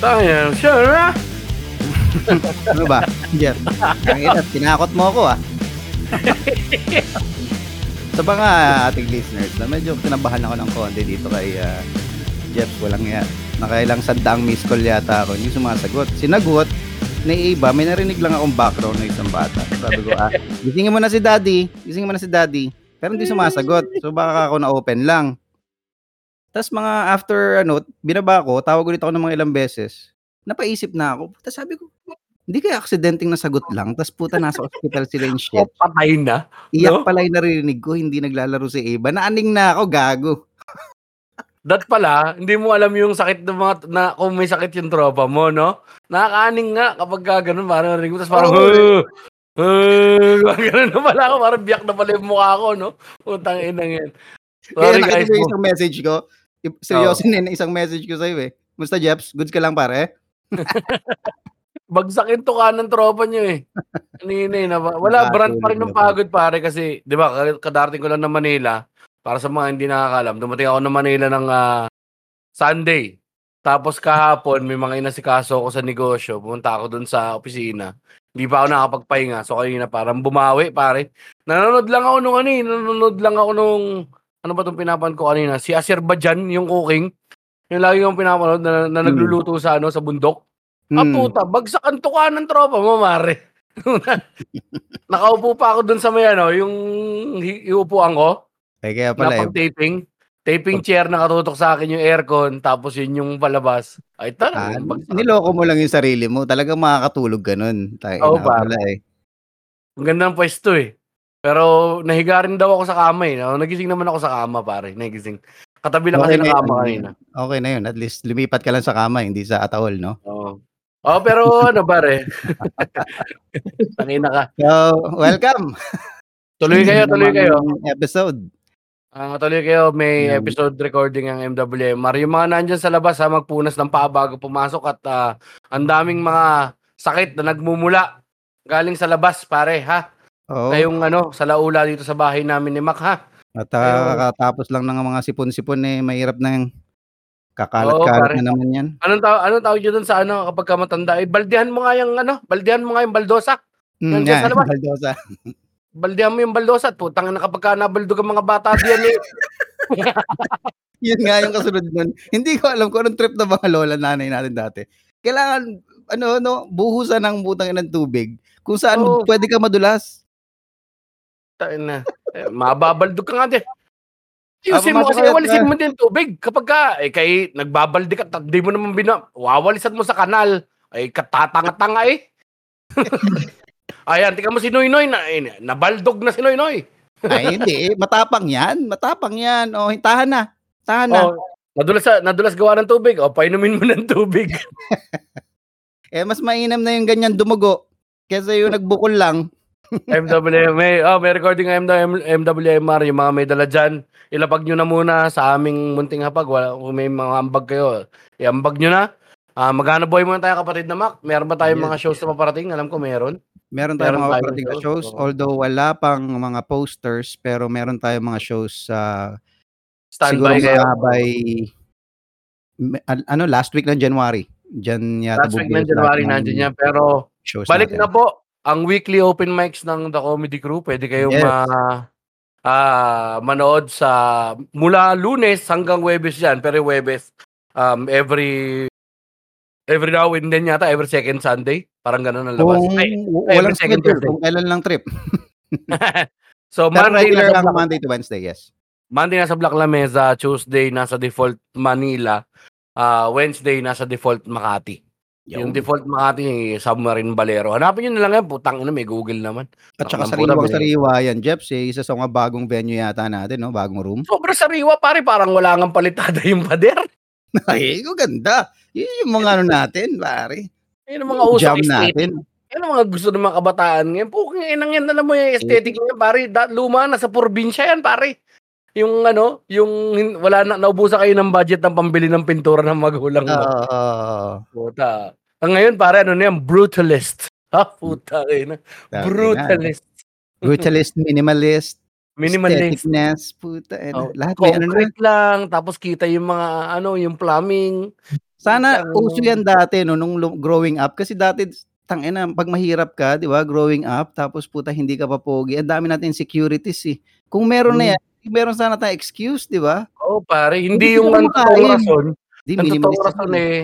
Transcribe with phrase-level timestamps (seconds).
[0.00, 1.12] Tayo, sure na.
[2.70, 3.00] ano ba?
[3.36, 5.38] Jeff, ang ina, tinakot mo ako ah.
[8.14, 8.48] Sa mga
[8.92, 11.82] ating listeners na medyo kinabahan ako ng konti dito kay uh,
[12.54, 13.26] Jeff, walang ya.
[13.58, 16.08] Nakailang sandaang miss call yata ako, hindi sumasagot.
[16.14, 16.68] Sinagot,
[17.24, 19.64] na iba, may narinig lang akong background ng isang bata.
[19.80, 20.30] Sabi ko, ah,
[20.60, 22.68] gisingin mo na si daddy, gisingin mo na si daddy.
[23.00, 23.88] Pero hindi sumasagot.
[24.04, 25.26] So baka ako na-open lang.
[26.54, 30.14] Tapos mga after ano, binaba ko, tawag ulit ako ng mga ilang beses.
[30.46, 31.34] Napaisip na ako.
[31.42, 31.90] Tapos sabi ko,
[32.44, 33.98] hindi kaya aksidenteng nasagot lang.
[33.98, 35.66] Tapos puta, nasa hospital sila yung shit.
[35.82, 36.46] Patay na.
[36.70, 37.02] Iyak No?
[37.02, 39.10] pala yung narinig ko, hindi naglalaro si Eva.
[39.10, 40.32] Naaning na ako, gago.
[41.64, 45.24] That pala, hindi mo alam yung sakit ng mga, na kung may sakit yung tropa
[45.24, 45.80] mo, no?
[46.12, 49.00] Nakakaaning nga kapag ka ganun, parang narinig mo, tapos parang, oh,
[49.56, 52.88] uh, ganun na pala ako, parang biyak na pala yung mukha ko, no?
[53.24, 54.10] Putang inang yan.
[54.76, 55.08] Kaya Sorry guys.
[55.08, 56.14] nakita yung mo- isang message ko.
[56.80, 58.50] Seryoso na isang message ko sa'yo eh.
[58.74, 59.36] Musta Jeps?
[59.36, 60.16] Goods ka lang pare?
[61.94, 63.68] Bagsakin to ka ng tropa nyo eh.
[64.18, 64.66] Kanina eh.
[64.66, 68.24] naba- Wala, brand pa rin ng pagod pare kasi, di ba, ka- kadarating ko lang
[68.24, 68.82] ng Manila.
[69.24, 71.86] Para sa mga hindi nakakalam, dumating ako ng Manila ng ah,
[72.56, 73.20] Sunday.
[73.64, 76.36] Tapos kahapon, may mga inasikaso ako sa negosyo.
[76.36, 77.96] Pumunta ako dun sa opisina.
[78.34, 79.40] Hindi pa ako nakapagpahinga.
[79.46, 81.14] So kanina parang bumawi, pare.
[81.48, 82.60] Nanonood lang ako nung ano eh.
[82.60, 83.84] Nanonood lang ako nung,
[84.44, 85.56] ano ba itong pinapan ko kanina?
[85.56, 87.08] Si Azerbaijan, yung cooking.
[87.72, 89.08] Yung lagi kong pinapanood na, na Hmm.
[89.08, 90.44] nagluluto sa ano sa bundok.
[90.92, 91.16] Ah, Hmm.
[91.16, 93.56] puta, bagsak ang tuka ng tropa mo, mare.
[95.10, 96.72] Nakaupo pa ako dun sa may ano, yung
[97.40, 98.44] iupuan ko,
[98.84, 99.40] Ay, kaya na pala eh.
[99.40, 99.96] pang taping.
[100.44, 103.96] Taping chair nakatutok sa akin yung aircon, tapos yun yung palabas.
[104.20, 104.76] Ay, Ah, talaga.
[104.84, 105.16] bagsak.
[105.16, 106.44] niloko mo lang yung sarili mo.
[106.44, 107.96] Talagang makakatulog ganun.
[107.96, 108.60] Tayo Oo, na pare.
[108.68, 108.96] pala eh.
[109.96, 111.00] Ang ganda ng pwesto eh.
[111.44, 113.36] Pero nahiga rin daw ako sa kama eh.
[113.36, 114.96] Nagising naman ako sa kama, pare.
[114.96, 115.36] Nagising.
[115.84, 116.56] Katabi lang kasi Okay ng na yun.
[116.56, 117.08] kama kanina.
[117.36, 117.82] Okay na yun.
[117.84, 120.16] At least lumipat ka lang sa kama, hindi sa atawol, no?
[120.24, 120.56] Oo.
[121.04, 122.24] Oh, pero ano pare?
[124.00, 124.42] Tangina ka.
[124.56, 125.76] So, welcome.
[126.64, 127.60] Tuloy kayo, tuloy kayo.
[127.82, 128.40] Episode.
[129.10, 130.38] Ah, tuloy kayo, may Yan.
[130.40, 132.14] episode recording ang MWMR.
[132.24, 135.30] Yung mga nandyan sa labas ha, magpunas ng paa bago pumasok at ah,
[135.68, 138.22] ang daming mga sakit na nagmumula
[138.64, 140.13] galing sa labas, pare, ha?
[140.52, 140.68] Oo.
[140.72, 143.24] Kayong ano, sa laula dito sa bahay namin ni Mac, ha?
[143.54, 143.80] At Ayun.
[143.80, 148.34] uh, kakatapos lang ng mga sipon-sipon eh, mahirap na yung Oo, kakalat-kalat pare.
[148.42, 148.88] na naman yan.
[148.98, 151.12] Anong tawag, anong tawag yun dun sa ano, kapag ka matanda?
[151.22, 153.54] Eh, baldehan mo nga yung ano, baldehan mo nga yung baldosa.
[154.02, 154.68] Mm, Nandiyan sa yan, labas.
[154.68, 155.10] Baldosa.
[155.94, 159.16] Baldehan mo yung baldosa at putang na kapag ka nabaldog ang mga bata diyan eh.
[161.06, 162.10] Yun nga yung kasunod nun.
[162.34, 164.82] Hindi ko alam kung anong trip na mga lola nanay natin dati.
[165.22, 165.62] Kailangan,
[166.10, 168.34] ano, no, buhusan ng butang ng tubig
[168.66, 169.22] kung saan Oo.
[169.22, 170.23] pwede ka madulas.
[171.54, 171.98] Tain na.
[172.34, 173.64] Eh, mababaldog ka nga din.
[174.64, 176.40] Ayusin mo kasi ka- walisin mo din tubig.
[176.40, 180.64] Kapag ka, eh, kay nagbabaldi ka, di mo naman bina, wawalisan mo sa kanal.
[180.88, 182.32] Ay, katatanga-tanga eh.
[184.10, 186.84] Ayan, tika mo si Noy Noy, na, eh, nabaldog na si Noy Noy.
[187.28, 187.92] Ay, hindi.
[187.92, 188.88] eh, Matapang yan.
[188.88, 189.72] Matapang yan.
[189.76, 190.42] O, tahan na.
[190.84, 191.20] Tahan na.
[191.28, 191.36] Oh,
[191.72, 193.16] nadulas, sa, nadulas gawa ng tubig.
[193.20, 194.52] O, painumin mo ng tubig.
[196.14, 197.90] Eh, mas mainam na yung ganyan dumugo.
[198.30, 199.50] Kesa yung nagbukol lang.
[200.04, 204.02] MWMA, oh, may recording ng MW, MWMR, yung mga may dala dyan.
[204.28, 206.44] Ilapag nyo na muna sa aming munting hapag.
[206.44, 208.06] Wala, kung may mga ambag kayo,
[208.36, 209.02] iambag nyo na.
[209.54, 211.22] Ah, maghanap boy muna tayo kapatid na Mac.
[211.22, 211.86] Meron ba tayong Yes.
[211.86, 212.74] mga shows na paparating?
[212.74, 213.38] Alam ko meron.
[213.70, 215.18] Meron tayong Meron mga tayong operating na shows, oo.
[215.22, 219.30] Although wala pang mga posters, pero meron tayong mga shows sa
[220.10, 220.82] siguro Standby kayo.
[220.82, 221.24] mga by
[223.30, 224.50] ano last week ng January.
[224.66, 226.72] Diyan yata Last week ng January nandiyan yan.
[226.74, 227.30] Pero
[227.70, 228.02] balik natin.
[228.02, 230.80] na po ang weekly open mics ng The Comedy Crew.
[230.80, 231.44] Pwede kayong Yes.
[231.44, 231.56] ma,
[232.64, 234.10] ah, manood sa
[234.72, 236.64] mula lunes hanggang Webes yan.
[236.64, 237.28] Pero Webes,
[237.76, 238.88] um, every
[239.84, 241.84] every now and then yata, every second Sunday.
[242.00, 242.80] Parang ganun ang labas.
[242.84, 243.16] Kung Ay,
[243.60, 244.28] walang second Thursday.
[244.28, 245.04] kung kailan lang trip.
[246.74, 248.72] so, Pero Monday regular nasa, ang Black, Monday to Wednesday, yes.
[249.12, 252.44] Monday nasa Black Lamesa, Tuesday nasa default Manila,
[252.96, 255.04] ah Wednesday nasa default Makati.
[255.44, 257.76] Yung default Makati, Submarine Balero.
[257.76, 259.68] Hanapin nyo na lang yan, putang ina, may Google naman.
[260.00, 261.68] At saka Ang sariwang sariwa yan, Jeps.
[261.76, 263.68] Eh, isa sa mga bagong venue yata natin, no?
[263.68, 264.20] Bagong room.
[264.24, 266.96] Sobrang sariwa, pare, parang wala nga palitada yung pader.
[267.68, 268.72] Ay, ko ganda.
[268.96, 270.72] Yun yung mga ano natin, pare.
[271.12, 271.92] Yun ang mga Jam aesthetic.
[271.92, 272.30] natin.
[272.72, 274.30] Yan ang mga gusto ng mga kabataan ngayon.
[274.32, 276.40] Pukang inang yan, alam mo yung aesthetic niya, pare.
[276.48, 278.40] Da, luma na sa probinsya yan, pare.
[278.94, 279.90] Yung ano, yung
[280.38, 283.58] wala na, naubusan kayo ng budget ng pambili ng pintura ng magulang mo.
[283.58, 284.62] Oo.
[284.70, 285.34] Puta.
[285.58, 287.50] Ang ngayon, pare, ano na yan, brutalist.
[287.74, 288.76] Ha, puta kayo na.
[289.26, 290.06] Brutalist.
[290.62, 291.98] Brutalist, minimalist,
[292.38, 293.02] Minimalist.
[293.02, 293.98] aestheticness, puta.
[293.98, 295.10] eh, Oh, lahat may ano na.
[295.18, 298.14] Lang, tapos kita yung mga, ano, yung plumbing.
[298.54, 301.68] Sana Isang- uso yan dati no nung growing up kasi dati
[302.06, 303.60] tangina pag mahirap ka, 'di ba?
[303.60, 305.76] Growing up tapos puta hindi ka pa pogi.
[305.76, 307.18] Ang dami natin insecurities eh.
[307.46, 308.12] Kung meron na Hmm.
[308.16, 310.08] yan, meron sana tayong excuse, 'di ba?
[310.20, 310.80] Oo, pare.
[310.80, 312.24] Hindi Hindi ka yung ang totoong rason.
[312.64, 313.76] Di Ang totoong rason eh,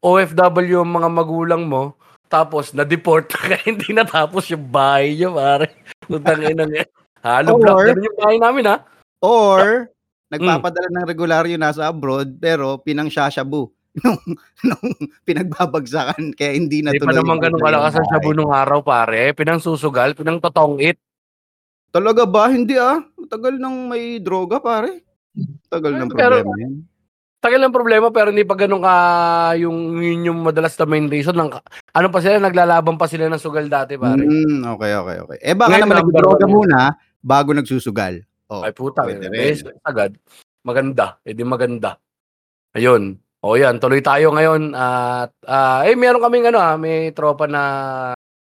[0.00, 1.96] OFW ang mga magulang mo,
[2.26, 5.72] tapos na-deport kaya hindi natapos yung bahay nyo, pare.
[6.04, 6.84] Putang ina niya.
[7.24, 7.96] Halo Or- block.
[7.96, 8.76] Yung bahay namin, ha?
[9.18, 9.88] Or
[10.34, 10.40] Hmm.
[10.50, 13.70] nagpapadala ng regularyo nasa abroad pero pinang shashabu
[14.02, 14.18] nung
[14.66, 14.90] nung
[15.22, 19.30] pinagbabagsakan kaya hindi na Hindi pa naman ganun kalakas ang shabu nung araw, pare.
[19.30, 20.98] Pinang susugal, pinang totongit.
[21.94, 22.50] Talaga ba?
[22.50, 22.98] Hindi ah.
[23.30, 25.06] Tagal nang may droga pare.
[25.70, 26.74] Tagal ng Pero- problema yan.
[27.38, 28.94] Tagal ng problema pero hindi pa ganun ka
[29.60, 31.52] yung yun yung madalas na main reason ng
[31.92, 34.24] ano pa sila naglalaban pa sila ng sugal dati pare.
[34.24, 35.38] Mm, okay, okay, okay.
[35.44, 36.80] Eh baka Ngayon, naman nagdroga muna
[37.20, 38.24] bago nagsusugal.
[38.48, 39.76] Oh, Ay puta, pwede eh, rin.
[39.84, 40.16] agad.
[40.64, 42.00] Maganda, eh di maganda.
[42.72, 43.20] Ayun.
[43.44, 47.62] O yan, tuloy tayo ngayon at ah, eh meron kaming ano ah, may tropa na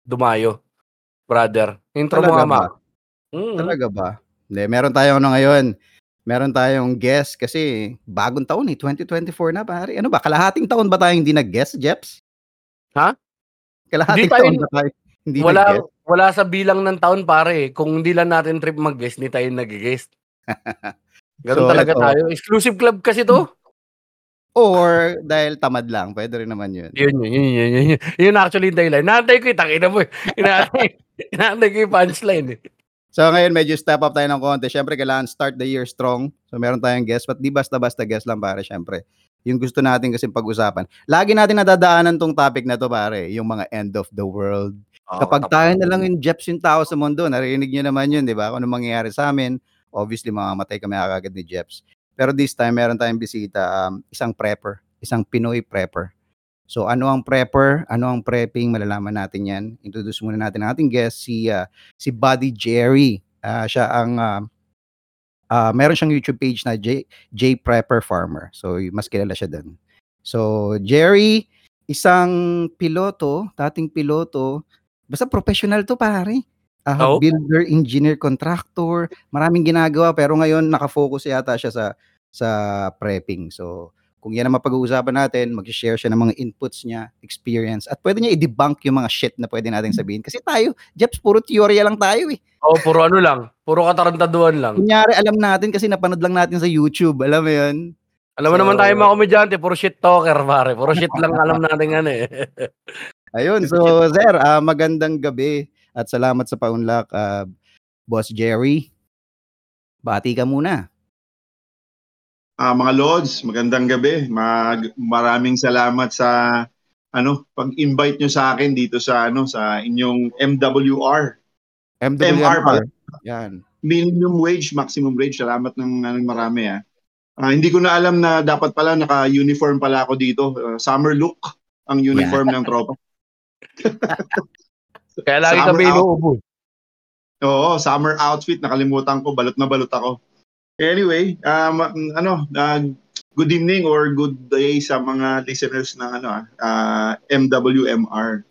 [0.07, 0.63] dumayo.
[1.27, 1.83] Brother.
[1.91, 2.59] Intro mo Talaga nga, ba?
[2.63, 2.71] Mac.
[3.35, 3.55] Mm.
[3.59, 4.07] Talaga ba?
[4.47, 5.65] Hindi, meron tayong ano ngayon.
[6.23, 9.99] Meron tayong guest kasi bagong taon eh, 2024 na pare.
[9.99, 12.23] Ano ba, kalahating taon ba tayong hindi nag-guest, Jeps?
[12.95, 13.13] Ha?
[13.91, 14.89] Kalahating tayo- taon ba tayo
[15.21, 15.89] hindi Wala nag-guest?
[16.05, 17.69] wala sa bilang ng taon pare.
[17.69, 20.09] Kung hindi lang natin trip mag-guest, hindi tayo nag-guest.
[21.45, 22.01] Ganun So, talaga ito.
[22.01, 22.21] tayo.
[22.31, 23.49] Exclusive club kasi to.
[24.55, 26.87] Or dahil tamad lang, pwede rin naman yun.
[26.95, 28.35] Yun, yun, yun, yun, yun, yun.
[28.39, 29.03] Actually yung dahilan.
[29.03, 30.09] Naantay ko yung takina mo eh.
[30.33, 30.87] Inaantay,
[31.35, 32.59] inaantay ko yung punchline eh.
[33.15, 34.67] So ngayon medyo step up tayo ng konti.
[34.67, 36.35] Syempre kailangan start the year strong.
[36.51, 39.07] So meron tayong guest, but di basta-basta guest lang pare, syempre.
[39.47, 40.83] Yung gusto natin kasi pag-usapan.
[41.07, 44.75] Lagi natin nadadaanan tong topic na to pare, yung mga end of the world.
[45.07, 48.35] Kapag tayo na lang yung Jeps yung tao sa mundo, narinig nyo naman yun, di
[48.35, 48.51] ba?
[48.51, 49.63] Kung ano mangyayari sa amin,
[49.95, 51.87] obviously mamamatay kami agad ni Jeps.
[52.19, 56.11] Pero this time, meron tayong bisita, um, isang prepper, isang Pinoy prepper.
[56.65, 57.85] So ano ang prepper?
[57.85, 58.73] Ano ang prepping?
[58.73, 59.63] Malalaman natin yan.
[59.85, 63.21] Introduce muna natin ang ating guest, si, uh, si Buddy Jerry.
[63.45, 64.41] Ah, siya ang, uh,
[65.53, 68.49] ah, meron siyang YouTube page na J, J Prepper Farmer.
[68.49, 69.77] So mas kilala siya doon.
[70.25, 71.45] So Jerry,
[71.85, 74.65] isang piloto, dating piloto,
[75.05, 76.41] basta professional to pare.
[76.85, 77.17] Ah, Oo.
[77.17, 81.85] builder, engineer, contractor, maraming ginagawa pero ngayon nakafocus yata siya sa
[82.29, 82.49] sa
[82.97, 83.53] prepping.
[83.53, 83.93] So
[84.25, 88.33] kung yan ang mapag-uusapan natin, mag-share siya ng mga inputs niya, experience, at pwede niya
[88.33, 90.25] i-debunk yung mga shit na pwede natin sabihin.
[90.25, 92.41] Kasi tayo, Jeps, puro teorya lang tayo eh.
[92.65, 93.53] Oo, puro ano lang.
[93.61, 94.81] Puro katarantaduan lang.
[94.81, 97.21] Kunyari, alam natin kasi napanood lang natin sa YouTube.
[97.21, 97.75] Alam mo yun?
[98.41, 100.73] Alam mo So- naman tayo mga komedyante, puro shit talker, pare.
[100.73, 102.25] Puro shit lang alam natin ano eh.
[103.37, 103.77] Ayun, so
[104.09, 107.45] sir, ah, magandang gabi at salamat sa paunlak, ah,
[108.09, 108.89] Boss Jerry.
[110.01, 110.89] Bati ka muna.
[112.55, 114.31] Ah, mga Lods, magandang gabi.
[114.31, 116.63] Mag, maraming salamat sa
[117.11, 121.23] ano, pag-invite nyo sa akin dito sa ano sa inyong MWR,
[121.99, 122.83] MR pala.
[123.27, 123.59] Yan.
[123.83, 125.35] minimum wage, maximum wage.
[125.35, 126.79] Salamat ng, ng marami ah.
[127.35, 130.55] Ah, hindi ko na alam na dapat pala naka-uniform pala ako dito.
[130.55, 131.59] Ah, summer look
[131.91, 132.95] ang uniform ng tropa.
[135.27, 135.95] Kaya lagi Summer kami out.
[135.95, 136.31] inuubo.
[137.43, 140.19] Oo, summer outfit nakalimutan ko, balot na balot ako.
[140.75, 141.79] Anyway, um,
[142.19, 142.79] ano, uh,
[143.39, 148.43] good evening or good day sa mga listeners ng ano ah, MWMR.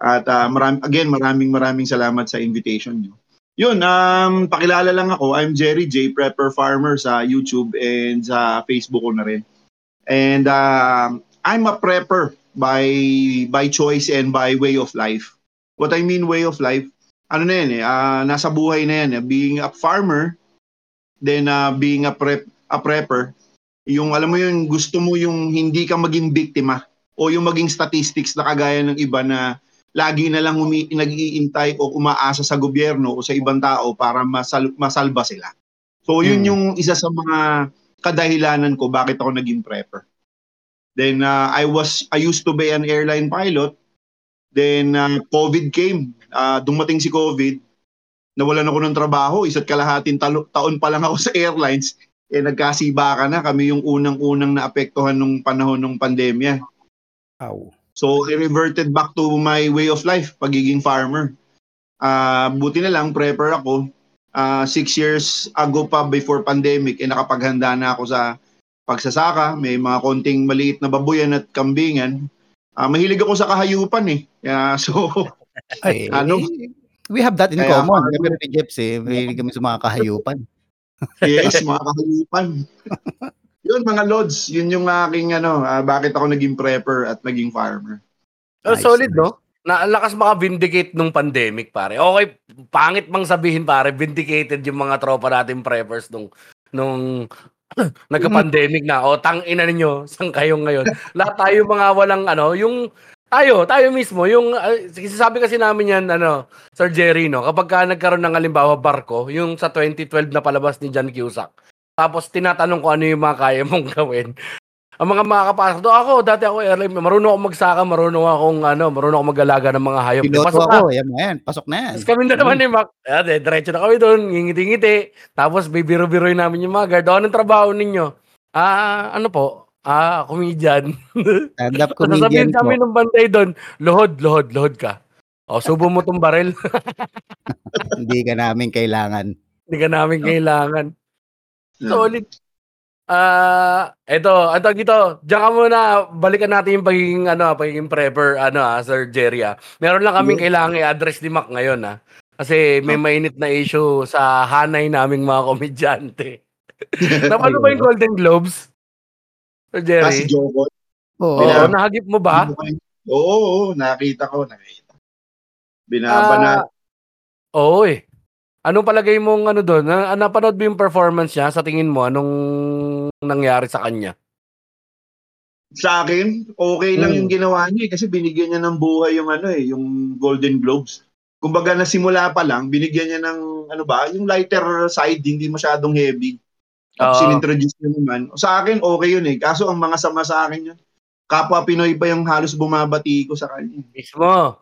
[0.00, 3.12] At ah, maram, again, maraming maraming salamat sa invitation nyo.
[3.60, 5.36] Yun, um, pakilala lang ako.
[5.36, 6.16] I'm Jerry J.
[6.16, 9.44] Prepper Farmer sa YouTube and sa Facebook ko na rin.
[10.08, 12.88] And um, I'm a prepper by
[13.52, 15.36] by choice and by way of life.
[15.76, 16.88] What I mean way of life,
[17.28, 19.22] ano na yan eh, ah, nasa buhay na yan eh.
[19.24, 20.40] Being a farmer,
[21.20, 23.32] then ah, being a prep a prepper,
[23.86, 26.82] yung alam mo yung gusto mo yung hindi ka maging biktima
[27.14, 29.56] o yung maging statistics na kagaya ng iba na
[29.96, 34.74] lagi na lang umi- nag-iintay o umaasa sa gobyerno o sa ibang tao para masal-
[34.76, 35.48] masalba sila.
[36.04, 36.48] So yun Hmm.
[36.52, 37.70] yung isa sa mga
[38.04, 40.04] kadahilanan ko bakit ako naging prepper.
[40.92, 43.72] Then ah, I was I used to be an airline pilot.
[44.52, 46.12] Then ah, COVID came.
[46.28, 47.65] Ah, dumating si COVID.
[48.36, 49.36] Nawalan ako ng trabaho.
[49.48, 51.96] Isa't kalahating talo- taon pa lang ako sa airlines.
[52.28, 53.40] Eh nagkasiba ka na.
[53.40, 56.60] Kami yung unang-unang naapektuhan nung panahon ng pandemya.
[57.42, 57.72] Ow.
[57.96, 61.32] So I reverted back to my way of life, pagiging farmer.
[61.96, 63.88] Ah, buti na lang prepper ako.
[64.36, 68.36] Ah, six years ago pa before pandemic, eh nakapaghanda na ako sa
[68.84, 69.56] pagsasaka.
[69.56, 72.28] May mga konting maliit na babuyan at kambingan.
[72.76, 74.20] Ah, mahilig ako sa kahayupan eh.
[74.44, 75.08] Kaya, so,
[75.80, 76.36] Ay, Ano?
[77.06, 78.10] We have that in Kaya common.
[78.10, 78.98] Kami rin ni Jeps eh.
[78.98, 80.38] Mahilig kami sa mga kahayupan.
[81.22, 82.46] yes, mga kahayupan.
[83.66, 87.98] Yun, mga lods, yun yung aking ano, ah, bakit ako naging prepper at naging farmer.
[88.62, 89.18] Oh, Nice, solid, nice.
[89.18, 89.38] no?
[89.66, 91.98] Na ang lakas maka-vindicate nung pandemic, pare.
[91.98, 92.38] Okay,
[92.70, 96.30] pangit mang sabihin, pare, vindicated yung mga tropa natin preppers nung
[96.70, 97.26] nung
[98.14, 99.02] nagka-pandemic na.
[99.02, 100.86] O, tang ina ninyo, saan kayo ngayon?
[101.18, 102.90] Lahat tayo mga walang ano, yung
[103.36, 104.76] tayo, tayo mismo, yung uh,
[105.12, 109.60] sabi kasi namin yan, ano, Sir Jerry, no, kapag ka nagkaroon ng halimbawa barko, yung
[109.60, 111.52] sa 2012 na palabas ni John Cusack,
[111.92, 114.32] tapos tinatanong ko ano yung mga kaya mong gawin.
[114.96, 119.18] Ang mga makakapasok doon, ako, dati ako airline, marunong ako magsaka, marunong akong, ano, marunong
[119.20, 120.24] ako mag-alaga ng mga hayop.
[120.24, 120.96] Piloto Pasok ako, na.
[120.96, 121.92] yan mo yan, pasok na yan.
[121.92, 124.96] Tapos kami na naman ni Mac, eh, de, diretso na kami doon, ngingiti-ngiti.
[125.36, 127.08] Tapos bibiro-biroy namin yung mga guard.
[127.12, 128.06] O, anong trabaho ninyo?
[128.56, 129.65] Ah, ano po?
[129.86, 130.98] Ah, comedian.
[131.54, 132.58] Stand-up sasabihin comedian po.
[132.58, 134.98] kami ng bantay doon, lohod, lohod, lohod ka.
[135.46, 136.50] O, subo mo tong barel.
[138.02, 139.30] Hindi ka namin kailangan.
[139.38, 140.86] Hindi ka namin kailangan.
[141.78, 141.90] Yeah.
[141.94, 142.26] Solid.
[143.06, 144.98] Ah, eto, ito dito.
[145.22, 145.78] Diyan ka muna,
[146.10, 149.54] balikan natin yung pagiging ano, pagiging prepper ano ah, Sir Jerry ah.
[149.78, 152.02] Meron lang kaming kailangan i-address ni Mac ngayon ah.
[152.34, 156.30] Kasi may mainit na issue sa hanay naming mga komedyante.
[157.30, 158.74] Napano ba yung Golden Globes?
[159.76, 160.32] Sir Kasi Jerry?
[160.32, 160.64] Joko.
[161.20, 161.36] Oo.
[161.36, 162.48] Oo, Bina- nahagip mo ba?
[163.06, 164.96] Oo, oo, nakita ko, nakita.
[165.86, 166.64] Binabanat.
[166.64, 166.68] Ah,
[167.56, 168.08] Oo eh.
[168.66, 169.84] Anong palagay mong ano doon?
[169.86, 171.52] Na, napanood mo yung performance niya?
[171.54, 172.32] Sa tingin mo, anong
[173.22, 174.16] nangyari sa kanya?
[175.76, 177.18] sa akin, okay lang Hmm.
[177.20, 181.04] yung ginawa niya eh, kasi binigyan niya ng buhay yung ano eh, yung Golden Globes.
[181.36, 186.40] Kumbaga nasimula pa lang, binigyan niya ng ano ba, yung lighter side, hindi masyadong heavy.
[186.96, 187.22] Tapos Oo.
[187.28, 188.20] sinintroduce niya naman.
[188.34, 189.36] Sa akin, okay yun eh.
[189.36, 190.78] Kaso ang mga sama sa akin yun,
[191.28, 193.84] kapwa Pinoy pa yung halos bumabati ko sa kanya.
[193.92, 194.56] Mismo.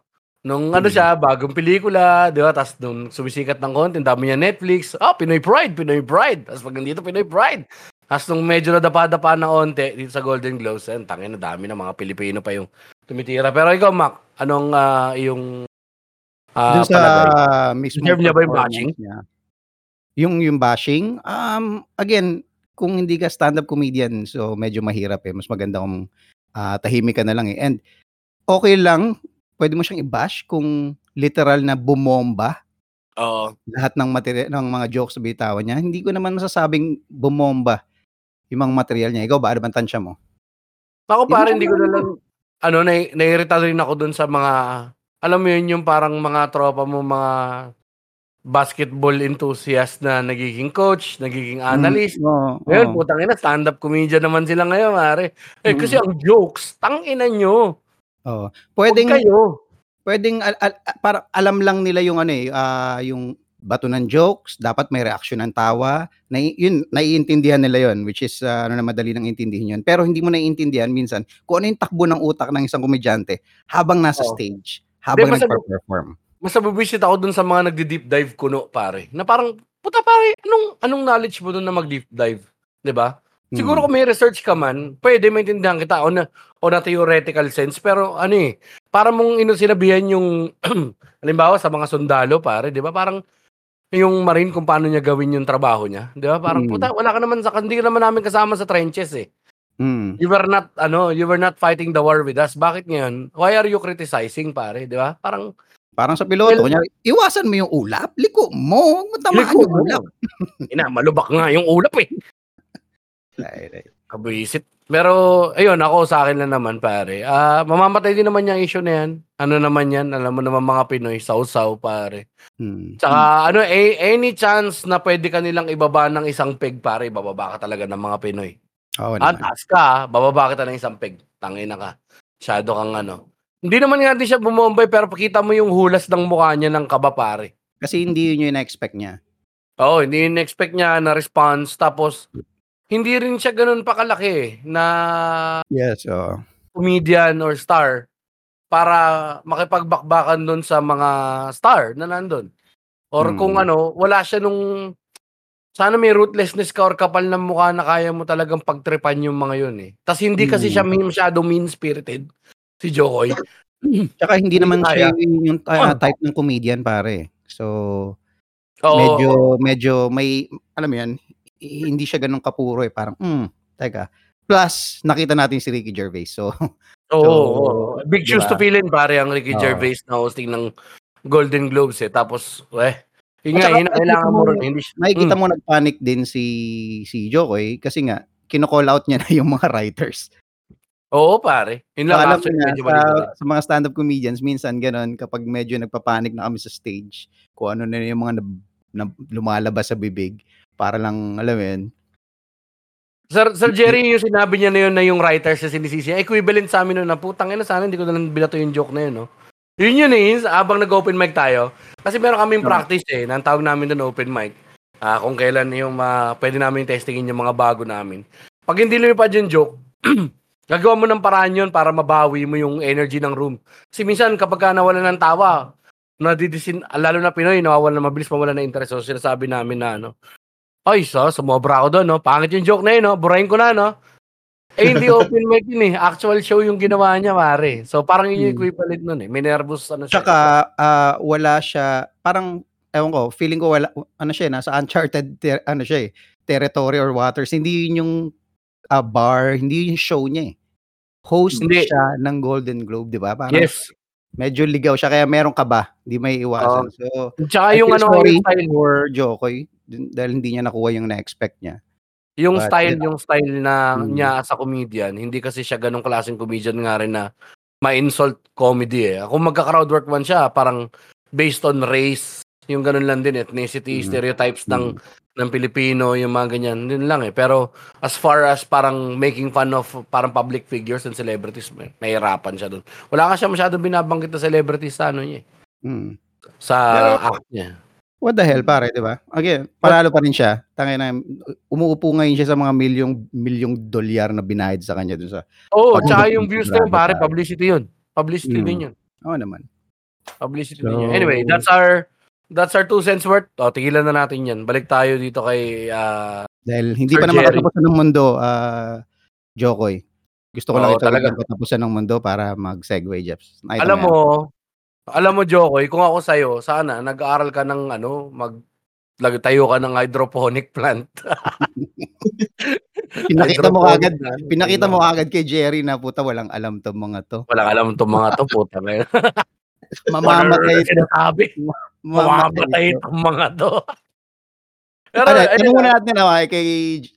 [0.45, 2.53] Nung ano siya, bagong pelikula, di ba?
[2.53, 4.93] Tapos nung sumisikat ng konti, ang dami niya Netflix.
[5.01, 6.45] Ah, Pinoy Pride, Pinoy Pride.
[6.45, 7.65] Tapos pag nandito, Pinoy Pride.
[8.05, 11.73] Tapos nung medyo nadapa-dapa ng onte dito sa Golden Globes, ayun, tangin na dami na
[11.73, 12.69] mga Pilipino pa yung
[13.09, 13.49] tumitira.
[13.49, 15.65] Pero ikaw, Mac, anong ah, yung
[16.53, 17.29] ah, Dun sa palagay?
[17.81, 18.91] mismo Deserve niya ba yung bashing?
[19.01, 19.17] niya.
[20.15, 22.47] Yung yung bashing, um again,
[22.79, 25.35] kung hindi ka stand-up comedian, so medyo mahirap eh.
[25.35, 26.07] Mas maganda kung
[26.55, 27.59] ah, tahimik ka na lang eh.
[27.59, 27.83] And
[28.47, 29.19] okay lang,
[29.59, 32.63] pwede mo siyang i-bash kung literal na bumomba
[33.19, 33.55] Oo.
[33.71, 35.79] lahat ng material ng mga jokes na bitawan niya.
[35.79, 37.87] Hindi ko naman masasabing bumomba
[38.51, 39.27] yung mga material niya.
[39.31, 40.19] Ikaw ba ano bang tansya mo?
[41.07, 42.07] Ako mo hindi ko na lang,
[42.65, 44.53] ano, na, naiirita rin ako dun sa mga,
[45.21, 47.33] alam mo yun, yung parang mga tropa mo, mga
[48.45, 52.21] basketball enthusiast na nagiging coach, nagiging analyst.
[52.21, 52.97] Mm, oo, Ngayon, oo.
[53.01, 55.33] putang ina, stand-up comedian naman sila ngayon, mare.
[55.65, 55.81] Eh, Mm.
[55.81, 57.81] kasi ang jokes, tang ina nyo.
[58.23, 58.47] Oo.
[58.77, 59.65] Pwedeng, Pwedeng kayo.
[60.05, 63.33] pwedeng al- al- para alam lang nila yung ano eh, ah, yung
[63.65, 66.05] bato ng jokes, dapat may reaction ng tawa.
[66.29, 69.81] Na, yun, naiintindihan nila yun, which is ah, ano na madali nang intindihin yun.
[69.81, 74.05] Pero hindi mo naiintindihan minsan kung ano yung takbo ng utak ng isang komedyante habang
[74.05, 74.37] nasa Oo.
[74.37, 76.21] stage, habang nagpa-perform.
[76.45, 79.09] Mas nabubisit ako dun sa mga nagdi-deep dive kuno, pare.
[79.17, 82.45] Na parang, puta pare, anong, anong knowledge mo dun na mag-deep dive?
[82.85, 83.17] 'Di ba?
[83.49, 83.85] Siguro Mm.
[83.89, 86.25] kung may research ka man, pwede maintindihan kita on a,
[86.61, 87.81] on a theoretical sense.
[87.81, 88.61] Pero ano eh,
[88.93, 90.53] para mong ino sinabihan yung,
[91.25, 92.93] halimbawa sa mga sundalo, pare, di ba?
[92.93, 93.25] Parang
[93.89, 96.13] yung marine kung paano niya gawin yung trabaho niya.
[96.13, 96.37] Di ba?
[96.43, 96.73] Parang, Mm.
[96.77, 99.33] puta, wala ka naman sa, hindi ka naman namin kasama sa trenches eh.
[99.81, 100.21] Mm.
[100.21, 102.53] You were not, ano, you were not fighting the war with us.
[102.53, 103.33] Bakit ngayon?
[103.33, 104.85] Why are you criticizing, pare?
[104.85, 105.15] Di ba?
[105.25, 105.55] Parang,
[105.95, 109.71] Parang sa piloto, Well- kunyari, iwasan mo yung ulap, liko mo, huwag mo tamaan yung
[109.71, 109.83] mo.
[109.83, 110.05] ulap.
[110.75, 112.11] Ina, malubak nga yung ulap eh.
[113.39, 113.85] Ay, ay.
[114.07, 114.63] Kabuisit.
[114.85, 115.11] Pero,
[115.57, 117.25] ayun, ako sa akin lang naman, pare.
[117.25, 119.11] Ah, mamamatay din naman yung issue na yan.
[119.41, 120.13] Ano naman yan?
[120.13, 122.29] Alam mo naman mga Pinoy, sausaw, pare.
[122.61, 123.01] Mm.
[123.01, 127.57] Tsaka, ano, a- any chance na pwede ka nilang ibaba ng isang peg, pare, bababa
[127.57, 128.53] ka talaga ng mga Pinoy.
[129.01, 129.41] Ah, naman.
[129.41, 131.19] taas ka, bababa kita ng isang peg.
[131.41, 131.91] Tangin na ka.
[132.39, 133.34] Masyado kang ano.
[133.65, 136.85] Hindi naman nga din siya bumombay, pero pakita mo yung hulas ng mukha niya ng
[136.85, 137.57] kaba, pare.
[137.81, 139.25] Kasi hindi yun yung na-expect niya.
[139.81, 141.73] Oo, hindi in-expect niya na response.
[141.81, 142.29] Tapos,
[142.93, 144.85] hindi rin siya ganun pakalaki na
[145.73, 146.45] Yes, oo.
[146.77, 148.05] comedian or star
[148.69, 151.09] para makipagbakbakan doon sa mga
[151.57, 152.53] star na nandun.
[153.09, 153.39] Or Hmm.
[153.41, 154.93] kung ano, wala siya nung
[155.73, 159.57] sana may ruthlessness ka or kapal ng mukha na kaya mo talagang pagtripan yung mga
[159.67, 159.91] yun eh.
[160.05, 160.75] Tapos hindi kasi Hmm.
[160.77, 162.29] siya masyado mean-spirited,
[162.85, 163.33] si Jokoy.
[164.21, 167.33] Tsaka hindi naman siya yung, uh, type ng comedian pare.
[167.49, 167.65] So,
[168.85, 170.45] Oo, medyo medyo may
[170.77, 171.11] alam mo 'yan,
[171.57, 173.49] hi- hindi siya ganun kapuro eh, parang hmm,
[173.81, 174.13] teka.
[174.45, 176.29] Plus nakita natin si Ricky Gervais.
[176.29, 176.53] So,
[177.17, 177.65] oo, so, oo.
[178.05, 178.53] Big shoes diba?
[178.53, 179.61] to fill in pare ang Ricky Oo.
[179.61, 180.69] Gervais na hosting ng
[181.25, 182.13] Golden Globes eh.
[182.13, 183.01] Tapos, eh,
[183.41, 184.57] yun nga, yun ang kailangan mo makikita rin.
[184.61, 185.41] mo- Hindi nakikita Mm.
[185.41, 186.45] mo nagpanic din si
[187.09, 190.29] si Jokoy kasi nga kino-call out niya na yung mga writers.
[191.15, 191.87] Oo, pare.
[191.95, 192.99] Yun lang alam actually na, medyo sa,
[193.39, 197.87] sa mga stand-up comedians, minsan ganun, kapag medyo nagpapanik na kami sa stage, kung ano
[197.87, 200.43] na yung mga nab- na, lumalabas sa bibig,
[200.75, 201.83] para lang, alam mo yun,
[203.33, 206.85] Sir, Sir Jerry, yung sinabi niya na yun na yung writers na sinisisi, equivalent sa
[206.85, 209.25] amin nun na putang ina sana hindi ko na lang binato yung joke na yun,
[209.25, 209.27] no?
[209.81, 211.75] Yun yun eh, yun, habang nag-open mic tayo.
[211.99, 212.71] Kasi meron kaming Tama.
[212.71, 214.53] practice eh, na ang tawag namin doon open mic.
[215.03, 218.23] Ah, kung kailan yung ah, pwede namin testingin yung mga bago namin.
[218.63, 219.75] Pag hindi lumipad yung joke,
[220.67, 223.61] gagawa mo ng paraan yun para mabawi mo yung energy ng room.
[223.89, 225.73] Kasi minsan kapag ka nawala ng tawa,
[226.21, 228.95] nadidisin, lalo na Pinoy, nawawala na mabilis mawala na interest.
[228.97, 230.09] So sinasabi namin na ano,
[230.85, 232.21] ay, so, sumobra ako doon, no?
[232.21, 233.17] Pangit yung joke na yun, no?
[233.17, 233.97] Burahin ko na, no?
[234.77, 235.93] Eh, hindi open mic yun, eh.
[235.97, 237.89] Actual show yung ginawa niya, pare.
[237.89, 238.61] So, parang yun yung Hmm.
[238.69, 239.29] equivalent nun, eh.
[239.33, 240.21] May nervous, ano siya.
[240.21, 240.37] Tsaka
[240.77, 242.61] ah, wala siya parang
[242.93, 246.09] ewan ko, feeling ko wala ano siya, nasa uncharted ter- ano siya eh,
[246.45, 247.51] territory or waters.
[247.51, 248.13] Hindi yun yung
[248.89, 250.55] ah, bar, hindi yun yung show niya eh.
[251.25, 251.89] Host Hindi.
[251.89, 253.33] siya ng Golden Globe, 'di ba?
[253.33, 253.89] Parang Yes.
[254.37, 255.97] medyo ligaw siya kaya meron ka ba?
[256.05, 256.93] Hindi may iwasan.
[256.93, 261.81] so, Tsaka yung ano, yung style, for Jokoy dahil hindi niya nakuha yung na-expect niya.
[262.35, 263.05] yung But, style, yeah.
[263.07, 264.11] yung style na Hmm.
[264.11, 267.31] niya as a comedian, hindi kasi siya ganong klaseng comedian nga rin na
[267.79, 269.23] ma-insult comedy, eh.
[269.23, 270.91] Kung magka-crowd work man siya, parang
[271.31, 274.07] based on race, yung ganun lang din, ethnicity, Mm.
[274.09, 274.73] stereotypes Mm.
[274.75, 274.85] ng
[275.35, 277.35] Pilipino, yung mga ganyan, din lang eh.
[277.35, 282.55] Pero as far as parang making fun of parang public figures and celebrities, may, nahihirapan
[282.55, 282.87] siya doon.
[283.11, 285.45] Wala ka siya masyadong binabanggit na celebrities sa ano niya, eh,
[285.83, 286.15] Mm.
[286.57, 287.69] sa Pero- act niya.
[288.23, 289.21] What the hell, pare, 'di ba?
[289.29, 290.65] Again, panalo pa rin siya.
[290.73, 291.13] Tangay na
[291.69, 295.45] umuupo ngayon siya sa mga milyong milyong dolyar na binayad sa kanya dun sa
[295.77, 297.85] Oo, Pag- tsaka yung views na yun, pare, publicity yun.
[298.17, 298.65] Publicity Mm.
[298.65, 298.95] din yun.
[299.29, 299.69] Oo naman.
[300.41, 301.13] Publicity So- din yun.
[301.13, 302.09] Anyway, that's our
[302.51, 303.49] that's our two cents worth.
[303.61, 304.61] O, tigilan na natin yan.
[304.69, 309.05] Balik tayo dito kay ah, Dahil hindi Sir pa naman katapusan ng mundo, ah
[309.55, 310.03] Jokoy.
[310.55, 311.35] Gusto ko lang itawag talaga.
[311.35, 313.59] katapusan ng mundo para mag-segue, Jeps.
[313.67, 314.15] Nakita alam mo,
[315.11, 318.63] alam mo, Jokoy, kung ako sa'yo, sana nag-aaral ka ng ano, mag
[319.43, 321.07] tayo ka ng hydroponic plant.
[323.31, 324.43] pinakita mo agad, plant.
[324.51, 327.39] pinakita mo agad kay Jerry na puta walang alam to mga to.
[327.47, 328.79] Walang alam itong mga to, puta.
[330.07, 330.89] Mamamatay ito.
[330.91, 332.99] Sinasabi, mamamatay Mamamatay ito.
[332.99, 333.73] itong mga to.
[335.15, 336.69] Pero, Ano, tanong muna natin ah, kay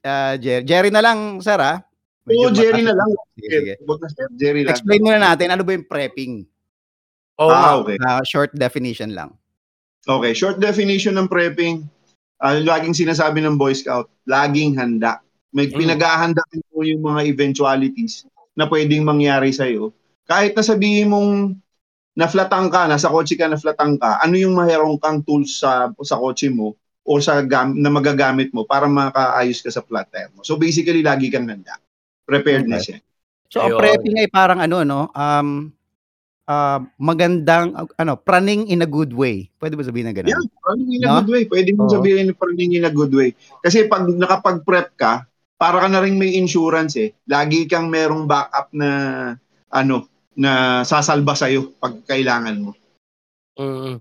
[0.06, 0.64] ah, Jerry.
[0.64, 1.82] Jerry na lang, sir ah.
[2.28, 3.10] Oo, Jerry na lang.
[3.34, 3.74] Sige,
[4.38, 4.72] Jerry lang.
[4.76, 6.46] Explain muna natin ano ba yung prepping.
[7.38, 7.74] nga.
[7.74, 7.98] ah, okay.
[8.00, 9.34] Ah, short definition lang.
[10.06, 11.90] Okay, short definition ng prepping.
[12.38, 15.18] Ah, laging sinasabi ng Boy Scout, laging handa.
[15.50, 15.80] May Mm.
[15.80, 19.90] pinaghahandaan mo yung mga eventualities na pwedeng mangyari sa'yo.
[20.24, 21.58] Kahit na sabihin mong
[22.18, 26.50] naflatang ka, nasa kotse ka, naflatang ka, ano yung mayroong kang tools sa, sa kotse
[26.50, 26.74] mo
[27.08, 30.42] o sa gam, na magagamit mo para makaayos ka sa flat tire mo.
[30.42, 31.78] So basically, lagi kang handa.
[32.26, 33.02] Preparedness yan.
[33.48, 35.08] So, ang prepping ay parang ano, no?
[35.16, 35.72] Um,
[36.52, 39.48] ah, magandang, ano, praning in a good way.
[39.56, 40.36] Pwede ba sabihin na gano'n?
[40.36, 41.16] Yeah, running in a No?
[41.24, 41.44] good way.
[41.48, 41.94] Pwede mo Oo.
[41.96, 43.32] sabihin running in a good way.
[43.64, 45.24] Kasi pag nakapag-prep ka,
[45.56, 47.16] para ka na rin may insurance eh.
[47.24, 48.90] Lagi kang merong backup na
[49.72, 52.72] ano, na sasalba sa'yo pag kailangan mo.
[53.58, 53.98] Mm.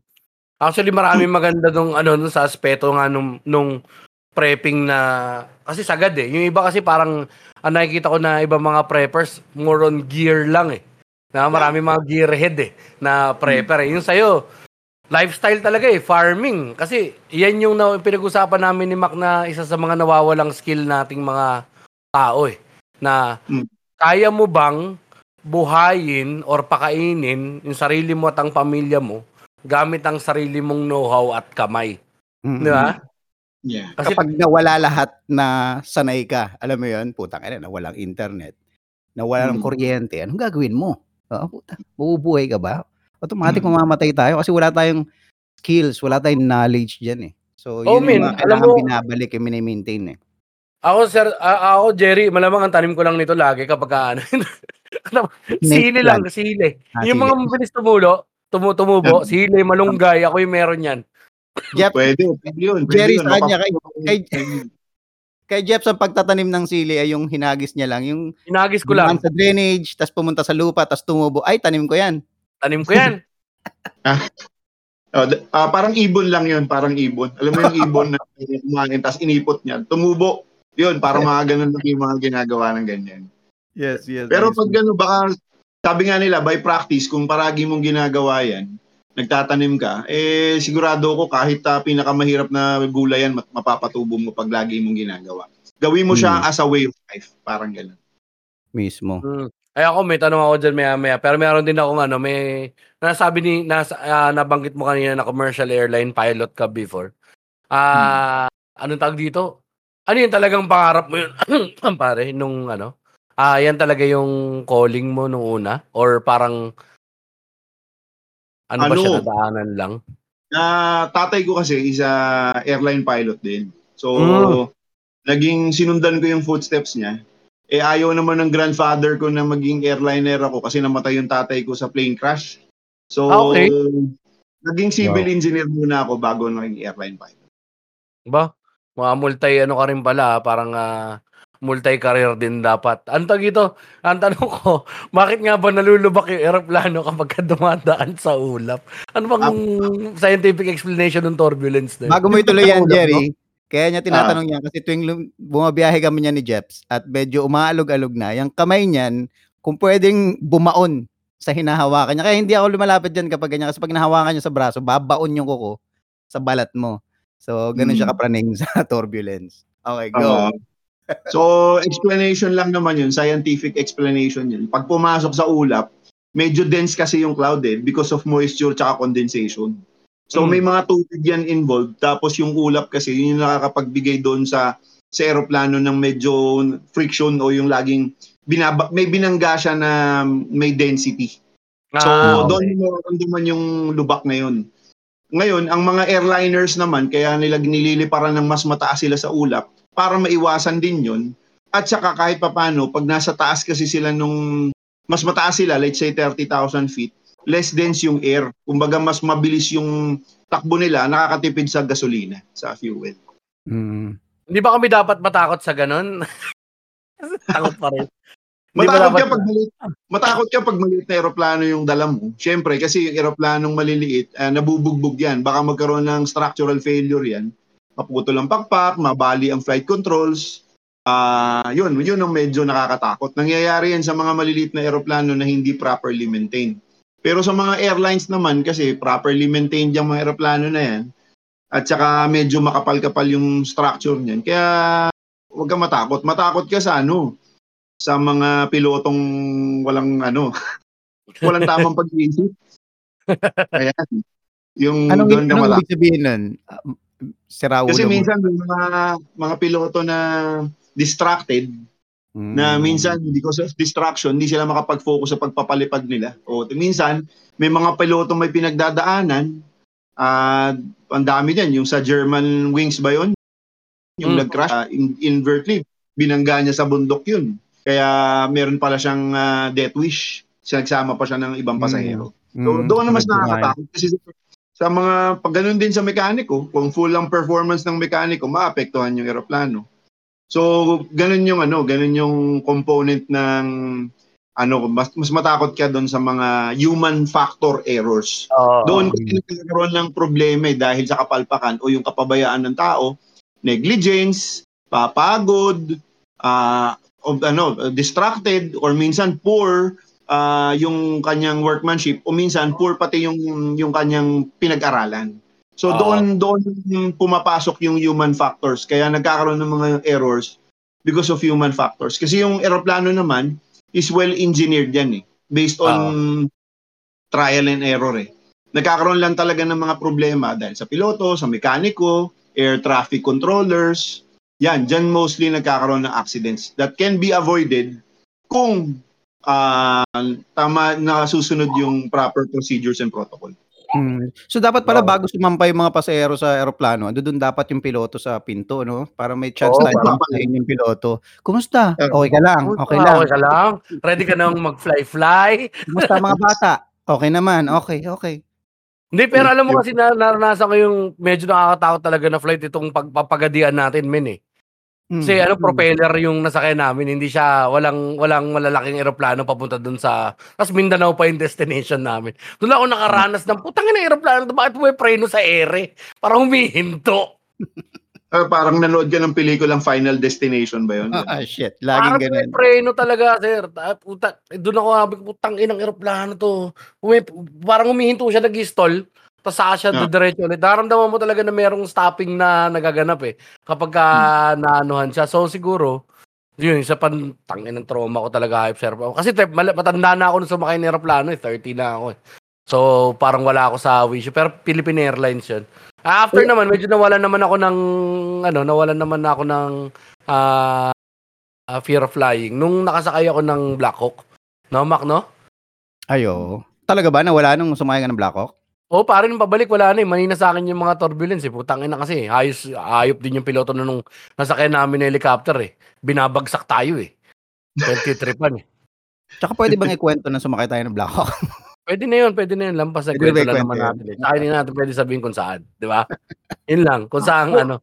[0.57, 3.81] Actually, maraming maganda nung ano nung sa aspeto nga nung nung
[4.37, 4.99] prepping na
[5.65, 6.29] kasi sagad eh.
[6.29, 7.25] Yung iba kasi parang
[7.65, 10.85] ang nakikita ko na iba mga preppers more on gear lang eh.
[11.33, 12.71] Na marami mga gearhead eh
[13.01, 13.93] na prepper eh.
[13.97, 14.45] Yung sa'yo,
[15.09, 16.77] lifestyle talaga eh, farming.
[16.77, 21.21] Kasi yan yung na, pinag-usapan namin ni Mac na isa sa mga nawawalang skill nating
[21.25, 21.65] mga
[22.13, 22.57] tao eh.
[23.01, 23.65] Na Mm.
[23.97, 24.97] kaya mo bang
[25.47, 29.23] buhayin or pakainin yung sarili mo at ang pamilya mo
[29.63, 31.99] gamit ang sarili mong know-how at kamay.
[32.43, 32.63] Mm-mm.
[32.63, 32.99] Di ba?
[33.63, 33.91] Yeah.
[33.95, 35.47] Kasi Kapag nawala lahat na
[35.83, 38.55] sanay ka, alam mo yun, putang ina, nawalang internet,
[39.11, 39.65] nawala ng Mm.
[39.65, 41.03] kuryente, anong gagawin mo?
[41.27, 42.87] Oo, puta, mabubuhay ka ba?
[43.19, 43.75] Automatic Mm.
[43.75, 45.03] mamamatay tayo kasi wala tayong
[45.59, 47.33] skills, wala tayong knowledge dyan eh.
[47.59, 50.19] So, Oh, yun min, yung mga alam kailangan mo- binabalik yung mini-maintain eh.
[50.79, 54.23] ako, sir, a- ako, Jerry, malamang ang tanim ko lang nito lagi kapag ka, ano,
[55.63, 56.77] sili lang, sili.
[56.93, 57.25] Ah, yung sili.
[57.27, 58.13] mga mabilis tumulo,
[58.49, 61.01] tumu tumubo, sili, malunggay, ako yung meron yan.
[61.73, 62.85] Jeff, Pwede, pwede yun.
[62.85, 63.25] Pwede Jerry, yun.
[63.25, 63.57] sa kanya,
[64.05, 64.69] kay- kay-
[65.51, 69.17] kay Jeff sa pagtatanim ng sili ay yung hinagis niya lang, yung Inagis ko lang,
[69.23, 72.21] sa drainage, tas pumunta sa lupa, tas tumubo, ay, tanim ko yan.
[72.61, 73.23] tanim ko yan.
[75.17, 77.33] Oh, d- ah, parang ibon lang yun, parang ibon.
[77.41, 79.81] Alam mo yung ibon na kumain, tapos inipot niya.
[79.89, 80.45] Tumubo.
[80.77, 83.23] Yun, parang mga ganun lang yung mga ginagawa ng ganyan.
[83.77, 84.27] Yes, yes.
[84.33, 85.37] Pero pag gano'n, baka,
[85.85, 88.81] sabi nga nila, by practice, kung paragi mong ginagawa yan,
[89.13, 94.81] nagtatanim ka, eh sigurado ko kahit uh, pinakamahirap na gulay yan, mapapatubo mo pag lagi
[94.81, 95.49] mong ginagawa.
[95.77, 96.49] Gawin mo siya Hmm.
[96.49, 97.37] as a way of life.
[97.45, 98.01] Parang gano'n.
[98.73, 99.21] Mismo.
[99.21, 99.53] Hmm.
[99.77, 103.55] Ay ako may tanong ako diyan maya-maya, pero meron din akong ano, may nasabi ni
[103.69, 107.13] nasa ah, nabanggit mo kanina na commercial airline pilot ka before.
[107.69, 108.49] Ah,
[108.81, 109.61] anong tawag dito?
[110.09, 111.33] Ano yun talagang pangarap mo yun?
[112.01, 112.97] pare nung ano?
[113.37, 116.73] Ah, yan talaga yung calling mo nung una or parang
[118.73, 118.97] ano, ba Ano?
[118.97, 119.93] siya nadaanan lang?
[120.57, 123.69] Ah, tatay ko kasi is a airline pilot din.
[123.93, 124.73] So, Mm.
[125.29, 127.21] naging sinundan ko yung footsteps niya.
[127.69, 131.77] Eh ayaw naman ng grandfather ko na maging airliner ako kasi namatay yung tatay ko
[131.77, 132.57] sa plane crash.
[133.13, 133.69] So, Ah, okay.
[134.65, 135.35] naging civil Wow.
[135.37, 137.51] engineer muna ako bago naging airline pilot.
[138.25, 138.55] Ba?
[138.97, 141.21] Mga multi ano ka rin pala, parang ah,
[141.67, 143.03] multi-career din dapat.
[143.11, 143.75] Ano tawag dito?
[144.07, 144.87] Ang tanong ko,
[145.19, 148.87] bakit nga ba nalulubak yung eroplano kapag ka dumadaan sa ulap?
[149.13, 149.59] Ano bang
[150.15, 152.13] scientific explanation ng turbulence na yun?
[152.15, 153.35] Bago mo ituloy yan, Ulap, Jerry,
[153.67, 158.31] kaya niya tinatanong niya kasi tuwing bumabiyahe kami niya ni Jeps at medyo umaalog-alog na,
[158.39, 159.27] yung kamay niyan,
[159.59, 162.25] kung pwedeng bumaon sa hinahawakan niya.
[162.25, 163.69] Kaya hindi ako lumalapit dyan kapag ganyan.
[163.69, 165.83] Kasi pag nahawakan niya sa braso, babaon yung kuko
[166.31, 167.03] sa balat mo.
[167.37, 168.13] So, ganun siya Mm.
[168.15, 169.67] kapraning sa turbulence.
[169.87, 170.51] Okay, go.
[171.31, 174.67] So, explanation lang naman yun, scientific explanation yun.
[174.67, 175.95] Pag pumasok sa ulap,
[176.37, 179.73] medyo dense kasi yung cloud eh because of moisture tsaka condensation.
[180.29, 180.51] So Mm.
[180.53, 184.77] may mga tubig yan involved tapos yung ulap kasi yun yung nakakapagbigay doon sa
[185.09, 186.61] sa eroplano ng medyo
[186.93, 188.13] friction o yung laging
[188.45, 191.41] binaba, may binangga siya na may density.
[191.97, 192.77] So Ah, okay.
[192.77, 193.65] doon naman yung
[193.97, 194.69] lubak na yun.
[195.33, 200.21] Ngayon, ang mga airliners naman, kaya nila nililiparan ng mas mataas sila sa ulap para
[200.21, 201.23] maiwasan din yun.
[201.73, 204.71] At saka kahit papano, pag nasa taas kasi sila nung
[205.09, 207.15] mas mataas sila, let's say 30,000 feet,
[207.49, 208.53] less dense yung air.
[208.67, 210.21] Kumbaga mas mabilis yung
[210.53, 213.17] takbo nila, nakakatipid sa gasolina, sa fuel.
[213.67, 214.19] Mm.
[214.47, 216.23] Hindi ba kami dapat matakot sa ganun?
[217.51, 218.07] Takot pa rin.
[218.77, 219.71] Matakot ka pag maliit,
[220.13, 222.37] matakot ka pag maliit na eroplano yung dala mo.
[222.37, 225.41] Siyempre, kasi yung eroplanong maliliit, ah, nabubugbog yan.
[225.41, 227.57] Baka magkaroon ng structural failure yan.
[227.97, 230.69] Maputol ang pakpak, mabali ang flight controls.
[231.09, 233.33] Ah, yun, yun ang medyo nakakatakot.
[233.33, 236.77] Nangyayari yan sa mga maliliit na eroplano na hindi properly maintained.
[237.25, 241.03] Pero sa mga airlines naman, kasi properly maintained yung mga eroplano na yan,
[241.73, 244.45] at saka medyo makapal-kapal yung structure niyan.
[244.45, 244.65] Kaya
[245.51, 246.21] huwag ka matakot.
[246.23, 247.35] Matakot ka sa ano,
[247.97, 249.21] sa mga pilotong
[249.83, 250.53] walang ano,
[251.47, 252.53] walang tamang pag-iisip.
[253.79, 254.07] Ayan.
[254.77, 256.43] Yung Anong, doon anong ibig sabihin nun?
[257.47, 258.81] Sira ulo Kasi minsan may mga
[259.35, 260.19] mga piloto na
[260.93, 261.69] distracted
[262.37, 262.53] Mm.
[262.53, 266.37] na minsan because of distraction hindi sila makapag-focus sa pagpapalipad nila.
[266.45, 267.25] O minsan
[267.57, 269.65] may mga piloto may pinagdadaanan
[270.15, 270.77] ah
[271.09, 273.33] ang dami din yung sa German Wings ba yun?
[274.21, 274.41] Yung Mm.
[274.45, 275.81] nag-crash ah, in- invertly
[276.13, 277.57] binangga niya sa bundok yun.
[277.81, 278.05] Kaya
[278.49, 280.45] meron pala siyang ah, death wish.
[280.61, 282.37] Sinagsama pa siya ng ibang pasahero.
[282.53, 284.13] So Mm, doon naman mas nakakatakot kasi
[284.77, 289.25] sa, mga pag ganun din sa mekaniko, kung full ang performance ng mekaniko, maapektuhan yung
[289.25, 289.89] eroplano.
[290.53, 293.65] So ganun yung ano, ganun yung component ng
[294.57, 298.49] ano, mas, mas matakot ka doon sa mga human factor errors.
[298.53, 298.85] Oo.
[298.89, 303.21] Doon kasi nagkakaroon ng problema eh, dahil sa kapalpakan o yung kapabayaan ng tao,
[303.65, 305.97] negligence, papagod,
[306.41, 309.99] ah o ano, distracted or minsan poor
[310.31, 313.39] ah, yung kanyang workmanship o minsan poor pati yung
[313.79, 315.39] yung kanyang pinag-aralan.
[315.77, 315.99] So Oo.
[316.01, 316.63] doon doon
[317.15, 320.57] pumapasok yung human factors kaya nagkakaroon ng mga errors
[321.05, 322.17] because of human factors.
[322.17, 323.61] Kasi yung eroplano naman
[323.93, 326.47] is well engineered yan eh based on
[327.31, 328.33] trial and error eh.
[328.75, 334.27] Nagkakaroon lang talaga ng mga problema dahil sa piloto, sa mekaniko, air traffic controllers.
[334.65, 338.01] Yan, dyan mostly nagkakaroon ng accidents that can be avoided
[338.49, 338.97] kung
[339.47, 340.05] ah,
[340.53, 343.55] tama na susunod yung proper procedures and protocol.
[343.95, 344.35] Mm.
[344.51, 345.07] So dapat pala Oo.
[345.07, 349.07] bago sumampay yung mga pasahero sa eroplano, ando doon dapat yung piloto sa pinto, no?
[349.07, 351.23] Para may chance Oo, tayo na yung piloto.
[351.47, 351.95] Kumusta?
[351.95, 352.27] Oo.
[352.27, 352.63] Okay ka lang.
[352.75, 353.17] Okay lang.
[353.17, 353.71] Okay ka lang?
[354.03, 355.71] Ready ka nang mag-fly-fly?
[355.87, 356.73] Kumusta mga bata?
[357.07, 357.71] Okay naman.
[357.71, 358.43] Okay, okay.
[359.07, 362.91] Hindi, pero alam mo kasi na, naranasan ko yung medyo nakakatakot talaga na flight itong
[362.91, 364.39] pagpapagadian natin, men eh.
[365.07, 365.23] Mm.
[365.23, 370.35] Kasi ano, propeller yung nasakay namin, hindi siya, walang, walang malalaking eroplano papunta dun sa,
[370.59, 372.35] tapos Mindanao pa yung destination namin.
[372.59, 375.95] Doon ako nakaranas ng, putang ina eroplano, bakit may preno sa ere?
[376.19, 377.39] Parang humihinto.
[378.35, 381.15] Ah, parang nanood ka ng pelikulang Final Destination ba yun?
[381.15, 381.79] Ah, shit.
[381.79, 382.51] Laging Parang may ganun.
[382.51, 383.71] preno talaga, sir.
[383.79, 386.75] Ah, Puta, eh, doon ako sabi putang inang eroplano to.
[387.07, 387.23] Umi,
[387.63, 389.07] parang humihinto siya, nag-stall.
[389.47, 390.03] Tapos saka siya Ah.
[390.03, 390.59] didiretso ulit.
[390.59, 393.39] Nararamdaman mo talaga na merong stopping na nagaganap eh.
[393.63, 394.07] Kapag ka
[394.59, 395.31] naanuhan siya.
[395.31, 396.03] So siguro,
[396.59, 398.83] yun, isa pan tangin ng trauma ko talaga hype.
[399.15, 401.39] Kasi mali, matanda na ako nung sumakay ng aeroplano eh.
[401.39, 402.19] 30 na ako eh.
[402.67, 402.79] So
[403.15, 404.35] parang wala ako sa Wish.
[404.35, 405.63] Pero Philippine Airlines yun.
[406.03, 407.77] Ah, After naman, medyo nawalan naman ako ng,
[408.43, 409.71] ano, nawalan naman ako ng
[410.27, 410.91] ah,
[411.71, 412.59] ah, fear of flying.
[412.59, 414.27] Nung nakasakay ako ng Black Hawk.
[414.75, 415.23] No, Mac, no?
[416.11, 416.67] Ayo.
[416.87, 418.55] Talaga ba nawala nung sumakay ka ng Blackhawk?
[418.87, 420.07] Oo, oh, pare nung pabalik wala na eh.
[420.07, 421.51] Manina sa akin yung mga turbulence eh.
[421.51, 422.31] Putang ina kasi.
[422.31, 423.99] Ayos, ayop din yung piloto na nung
[424.39, 425.75] nasakyan namin ng helicopter eh.
[426.07, 427.19] Binabagsak tayo eh.
[427.75, 428.65] 20 tripan eh.
[429.43, 431.35] Tsaka pwede bang ikwento na sumakay tayo ng Blackhawk?
[431.87, 432.77] Pwede na yun, pwede na yun.
[432.83, 434.17] Lampas na Pwede kwento lang naman natin eh.
[434.19, 435.63] Saka hindi natin pwede sabihin kung saan.
[435.79, 436.03] Di ba?
[436.71, 437.01] Yun lang.
[437.07, 437.63] Kung saan Oh.
[437.63, 437.77] ano.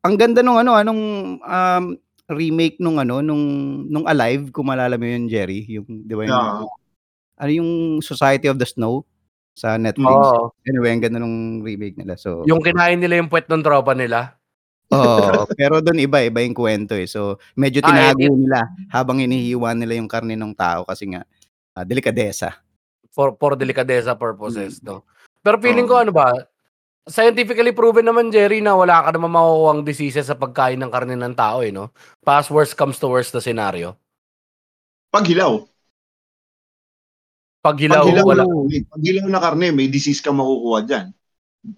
[0.00, 1.02] Ang ganda nung ano, anong
[1.44, 1.84] um,
[2.32, 3.44] remake nung ano, nung
[3.84, 6.72] nung Alive, kung malala mo yun, Jerry, yung, di ba yung, Yeah.
[7.36, 7.70] ano yung
[8.00, 9.04] Society of the Snow
[9.60, 10.08] sa Netflix.
[10.08, 10.56] Oo.
[10.64, 12.16] Anyway, ang ganda nung remake nila.
[12.16, 14.40] So, Yung kinain nila yung puwet ng tropa nila.
[14.90, 17.04] Oo, pero doon iba, iba yung kwento eh.
[17.04, 18.40] So, medyo Ah, tinago edit.
[18.40, 21.28] nila habang inihiwa nila yung karne ng tao kasi nga
[21.76, 22.56] ah, delikadesa.
[23.12, 24.80] For, for delicadeza purposes.
[24.80, 25.04] No?
[25.44, 25.92] Pero feeling Oo.
[25.92, 26.32] ko ano ba,
[27.04, 31.14] scientifically proven naman, Jerry, na wala ka naman makukuha ang diseases sa pagkain ng karne
[31.20, 31.70] ng tao eh.
[31.70, 31.92] No?
[32.24, 33.94] Past worst comes to worst na scenario.
[35.12, 35.28] Pag
[37.60, 37.64] hilaw.
[37.64, 38.44] Pag hilaw, Pag hilaw, wala.
[38.88, 41.06] pag hilaw na karne, may disease ka makukuha dyan.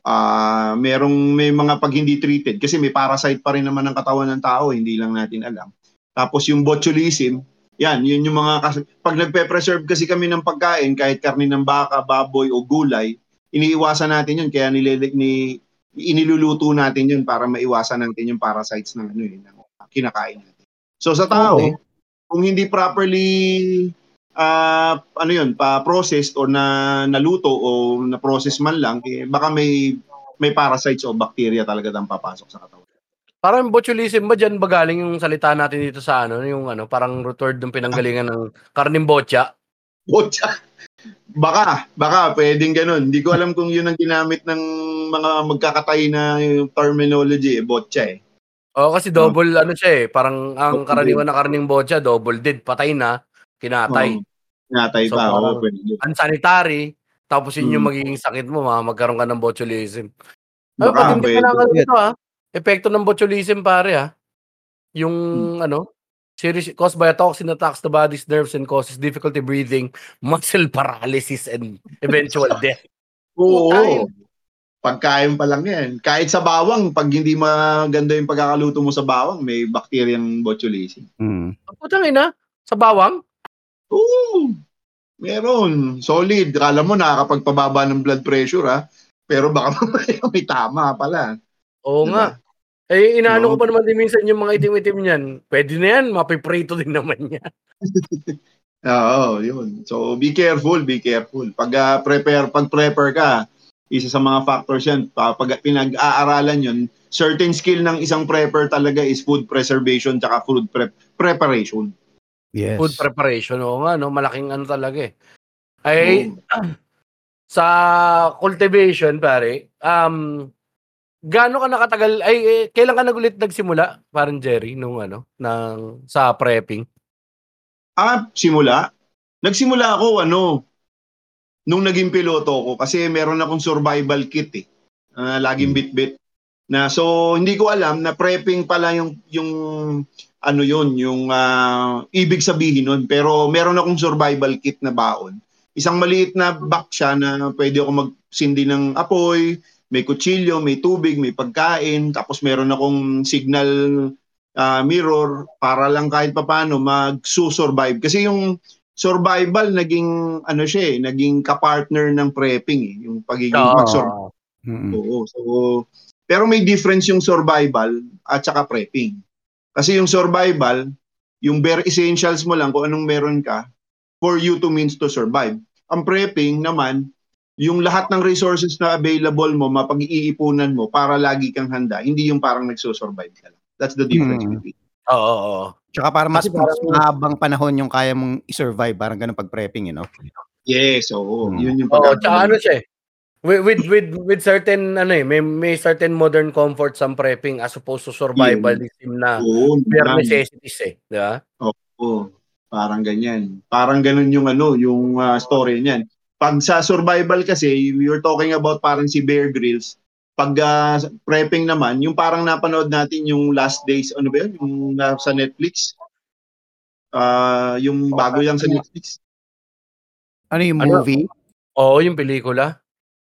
[0.06, 4.30] Ah, merong may mga pag hindi treated kasi may parasite pa rin naman ng katawan
[4.30, 5.74] ng tao, hindi lang natin alam.
[6.14, 7.42] Tapos yung botulism,
[7.82, 11.98] yan, yun yung mga kas- pag nagpe-preserve kasi kami ng pagkain kahit karne ng baka,
[12.06, 13.18] baboy o gulay,
[13.50, 15.58] iniiwasan natin yun kaya nilele, ni
[15.98, 19.56] iniluluto natin yun para maiwasan natin yung parasites ng ano yun, ng
[19.90, 20.64] kinakain natin.
[21.02, 21.74] So sa tao, Oo.
[22.30, 23.26] kung hindi properly
[24.36, 29.96] ah ano yun, pa-processed or na naluto o na-process man lang, eh, baka may
[30.42, 32.82] may parasites o bacteria talaga dang papasok sa katawan.
[33.42, 37.26] Parang botulism ba dyan ba galing yung salita natin dito sa ano, yung ano, parang
[37.26, 39.50] root word ng pinanggalingan ng karning botya?
[40.06, 40.46] Botya.
[41.32, 43.10] Baka, baka pwedeng ganun.
[43.10, 44.62] Hindi ko alam kung yun ang ginamit ng
[45.10, 46.38] mga magkakatay na
[46.70, 48.18] terminology, eh, botya eh.
[48.78, 52.94] Oo, kasi double ano siya eh, parang ang karaniwan na karning botya, double dead, patay
[52.94, 53.20] na,
[53.62, 54.18] kinatay.
[54.18, 54.26] Oo.
[54.68, 55.78] Natay So, pa, parang- oo, pwede.
[56.00, 56.82] unsanitary,
[57.24, 57.88] tapos yun yung Mm.
[57.88, 60.10] magiging sakit mo, ma magkaroon ka ng botulism.
[60.74, 61.36] Ay, Baka, pag hindi pwede.
[61.36, 62.12] ka lang ano ito ah.
[62.50, 64.08] Epekto ng botulism pare ah.
[64.92, 65.14] Yung
[65.56, 65.62] Hmm.
[65.62, 65.92] ano,
[66.34, 69.88] serious caused by a toxin attacks the body's nerves and causes difficulty breathing,
[70.20, 72.82] muscle paralysis, and eventual death.
[73.34, 73.70] Oo.
[73.70, 74.04] Putay.
[74.80, 75.88] Pagkain pa lang yan.
[75.96, 81.06] Kahit sa bawang, pag hindi maganda yung pagkakaluto mo sa bawang, may bacteriang botulism.
[81.16, 81.54] Mm.
[81.78, 83.22] Putang ina, sa bawang?
[83.92, 84.56] Oo.
[85.22, 86.00] Meron.
[86.02, 86.50] Solid.
[86.56, 88.78] Kala mo nakakapagpababa ng blood pressure ha.
[89.28, 89.84] Pero baka
[90.32, 91.36] may tama pala.
[91.86, 92.12] Oo Diba?
[92.12, 92.26] nga.
[92.92, 93.50] Eh, inaano Oo.
[93.54, 95.22] ko pa naman din minsan yung mga itim-itim niyan.
[95.48, 97.52] Pwede na yan, mapiprito din naman yan.
[98.82, 99.86] Oo, yun.
[99.86, 101.46] So be careful, be careful.
[101.54, 103.30] Pag ah, prepare, pag prepare ka,
[103.92, 106.78] isa sa mga factors yan, pa- pag pinag-aaralan yun,
[107.12, 111.92] certain skill ng isang prepper talaga is food preservation tsaka food prep preparation.
[112.52, 112.76] Yes.
[112.76, 114.12] Food preparation, oo nga, no?
[114.12, 115.12] Malaking ano talaga eh.
[115.82, 116.28] Ay,
[117.56, 117.66] sa
[118.36, 120.46] cultivation, pare, um,
[121.24, 126.32] gaano ka nakatagal, ay, eh, kailan ka nagulit nagsimula, parang Jerry, nung ano, ng, sa
[126.36, 126.84] prepping?
[127.96, 128.92] Ah, simula?
[129.40, 130.68] Nagsimula ako, ano,
[131.66, 134.66] nung naging piloto ko kasi meron akong survival kit eh.
[135.14, 136.18] Ah, laging bit-bit.
[136.72, 139.50] Na so hindi ko alam na prepping pala yung yung
[140.42, 143.02] ano yun, yung ah, ibig sabihin nun.
[143.06, 145.38] Pero meron akong survival kit na baon.
[145.72, 149.56] Isang maliit na box siya na pwede ako magsindi ng apoy,
[149.88, 153.70] may kutsilyo, may tubig, may pagkain, tapos meron akong signal
[154.58, 158.02] ah, mirror para lang kahit papaano magsusurvive.
[158.02, 158.58] Kasi yung
[158.92, 164.34] survival naging ano siya eh, naging kapartner ng prepping eh, yung pagiging mag-survive.
[164.62, 164.92] Mm-mm.
[164.94, 165.26] Oo.
[165.26, 165.40] So,
[166.28, 169.18] pero may difference yung survival at saka prepping.
[169.72, 170.92] Kasi yung survival,
[171.40, 173.66] yung bare essentials mo lang kung anong meron ka
[174.20, 175.56] for you to means to survive.
[175.90, 177.10] Ang prepping naman,
[177.56, 182.00] yung lahat ng resources na available mo, mapag-iipunan mo para lagi kang handa.
[182.00, 183.60] Hindi yung parang nagsusurvive ka lang.
[183.76, 184.56] That's the difference Hmm.
[184.60, 184.76] between.
[185.10, 185.66] Oo, oo, oo.
[185.92, 189.96] Tsaka para mas, mas mahabang panahon yung kaya mong i-survive, parang ganun pag prepping, you
[189.96, 190.06] know?
[190.64, 191.52] Yes, oo.
[191.52, 191.60] Hmm.
[191.60, 192.22] Yun yung Oo, pagkakaiba.
[192.22, 192.82] tsaka ano siya eh,
[193.42, 197.74] with, with, with, with certain, ano eh, may, may certain modern comforts ang prepping as
[197.74, 200.22] opposed to survivalism na Oo, bare naman.
[200.22, 201.42] necessities eh, di ba?
[201.62, 202.30] Oo,
[202.70, 203.60] parang ganyan.
[203.66, 206.06] Parang ganun yung ano, yung ah, story niyan.
[206.38, 209.98] Pag sa survival kasi, we were talking about parang si Bear Grylls.
[210.34, 214.50] Pag ah, prepping naman, yung parang napanood natin yung Last Days, ano ba yun?
[214.58, 215.94] Yung na- sa Netflix.
[217.12, 219.18] Ah, yung bago yan sa Netflix.
[220.50, 221.00] Ano yung Ano?
[221.00, 221.24] movie?
[221.78, 222.81] Oo, yung pelikula.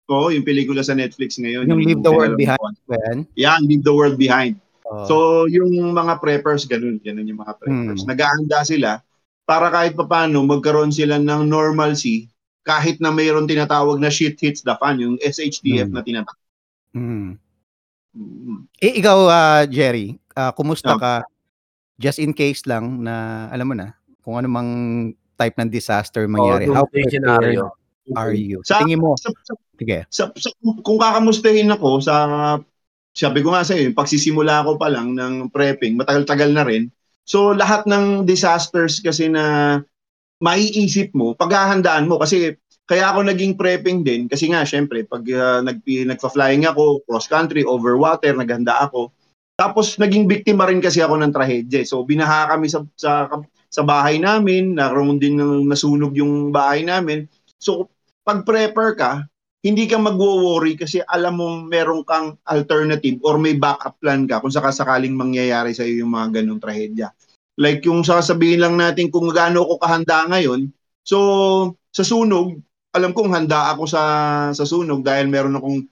[0.05, 1.65] Oo, yung pelikula sa Netflix ngayon.
[1.65, 2.75] Yung Leave the World Behind.
[2.85, 3.25] Ba yan?
[3.35, 4.53] Yan, Leave the World Behind.
[4.85, 5.05] Oo.
[5.05, 5.15] So,
[5.49, 8.05] yung mga preppers, ganun, ganun yung mga preppers.
[8.05, 8.09] Hmm.
[8.09, 9.01] Nag-aanda sila
[9.43, 12.29] para kahit papano magkaroon sila ng normalcy
[12.61, 15.93] kahit na mayroon tinatawag na shit hits the fan, yung SHTF Hmm.
[15.93, 16.41] na tinatawag.
[16.93, 17.37] Mm.
[18.15, 18.59] Mm.
[18.79, 20.97] Eh, ikaw, ah, Jerry, ah, kumusta Ah.
[20.97, 21.13] ka?
[21.95, 24.69] Just in case lang na, alam mo na, kung ano mang
[25.35, 26.65] type ng disaster mangyari.
[26.65, 27.69] Oo, How prepared scenario.
[28.15, 28.63] are you?
[28.63, 30.07] Sa- Tingin mo, Sa, sa, sige.
[30.09, 32.15] sa, sa- kung kakamustahin ako sa
[33.15, 36.91] sabi ko nga sa iyo, pagsisimula ko pa lang ng prepping, matagal-tagal na rin.
[37.23, 39.79] So lahat ng disasters kasi na
[40.43, 42.19] maiisip mo, paghahandaan mo.
[42.19, 44.27] Kasi kaya ako naging prepping din.
[44.27, 49.09] Kasi nga syempre pag uh, nag nagfa-flying ako cross country over water naghanda ako.
[49.55, 51.87] Tapos naging biktima rin kasi ako ng trahedya.
[51.87, 53.31] So binaha kami sa sa,
[53.71, 54.75] sa bahay namin.
[54.75, 57.25] Naroon din nasunog yung bahay namin.
[57.57, 57.87] So
[58.27, 59.23] pag prepper ka
[59.65, 64.53] hindi ka magwo-worry kasi alam mong meron kang alternative or may backup plan ka kung
[64.53, 67.09] sakasakaling mangyayari sa iyo yung mga ganong trahedya.
[67.57, 70.69] Like yung sasabihin lang natin kung gaano ako kahanda ngayon.
[71.01, 71.17] So,
[71.89, 72.61] sa sunog,
[72.93, 74.01] alam kong handa ako sa
[74.53, 75.89] sa sunog dahil meron akong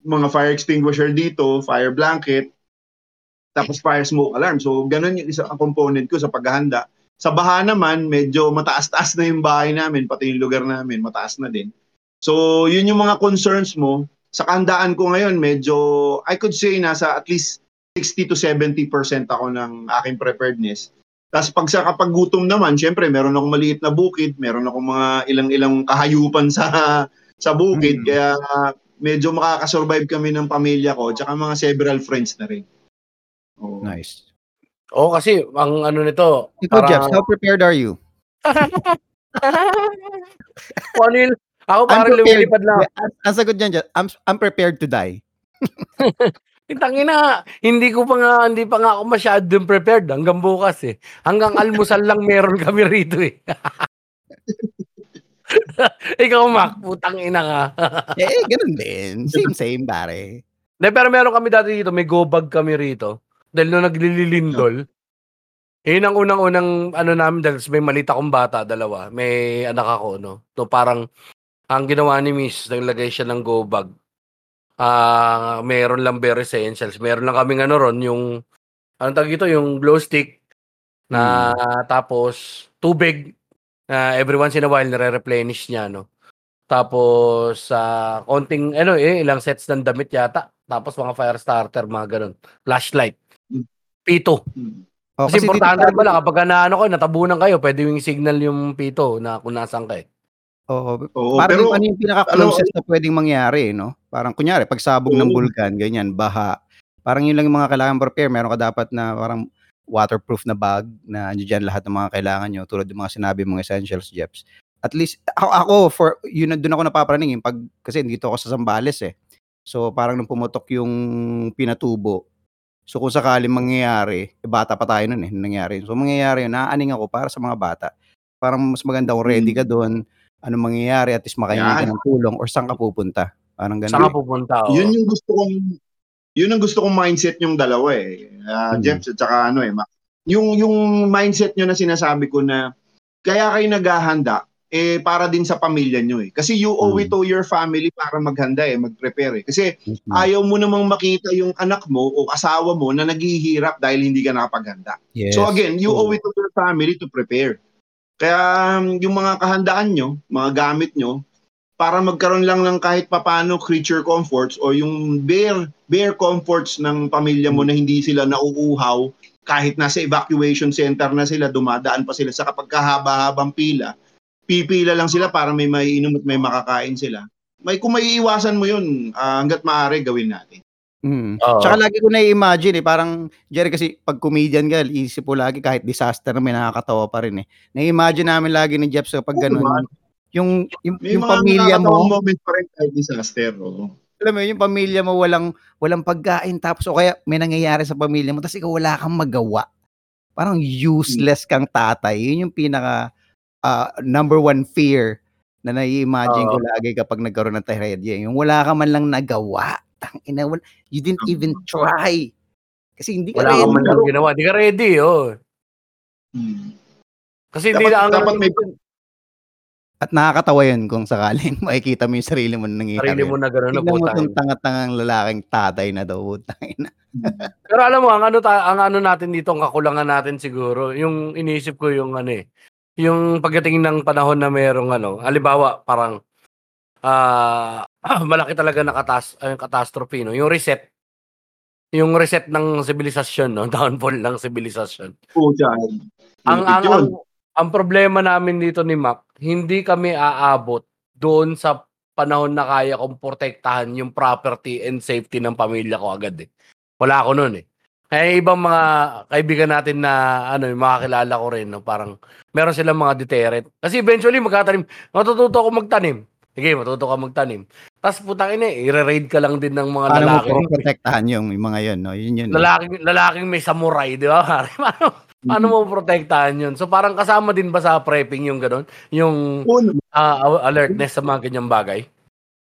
[0.00, 2.56] mga fire extinguisher dito, fire blanket,
[3.52, 4.56] tapos fire smoke alarm.
[4.64, 6.88] So, ganun yung isa ang component ko sa paghahanda.
[7.20, 11.52] Sa baha naman, medyo mataas-taas na yung bahay namin, pati yung lugar namin, mataas na
[11.52, 11.68] din.
[12.24, 14.08] So, yun yung mga concerns mo.
[14.32, 15.76] Sa kahandaan ko ngayon, medyo,
[16.24, 17.60] I could say, nasa at least
[18.00, 18.88] 60 to 70%
[19.28, 20.88] ako ng aking preparedness.
[21.28, 25.08] Tapos pag sa kapag gutom naman, syempre, meron akong maliit na bukid, meron akong mga
[25.28, 26.64] ilang-ilang kahayupan sa
[27.44, 28.06] sa bukid, Mm.
[28.08, 28.28] kaya
[29.04, 32.64] medyo makakasurvive kami ng pamilya ko, tsaka mga several friends na rin.
[33.60, 33.84] Oo.
[33.84, 34.30] Nice.
[34.94, 37.98] Oo, kasi ang ano nito, Ikaw, parang- Jeff, how prepared are you?
[40.94, 42.78] Kung ano yung- ako parang lumilipad lang.
[43.24, 45.20] Ang, sagot dyan, Jeff, I'm, I'm prepared to die.
[46.80, 50.96] Tangina, hindi ko pa nga, hindi pa nga ako masyadong prepared hanggang bukas eh.
[51.20, 53.44] Hanggang almusal lang meron kami rito eh.
[56.24, 57.62] Ikaw, Mac, putang ina ka.
[58.22, 59.14] eh, ganun din.
[59.28, 60.40] Same, same, pare.
[60.80, 63.28] De, pero meron kami dati dito, may go bag kami rito.
[63.52, 64.88] Dahil nung naglililindol,
[65.84, 69.12] yun ang unang-unang ano namin, dahil may malita akong bata, dalawa.
[69.12, 70.32] May anak ako, no?
[70.56, 71.12] So parang,
[71.68, 73.88] ang ginawa ni Miss, naglagay siya ng go bag.
[74.74, 76.98] Ah, meron lang bare essentials.
[76.98, 78.22] Meron lang kaming ano ron, yung,
[78.98, 80.42] anong tawag ito, yung glow stick,
[81.08, 81.52] na
[81.86, 83.36] tapos tubig,
[83.84, 86.08] na every once in a while, nare-replenish niya, no?
[86.64, 87.80] Tapos, sa
[88.24, 90.48] konting, ano eh, ilang sets ng damit yata.
[90.64, 92.34] Tapos mga fire starter, mga ganun.
[92.64, 93.20] Flashlight.
[94.00, 94.48] Pito.
[94.56, 94.88] Hmm.
[95.14, 98.34] Oh, Kasi, dito importante tayo- pala, kapag na, ano ko, natabunan kayo, pwede yung signal
[98.40, 100.08] yung pito na kung nasan ka eh.
[100.72, 103.92] Oo, Oo, parang pero ano yung pinaka-closest na pwedeng mangyari, no?
[104.08, 105.36] Parang kunyari, pagsabog ng Oo.
[105.36, 106.56] bulkan, ganyan, baha.
[107.04, 108.32] Parang yun lang yung mga kailangan prepare.
[108.32, 109.44] Meron ka dapat na parang
[109.84, 113.44] waterproof na bag na andyan dyan lahat ng mga kailangan nyo tulad ng mga sinabi
[113.44, 114.48] mong essentials, Jeps.
[114.80, 118.40] At least, ako, ako for, yun, na- dun ako napaparaning, yung pag, kasi dito ako
[118.40, 119.20] sa Zambales eh.
[119.60, 120.92] So, parang nung pumutok yung
[121.52, 122.24] pinatubo,
[122.88, 125.84] so kung sakaling mangyayari, eh, bata pa tayo nun eh, nung nangyari.
[125.84, 127.88] So, mangyayari yun, naaaning ako para sa mga bata.
[128.40, 130.04] Parang mas maganda kung ready ka doon,
[130.44, 133.32] ano mangyayari, at least makahingi ka ng tulong or saan ka pupunta.
[133.56, 133.92] Parang ganun.
[133.96, 134.54] Saan ka pupunta?
[134.68, 134.76] oh?
[134.76, 135.54] yun yung gusto kong
[136.34, 138.28] yun ang gusto kong mindset yung dalawa eh.
[138.44, 138.82] Uh, Hmm.
[138.84, 139.72] Jeff at saka ano eh.
[140.28, 142.74] Yung yung mindset nyo na sinasabi ko na
[143.24, 146.34] kaya kayo naghahanda eh para din sa pamilya nyo eh.
[146.34, 149.44] Kasi you owe it to your family para maghanda eh, mag-prepare eh.
[149.46, 150.10] Kasi Mismo.
[150.10, 154.34] ayaw mo namang makita yung anak mo o asawa mo na naghihirap dahil hindi ka
[154.34, 154.98] nakapaghanda.
[155.14, 155.38] Yes.
[155.38, 156.10] So again, you Oo.
[156.10, 157.62] owe it to your family to prepare.
[158.18, 158.38] Kaya
[158.78, 161.22] um, yung mga kahandaan nyo, mga gamit nyo,
[161.74, 167.50] para magkaroon lang ng kahit papano creature comforts o yung bare, bare comforts ng pamilya
[167.50, 169.10] mo na hindi sila nauuhaw
[169.44, 173.92] kahit nasa evacuation center na sila, dumadaan pa sila sa kapag kahaba-habang pila,
[174.48, 177.28] pipila lang sila para may maiinom at may makakain sila.
[177.60, 180.63] May kung maiiwasan mo yun, ah, hanggat maaari gawin natin.
[181.04, 181.36] Mm.
[181.36, 181.60] Oo.
[181.60, 185.84] Tsaka lagi ko na-imagine eh, parang, Jerry kasi pag comedian ka, isip ko lagi kahit
[185.84, 187.46] disaster na may nakakatawa pa rin eh.
[187.76, 189.84] Na-imagine namin lagi ni Jeff sa pag Oo ganun, naman.
[190.32, 190.50] yung,
[190.80, 193.52] yung, May yung mga pamilya nakakatawang mo, moment pa rin kahit disaster.
[193.60, 193.84] oo.
[194.24, 197.92] alam mo, yun, yung pamilya mo walang, walang pagkain tapos o kaya may nangyayari sa
[197.92, 199.68] pamilya mo tapos ikaw wala kang magawa.
[200.32, 202.16] Parang useless kang tatay.
[202.16, 203.12] Yun yung pinaka
[203.60, 205.20] ah, number one fear
[205.60, 206.64] na nai-imagine ko Oo.
[206.72, 209.76] lagi kapag nagkaroon ng trahedya, yung wala ka man lang nagawa.
[210.04, 212.28] Tangina, wala you didn't even try.
[212.94, 213.88] Kasi hindi ka Wala ka man ready.
[213.88, 214.28] lang ginawa.
[214.30, 215.34] Di ka ready, oh.
[216.30, 216.74] Hmm.
[217.48, 218.82] Kasi hindi Dapat- na ang dapat may-
[219.96, 223.08] At nakakatawa yun kung sakaling makikita mo yung sarili mo na nangyayari.
[223.08, 224.36] sarili mo na gano'n na Tingnan mo putang itong ina.
[224.36, 226.20] tanga-tangang lalaking tatay na daw.
[226.40, 226.90] Tangina.
[227.62, 231.32] Pero alam mo, ang ano, ta- ang ano natin dito, ang kakulangan natin siguro, yung
[231.32, 232.44] inisip ko yung ano eh,
[232.94, 236.18] yung pagdating ng panahon na merong ano, halimbawa parang
[238.04, 240.36] ah malaki talaga na katas ay, catastrophe, no?
[240.36, 240.92] Yung reset.
[241.94, 243.64] Yung reset ng sibilisasyon, no?
[243.72, 245.10] Downfall ng sibilisasyon.
[245.34, 246.04] Oo, dyan.
[246.44, 247.06] Ang, ang, ang,
[247.56, 250.84] ang problema namin dito ni Mac, hindi kami aabot
[251.16, 256.36] doon sa panahon na kaya kong protektahan yung property and safety ng pamilya ko agad
[256.38, 256.48] eh.
[257.00, 257.64] Wala ako noon eh.
[258.04, 258.82] Kaya ibang mga
[259.26, 260.12] kaibigan natin na
[260.54, 262.14] ano, yung mga kilala ko rin, no, parang
[262.54, 263.66] meron silang mga deterrent.
[263.82, 266.22] Kasi eventually magtatanim, matututo ako magtanim.
[266.54, 267.66] Sige, matuto ka magtanim.
[268.04, 270.76] Tapos putang ina, eh, i-raid ka lang din ng mga Paano mo lalaki.
[270.76, 272.12] protektahan yung, yung mga yun, no?
[272.12, 272.48] Yun yun.
[272.52, 272.54] eh.
[272.60, 274.44] Lalaking, lalaking may samurai, di ba?
[274.76, 276.74] paano, paano mo protektahan yun?
[276.76, 278.84] So parang kasama din ba sa prepping yung gano'n?
[279.08, 279.64] Yung
[280.12, 282.04] ah, alertness sa mga ganyang bagay?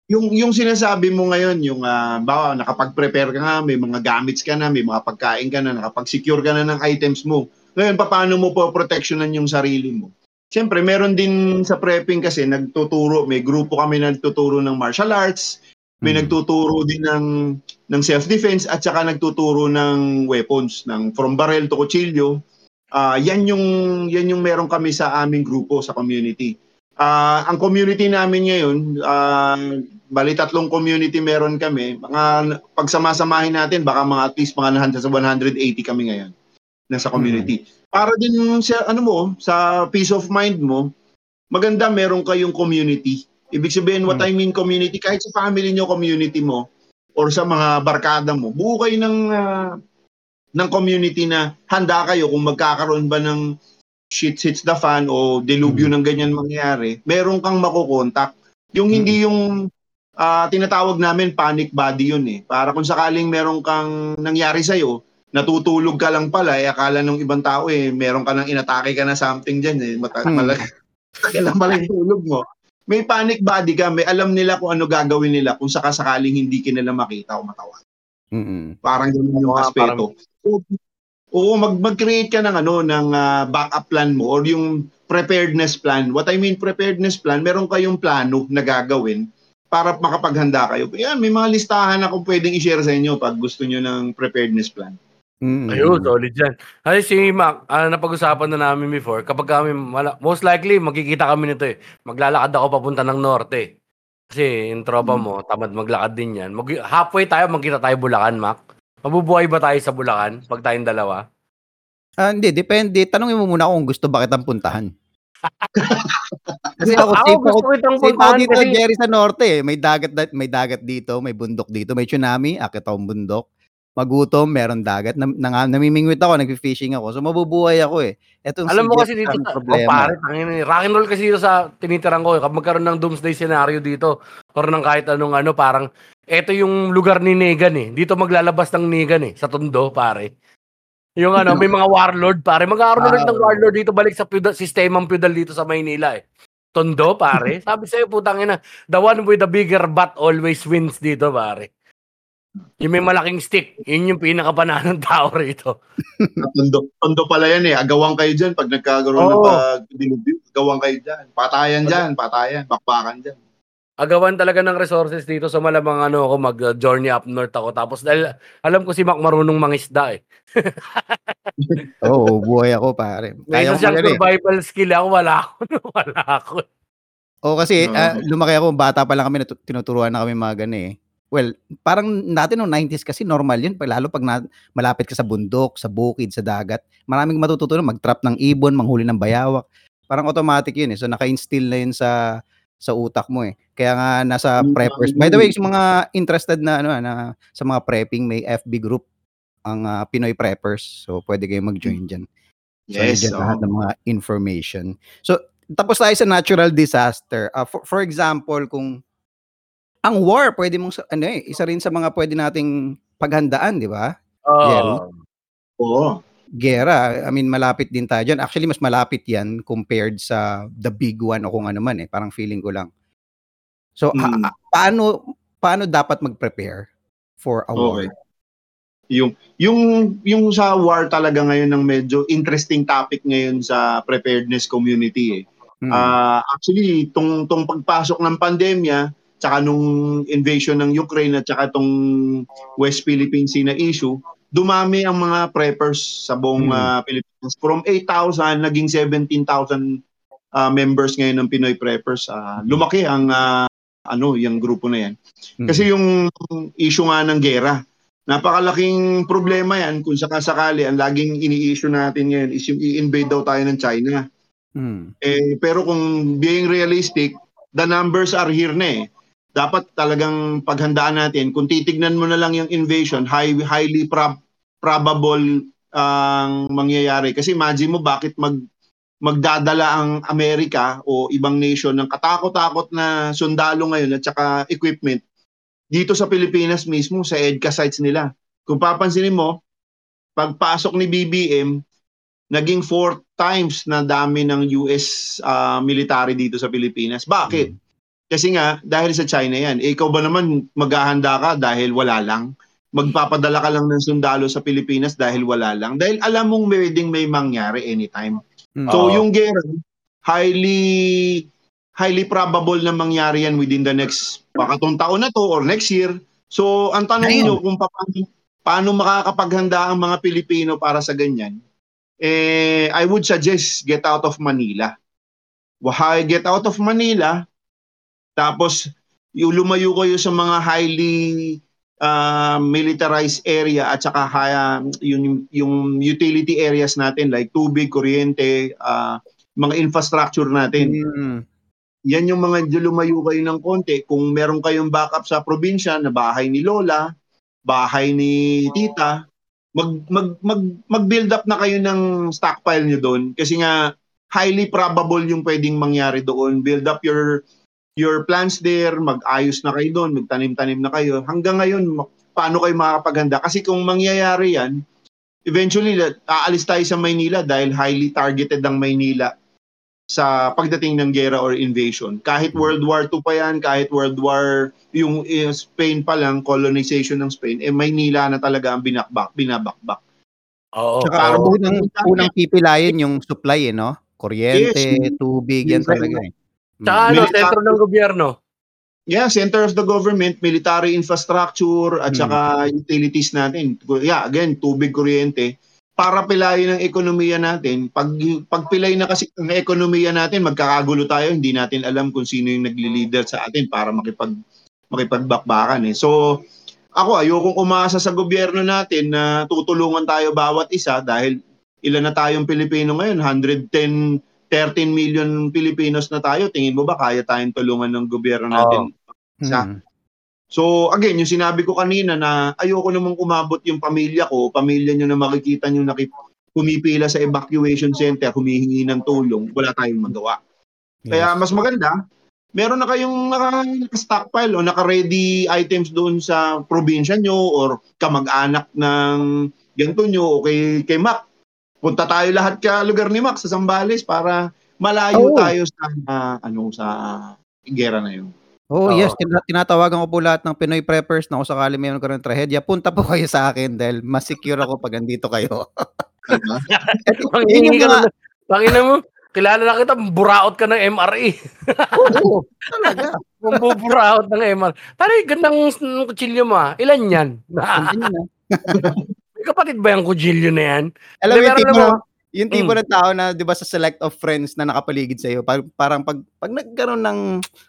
[0.08, 4.56] yung yung sinasabi mo ngayon, yung uh, bawa nakapag-prepare ka nga, may mga gamits ka
[4.56, 7.52] na, may mga pagkain ka na, nakapag-secure ka na ng items mo.
[7.76, 10.08] Ngayon, paano mo po protectionan yung sarili mo?
[10.48, 15.60] Siyempre, meron din sa prepping kasi nagtuturo, may grupo kami na nagtuturo ng martial arts,
[16.00, 16.24] may Mm.
[16.24, 17.26] nagtuturo din ng
[17.88, 22.40] ng self-defense at saka nagtuturo ng weapons, ng from barrel to kutsilyo.
[22.96, 23.66] Ah, yan yung
[24.08, 26.56] yan yung meron kami sa aming grupo sa community.
[26.96, 29.60] Ah, ang community namin ngayon, ah,
[30.08, 32.00] bali tatlong community meron kami.
[32.00, 32.24] Mga
[32.72, 36.32] pagsamasamahin natin, baka mga at least mga nasa sa 180 kami ngayon
[36.88, 37.68] nasa community.
[37.92, 40.92] Para din sa ano mo, sa peace of mind mo,
[41.52, 43.28] maganda meron kayong community.
[43.52, 46.68] Ibig sabihin, what I mean community, kahit sa family nyo, community mo,
[47.16, 49.74] or sa mga barkada mo, buo kayo ng, ah,
[50.52, 53.56] ng community na handa kayo kung magkakaroon ba ng
[54.08, 58.36] shit hits the fan o delubyo ng ganyan mangyari, meron kang makukontak.
[58.76, 59.72] Yung hindi yung
[60.16, 62.40] ah, tinatawag namin panic body yun eh.
[62.44, 67.44] Para kung sakaling meron kang nangyari sa'yo, natutulog ka lang pala, eh, akala ng ibang
[67.44, 70.40] tao eh, meron ka nang inatake ka na something dyan eh, mata- Hmm.
[70.40, 70.68] malaki
[71.44, 72.40] lang pala yung tulog mo.
[72.88, 76.72] May panic body ka, may alam nila kung ano gagawin nila kung sakasakaling hindi ka
[76.72, 77.84] nila makita o matawa.
[78.32, 78.80] Mm-mm.
[78.80, 80.16] Parang ganun yung Oo, aspeto.
[80.44, 80.64] So,
[81.36, 86.16] oo, mag mag-create ka ng ano ng ah, backup plan mo or yung preparedness plan.
[86.16, 89.28] What I mean preparedness plan, meron kayong plano na gagawin
[89.68, 90.88] para makapaghanda kayo.
[90.96, 94.96] Yan, may mga listahan akong pwedeng i-share sa inyo pag gusto nyo ng preparedness plan.
[95.38, 95.70] Mm-mm.
[95.70, 96.54] Ayun, solid yan.
[96.82, 99.70] Kasi si Mac, ah, napag-usapan na namin before, kapag kami,
[100.18, 101.78] most likely, magkikita kami nito eh.
[102.10, 103.78] Maglalakad ako papunta ng norte.
[104.28, 106.52] Kasi yung tropa mo, tamad maglakad din yan.
[106.52, 108.66] Mag- halfway tayo, magkita tayo Bulacan, Mac.
[109.06, 111.30] Mabubuhay ba tayo sa Bulacan pag tayong dalawa?
[112.18, 113.06] Ah, hindi, depende.
[113.06, 114.90] Tanongin mo muna kung gusto ba kitang puntahan.
[116.82, 117.60] kasi ako, Ako, safe ako,
[118.02, 119.46] safe ako dito, kasi- Jerry, sa norte.
[119.46, 119.62] eh.
[119.62, 123.54] May dagat, da- may dagat dito, may bundok dito, may tsunami, akit akong bundok.
[123.98, 125.18] Magutom, meron dagat.
[125.18, 127.18] Nam, nang, namimingwit ako, nag-fishing ako.
[127.18, 128.14] So, mabubuhay ako eh.
[128.46, 129.90] Etong Alam mo kasi dito, ang sa, oh, problema.
[129.90, 130.62] pare, tangin eh.
[130.62, 132.38] Rock and roll kasi dito sa tinitiran ko.
[132.38, 132.42] eh.
[132.46, 134.22] Kapag magkaroon ng doomsday scenario dito,
[134.54, 135.90] or ng kahit anong ano, parang,
[136.30, 137.90] eto yung lugar ni Negan eh.
[137.90, 140.38] Dito maglalabas ng Negan eh, sa Tondo, pare.
[141.18, 142.70] Yung ano, may mga warlord, pare.
[142.70, 143.44] Magkakaroon ulit ng Ah.
[143.50, 146.30] warlord dito, balik sa feudal, sistemang feudal dito sa Maynila eh.
[146.70, 147.58] Tondo, pare.
[147.66, 151.74] Sabi sa'yo, putang ina, the one with the bigger butt always wins dito, pare.
[152.78, 155.82] Yung may malaking stick, yun yung pinakapananong tao rito.
[156.56, 157.76] Tondo, tondo pala yan eh.
[157.78, 159.46] Agawang kayo dyan pag nagkakaroon ng Oo.
[159.46, 160.34] pag-dilubyo.
[160.54, 161.26] Agawang kayo dyan.
[161.34, 162.64] Patayan dyan, patayan.
[162.70, 163.38] Bakbakan dyan.
[163.98, 167.74] agawan talaga ng resources dito sa malamang ano ako mag-journey up north ako.
[167.74, 168.30] Tapos dahil
[168.62, 170.22] alam ko si Mac marunong mangisda eh.
[172.06, 173.34] Oo, buhay ako, pare.
[173.50, 174.10] Kaya ko siyang yan eh.
[174.14, 175.54] survival skill ako, wala ako.
[175.98, 176.56] wala ako.
[177.42, 177.98] Oo, kasi Oo.
[177.98, 180.94] ah, lumaki ako, bata pa lang kami, tinuturuan na kami mga gani eh.
[181.28, 181.52] Well,
[181.84, 184.40] parang natin noong 90s kasi normal yun, pag- lalo pag na,
[184.72, 186.80] malapit ka sa bundok, sa bukid, sa dagat.
[187.04, 189.68] Maraming matututunan, mag-trap ng ibon, manghuli ng bayawak.
[190.08, 190.98] Parang automatic yun eh.
[191.00, 192.40] So naka-instill na yun sa
[192.78, 193.58] sa utak mo eh.
[193.76, 195.12] Kaya nga nasa Mm, preppers.
[195.18, 195.82] By the way, sa mga
[196.16, 197.14] interested na ano na
[197.52, 199.04] sa mga prepping, may FB group
[199.68, 201.04] ang ah, Pinoy Preppers.
[201.04, 202.24] So pwede kayong mag-join diyan.
[202.88, 203.28] So, Yes.
[203.28, 203.36] oo.
[203.36, 204.96] lahat ng mga information.
[205.20, 205.36] So,
[205.76, 207.52] tapos tayo sa natural disaster.
[207.52, 209.04] Ah, for, for example, kung
[210.08, 214.16] ang war, pwede mong, ano eh, isa rin sa mga pwede nating paghandaan, di ba?
[214.48, 214.96] Oh, Jerry?
[215.84, 216.04] Oo.
[216.48, 217.28] gera.
[217.28, 218.40] I mean, malapit din tayo dyan.
[218.40, 222.08] Actually, mas malapit yan compared sa the big one o kung ano man eh.
[222.08, 222.88] Parang feeling ko lang.
[223.92, 224.48] So, ha- Mm.
[224.48, 225.04] ha- paano,
[225.60, 226.88] paano dapat mag-prepare
[227.36, 228.08] for a war?
[228.08, 228.08] Okay.
[229.08, 229.80] Yung yung
[230.24, 235.44] yung sa war talaga ngayon ng medyo interesting topic ngayon sa preparedness community eh.
[235.84, 235.92] Mm.
[235.92, 241.90] Ah, actually tong tong pagpasok ng pandemya tsaka nung invasion ng Ukraine at tsaka tong
[242.78, 244.18] West Philippine Sea na issue,
[244.50, 246.78] dumami ang mga preppers sa buong Hmm.
[246.78, 247.54] ah, Pilipinas.
[247.62, 250.02] From 8,000 naging 17,000
[250.56, 252.32] ah, members ngayon ng Pinoy preppers.
[252.32, 253.68] Ah, lumaki ang ah,
[254.08, 255.14] ano, yung grupo na yan.
[255.60, 255.68] Mm.
[255.68, 256.32] Kasi yung
[256.80, 257.84] issue nga ng gera,
[258.24, 263.68] napakalaking problema yan kung sakasakali ang laging ini-issue natin ngayon is yung i-invade daw tayo
[263.68, 264.24] ng China.
[264.72, 265.12] Mm.
[265.20, 267.36] Eh, pero kung being realistic,
[267.76, 269.02] the numbers are here na eh.
[269.58, 271.50] Dapat talagang paghandaan natin.
[271.50, 274.38] Kung titignan mo na lang yung invasion, high, highly prob-
[274.78, 277.34] probable ang mangyayari.
[277.34, 278.62] Kasi imagine mo bakit mag
[279.18, 285.26] magdadala ang Amerika o ibang nation ng katakot-takot na sundalo ngayon at saka equipment
[285.90, 288.30] dito sa Pilipinas mismo sa EDCA sites nila.
[288.62, 289.66] Kung papansinin mo,
[290.38, 291.82] pagpasok ni BBM,
[292.54, 297.26] naging four times na dami ng US ah, military dito sa Pilipinas.
[297.26, 297.87] Bakit?
[298.28, 299.80] Kasi nga, dahil sa China yan.
[299.80, 302.60] Eh, ikaw ba naman maghahanda ka dahil wala lang?
[302.92, 305.96] Magpapadala ka lang ng sundalo sa Pilipinas dahil wala lang?
[305.96, 308.44] Dahil alam mong pwedeng may mangyari anytime.
[308.76, 308.92] Mm.
[308.92, 309.64] So yung gera,
[310.28, 311.48] highly
[311.98, 315.88] highly probable na mangyari yan within the next baka tong taon na to or next
[315.90, 316.14] year.
[316.52, 317.44] So ang tanong Ayun.
[317.48, 318.28] niyo kung paano,
[318.62, 321.58] paano makakapaghanda ang mga Pilipino para sa ganyan,
[322.20, 324.94] eh I would suggest get out of Manila.
[325.80, 327.48] Why get out of Manila?
[328.38, 328.94] Tapos
[329.34, 331.18] yung lumayo kayo sa mga highly
[332.02, 339.18] uh, militarized area at saka high, yung, yung utility areas natin like tubig, kuryente, ah,
[339.58, 340.94] mga infrastructure natin.
[340.94, 341.38] Mm.
[342.08, 344.06] Yan yung mga lumayo kayo ng konti.
[344.06, 347.12] Kung meron kayong backup sa probinsya na bahay ni Lola,
[347.66, 349.28] bahay ni Tita,
[349.76, 353.94] mag mag mag mag-build up na kayo ng stockpile niyo doon kasi nga
[354.32, 356.64] highly probable yung pwedeng mangyari doon.
[356.64, 357.44] Build up your
[357.98, 361.26] your plants there, mag-ayos na kayo doon, magtanim-tanim na kayo.
[361.26, 361.98] Hanggang ngayon,
[362.38, 363.42] paano kayo makakapaghanda?
[363.42, 364.86] Kasi kung mangyayari yan,
[365.50, 365.98] eventually,
[366.30, 369.34] aalis tayo sa Maynila dahil highly targeted ang Maynila
[370.08, 372.22] sa pagdating ng gera or invasion.
[372.24, 377.34] Kahit World War II pa yan, kahit World War, yung Spain pa lang, colonization ng
[377.34, 380.00] Spain, eh Maynila na talaga ang binakbak, binabakbak.
[380.78, 381.04] Oo.
[381.04, 381.58] Tsaka Oo.
[381.58, 383.98] unang, unang pipilayin yung supply eh, no?
[384.16, 385.18] Kuryente, Yes.
[385.20, 386.32] tubig, yan talaga eh.
[386.78, 388.28] Tsaka ano, Military- sentro ng gobyerno.
[389.08, 392.28] Yeah, center of the government, military infrastructure, at Hmm.
[392.28, 393.80] saka utilities natin.
[394.04, 395.56] Yeah, again, tubig, kuryente.
[395.98, 397.88] Para pilayin ang ekonomiya natin.
[397.90, 398.14] Pag,
[398.52, 403.26] pagpilay na kasi ang ekonomiya natin, magkakagulo tayo, hindi natin alam kung sino yung nagli-leader
[403.26, 404.36] sa atin para makipag,
[404.92, 405.96] makipagbakbakan eh.
[405.96, 406.44] So,
[406.92, 411.40] ako ayokong umasa sa gobyerno natin na tutulungan tayo bawat isa dahil
[411.82, 416.48] ilan na tayong Pilipino ngayon, 110 13 million Pilipinos na tayo.
[416.48, 418.92] Tingin mo ba kaya tayong tulungan ng gobyerno natin
[419.38, 419.86] Sa- Mm.
[420.48, 425.12] So again, yung sinabi ko kanina na ayoko namang umabot yung pamilya ko, pamilya nyo
[425.12, 426.08] na makikita nyo nakip
[426.56, 430.40] pumipila sa evacuation center, humihingi ng tulong, wala tayong magawa.
[431.04, 431.38] Kaya Yes.
[431.38, 432.08] mas maganda,
[432.56, 439.52] meron na kayong naka- naka-stockpile o naka-ready items doon sa probinsya nyo or kamag-anak ng
[439.78, 441.27] ganito nyo o kay, kay Mac.
[441.78, 444.50] Punta tayo lahat ka lugar ni Mac sa Zambales para
[444.82, 445.38] malayo Oo.
[445.38, 446.86] tayo sa ah, ano sa
[447.66, 448.34] gera na yun.
[448.68, 449.00] Oh, Oo.
[449.00, 452.26] yes, tina- tinatawagan ko po lahat ng Pinoy preppers na kung sakali mayroon ka ng
[452.26, 455.72] trahedya, punta po kayo sa akin dahil mas secure ako pag andito kayo.
[456.28, 456.58] Diba?
[457.32, 458.00] Panghingi Yun ka na.
[458.48, 458.96] Pangina mo,
[459.32, 461.30] kilala na kita, buraot ka ng MRE.
[462.00, 463.16] Oo, talaga.
[463.40, 464.76] Buburaot ng MRE.
[465.00, 465.72] Pare, gandang
[466.08, 466.76] kutsilyo mo ah.
[466.76, 467.30] Ilan yan?
[469.38, 470.84] May kapatid ba yung kutsilyo na yan?
[471.22, 471.84] Alam mo yung tipo,
[472.34, 472.80] yung tipo Mm.
[472.82, 475.46] ng tao na 'di ba sa select of friends na nakapaligid sa iyo,
[475.78, 477.20] parang pag pag nagkaroon ng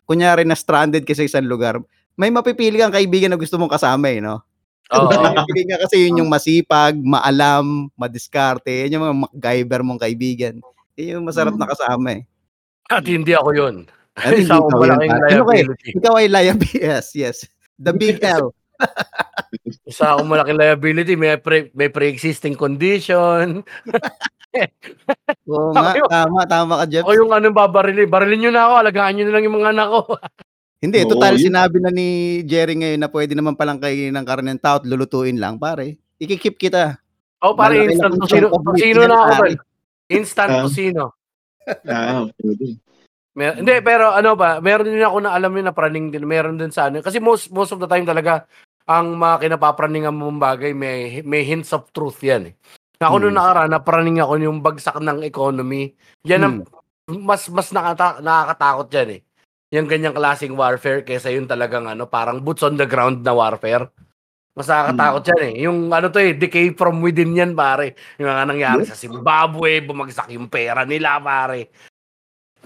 [0.04, 1.76] kunyari na stranded ka sa isang lugar,
[2.16, 4.42] may mapipili kang kaibigan na gusto mong kasama eh, no?
[4.88, 5.04] Oo.
[5.44, 10.54] Kaibigan ka kasi yun yung masipag, maalam, madiskarte, yun yung mga MacGyver mong kaibigan.
[10.96, 12.22] Yun yung masarap na kasama eh.
[12.88, 13.74] At hindi ako yun.
[14.16, 15.12] At hindi Isa yun, malaking.
[15.12, 15.88] Ano liability.
[15.92, 16.78] Ikaw ay liability.
[16.88, 17.36] Yes, yes.
[17.76, 18.56] The big L.
[19.88, 21.14] Isa akong malaking liability.
[21.16, 23.64] May, pre, may pre-existing condition.
[25.48, 27.04] Oo nga, tama, tama ka, Jeff.
[27.04, 28.08] Ako yung anong babarilin.
[28.08, 28.74] Barilin nyo na ako.
[28.80, 30.00] Alagaan nyo na lang yung mga anak ko.
[30.84, 31.50] Hindi, Oo, total yun.
[31.50, 32.08] sinabi na ni
[32.46, 35.98] Jerry ngayon na pwede naman palang kainin ng karne ng tao at lulutuin lang, pare.
[36.22, 37.02] Ikikip kita.
[37.42, 39.50] Oh, pare Malaki instant Tosino yan, na ako pare.
[40.08, 40.62] Instant Ah.
[40.66, 41.04] tosino.
[41.86, 42.78] Ah, pwede.
[43.38, 46.26] Mer- hindi, pero ano ba, meron din ako na alam yun na praning din.
[46.26, 46.98] Meron din sa ano.
[46.98, 48.46] Kasi most most of the time talaga,
[48.88, 52.54] ang mga kinapapraningan mong bagay, may, may hints of truth yan eh.
[52.98, 53.22] Ako Hmm.
[53.28, 55.92] nung nakaraan, napraning ako yung bagsak ng economy.
[56.26, 56.54] Yan ang
[57.08, 59.20] mas mas nakata- nakakatakot yan eh.
[59.76, 63.92] Yung ganyang klaseng warfare kaysa yung talagang ano, parang boots on the ground na warfare.
[64.56, 65.52] Mas nakakatakot yan eh.
[65.68, 67.94] Yung ano to eh, decay from within yan pare.
[68.18, 71.70] Yung nga nangyari sa Zimbabwe, bumagsak yung pera nila pare.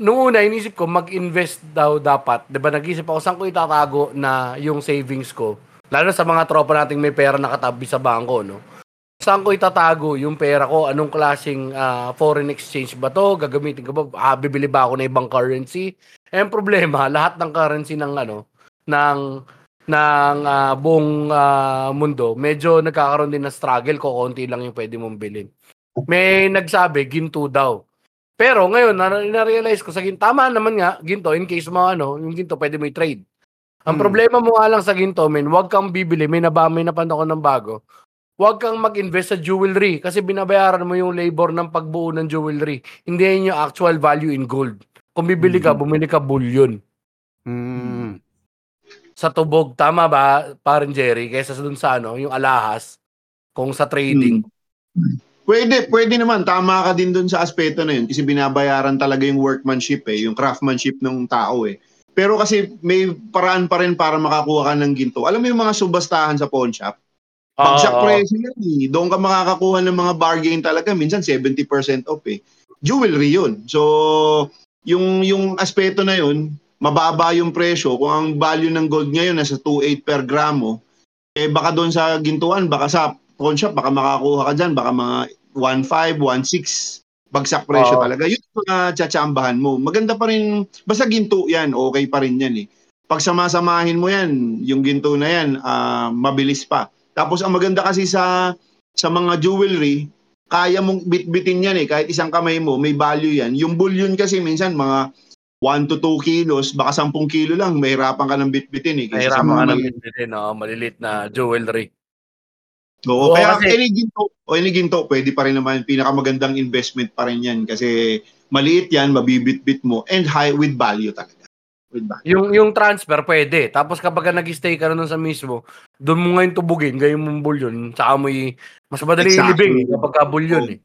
[0.00, 2.48] Noong una, inisip ko, mag-invest daw dapat.
[2.48, 5.60] Di ba, nag-isip ako, saan ko itatago na yung savings ko?
[5.93, 8.64] Lalo sa mga tropa nating may pera nakatabi sa bangko, no?
[9.20, 10.88] Saan ko itatago yung pera ko?
[10.88, 13.36] Anong klaseng ah, foreign exchange ba to?
[13.36, 14.03] Gagamitin ko ba?
[14.16, 15.93] Ah, bibili ba ako ng ibang currency?
[16.32, 18.49] Eh, problema, lahat ng currency ng ano,
[18.88, 19.20] ng
[19.84, 24.97] ng ah, buong ah, mundo, medyo nagkakaroon din ng struggle ko konti lang yung pwede
[24.97, 25.53] mong bilhin.
[26.09, 27.84] May nagsabi, ginto daw.
[28.32, 32.16] Pero ngayon, na- na-realize ko sa ginto, tama naman nga, ginto, in case mga ano,
[32.16, 33.22] yung ginto, pwede mo i-trade.
[33.82, 34.02] Ang Hmm.
[34.02, 37.26] problema mo nga lang sa ginto, men, huwag kang bibili, may naba, may napanood ko
[37.26, 37.74] ng bago.
[38.38, 42.80] Huwag kang mag-invest sa jewelry kasi binabayaran mo yung labor ng pagbuo ng jewelry.
[43.04, 44.82] Hindi yun yung actual value in gold.
[45.12, 46.78] Kung bibili ka, bumili ka bullion
[47.42, 48.22] Mm.
[49.18, 53.02] sa tubog, tama ba, parang Jerry, kaysa dun sa ano, yung alahas,
[53.50, 54.46] kung sa trading.
[55.42, 56.46] Pwede, pwede naman.
[56.46, 60.38] Tama ka din dun sa aspeto na yun kasi binabayaran talaga yung workmanship eh, yung
[60.38, 61.82] craftsmanship ng tao eh.
[62.12, 65.24] Pero kasi may paraan pa rin para makakuha ka ng ginto.
[65.24, 66.96] Alam mo yung mga subastahan sa pawn shop?
[67.56, 68.04] Bagsak Oo.
[68.04, 68.84] presyo yan eh.
[68.88, 70.92] Doon ka makakakuha ng mga bargain talaga.
[70.92, 72.40] Minsan 70% off eh.
[72.84, 73.64] Jewelry yun.
[73.64, 73.80] So,
[74.84, 76.52] yung, yung aspeto na yun,
[76.82, 77.96] mababa yung presyo.
[77.96, 80.82] Kung ang value ng gold ngayon nasa 2.8 per gramo,
[81.32, 83.02] eh baka doon sa gintuan, baka sa
[83.40, 85.16] pawn shop, baka makakuha ka dyan, baka mga
[85.56, 87.01] 1.5, 1.6
[87.32, 88.04] bagsak presyo Oo.
[88.04, 88.28] talaga.
[88.28, 89.80] Yun yung mga tsatsambahan mo.
[89.80, 92.66] Maganda pa rin, basta ginto yan, okay pa rin yan eh.
[93.08, 96.92] Pag samasamahin mo yan, yung ginto na yan, ah, mabilis pa.
[97.16, 98.52] Tapos ang maganda kasi sa
[98.92, 100.12] sa mga jewelry,
[100.52, 101.88] kaya mong bitbitin yan eh.
[101.88, 103.56] Kahit isang kamay mo, may value yan.
[103.56, 105.08] Yung bullion kasi minsan mga
[105.64, 109.08] 1 to 2 kilos, baka 10 kilo lang, mahirapan ka ng bitbitin eh.
[109.08, 110.52] Mga ka mali- bilhin, no?
[110.52, 111.88] Malilit na jewelry.
[113.11, 117.11] Oo, Oo, kaya kasi- any ginto, o any ginto, pwede pa rin naman, pinakamagandang investment
[117.11, 118.20] pa rin yan kasi
[118.53, 121.42] maliit yan, mabibit-bit mo, and high with value talaga.
[121.90, 122.26] With value.
[122.30, 123.72] Yung yung transfer pwede.
[123.74, 125.66] Tapos kapag ka nag-stay ka na nun sa mismo,
[125.98, 128.30] doon mo ngayon tubugin, gayon mong bulyon, saka mo
[128.86, 129.50] mas madali Exactly.
[129.50, 130.78] ilibing eh, kapag ka bulyon eh.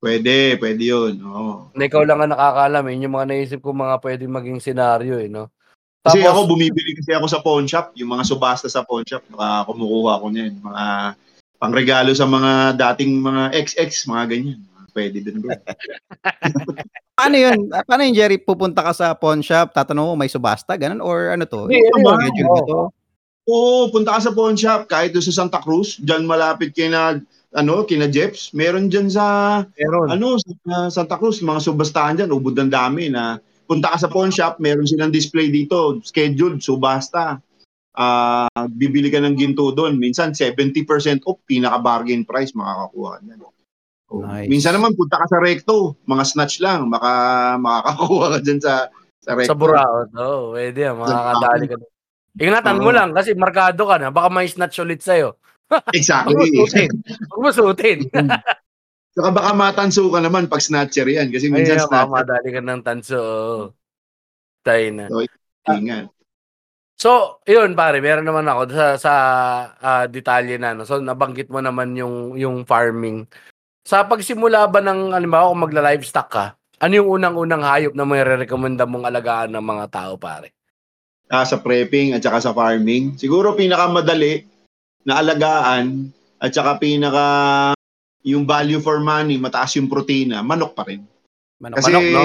[0.00, 1.20] Pwede, pwede yun.
[1.28, 1.68] Oo.
[1.76, 2.92] Na ikaw lang ang nakakaalam eh.
[2.96, 5.52] Yun yung mga naisip ko mga pwede maging senaryo eh, no?
[6.00, 9.20] Kasi Tapos, ako, bumibili kasi ako sa pawn shop, yung mga subasta sa pawn shop,
[9.68, 10.56] kumukuha ko niyan.
[10.64, 10.84] Mga
[11.60, 14.60] pangregalo sa mga dating mga XX, mga ganyan.
[14.90, 15.54] Pwede din bro.
[17.20, 17.68] Paano yun?
[17.70, 18.40] Ah, Paano yun, Jerry?
[18.40, 21.04] Pupunta ka sa pawn shop, tatanong mo, may subasta, ganun?
[21.04, 21.68] Or ano to?
[21.68, 21.92] Ano yun?
[21.94, 22.56] schedule Oo.
[22.56, 22.80] ba to?
[23.50, 27.20] Oo, punta ka sa pawn shop, kahit doon sa Santa Cruz, dyan malapit kina,
[27.52, 29.26] ano, kina Jeps, meron dyan sa,
[29.76, 30.08] meron.
[30.10, 33.36] ano, sa Santa Cruz, mga subastahan dyan, ubod ng dami na
[33.68, 37.38] punta ka sa pawn shop, meron silang display dito, scheduled, subasta.
[37.90, 39.98] Ah, bibili ka ng ginto doon.
[39.98, 43.40] Minsan 70% off, pinaka-bargain price makakakuha ka dyan.
[44.10, 44.26] Oh.
[44.26, 44.50] Nice.
[44.50, 47.10] Minsan naman punta ka sa Recto, mga snatch lang, maka
[47.58, 48.74] makakakuha ka dyan sa
[49.22, 49.54] sa Recto.
[49.54, 50.08] Sa Buraot.
[50.14, 50.94] Oo, oh, pwede yan.
[50.98, 51.76] Makakadali ka.
[52.38, 52.96] Ingatan mo Oo.
[52.96, 54.14] lang kasi markado ka na.
[54.14, 55.34] Baka may snatch ulit sa'yo.
[55.70, 56.50] Mo Exactly.
[57.30, 58.06] Huwag mo suotin.
[59.14, 62.14] Saka baka matanso ka naman pag snatcher yan kasi minsan baka snatcher.
[62.14, 63.20] madali ka ng tanso.
[64.62, 65.04] Tayo na.
[65.66, 66.06] Ingat.
[67.00, 69.12] So, yun pare, meron naman ako sa sa
[69.80, 70.84] ah, detalye na no.
[70.84, 73.24] So nabanggit mo naman yung yung farming.
[73.88, 78.84] Sa pagsimula ba ng halimbawa kung magla-livestock ka, ano yung unang-unang hayop na may rekomenda
[78.84, 80.52] mong alagaan ng mga tao pare?
[81.32, 83.16] Ah, sa prepping at saka sa farming.
[83.16, 84.44] Siguro pinakamadali
[85.08, 87.26] na alagaan at saka pinaka
[88.28, 91.00] yung value for money, mataas yung protina, manok pa rin.
[91.64, 92.24] Manok, Kasi, manok no?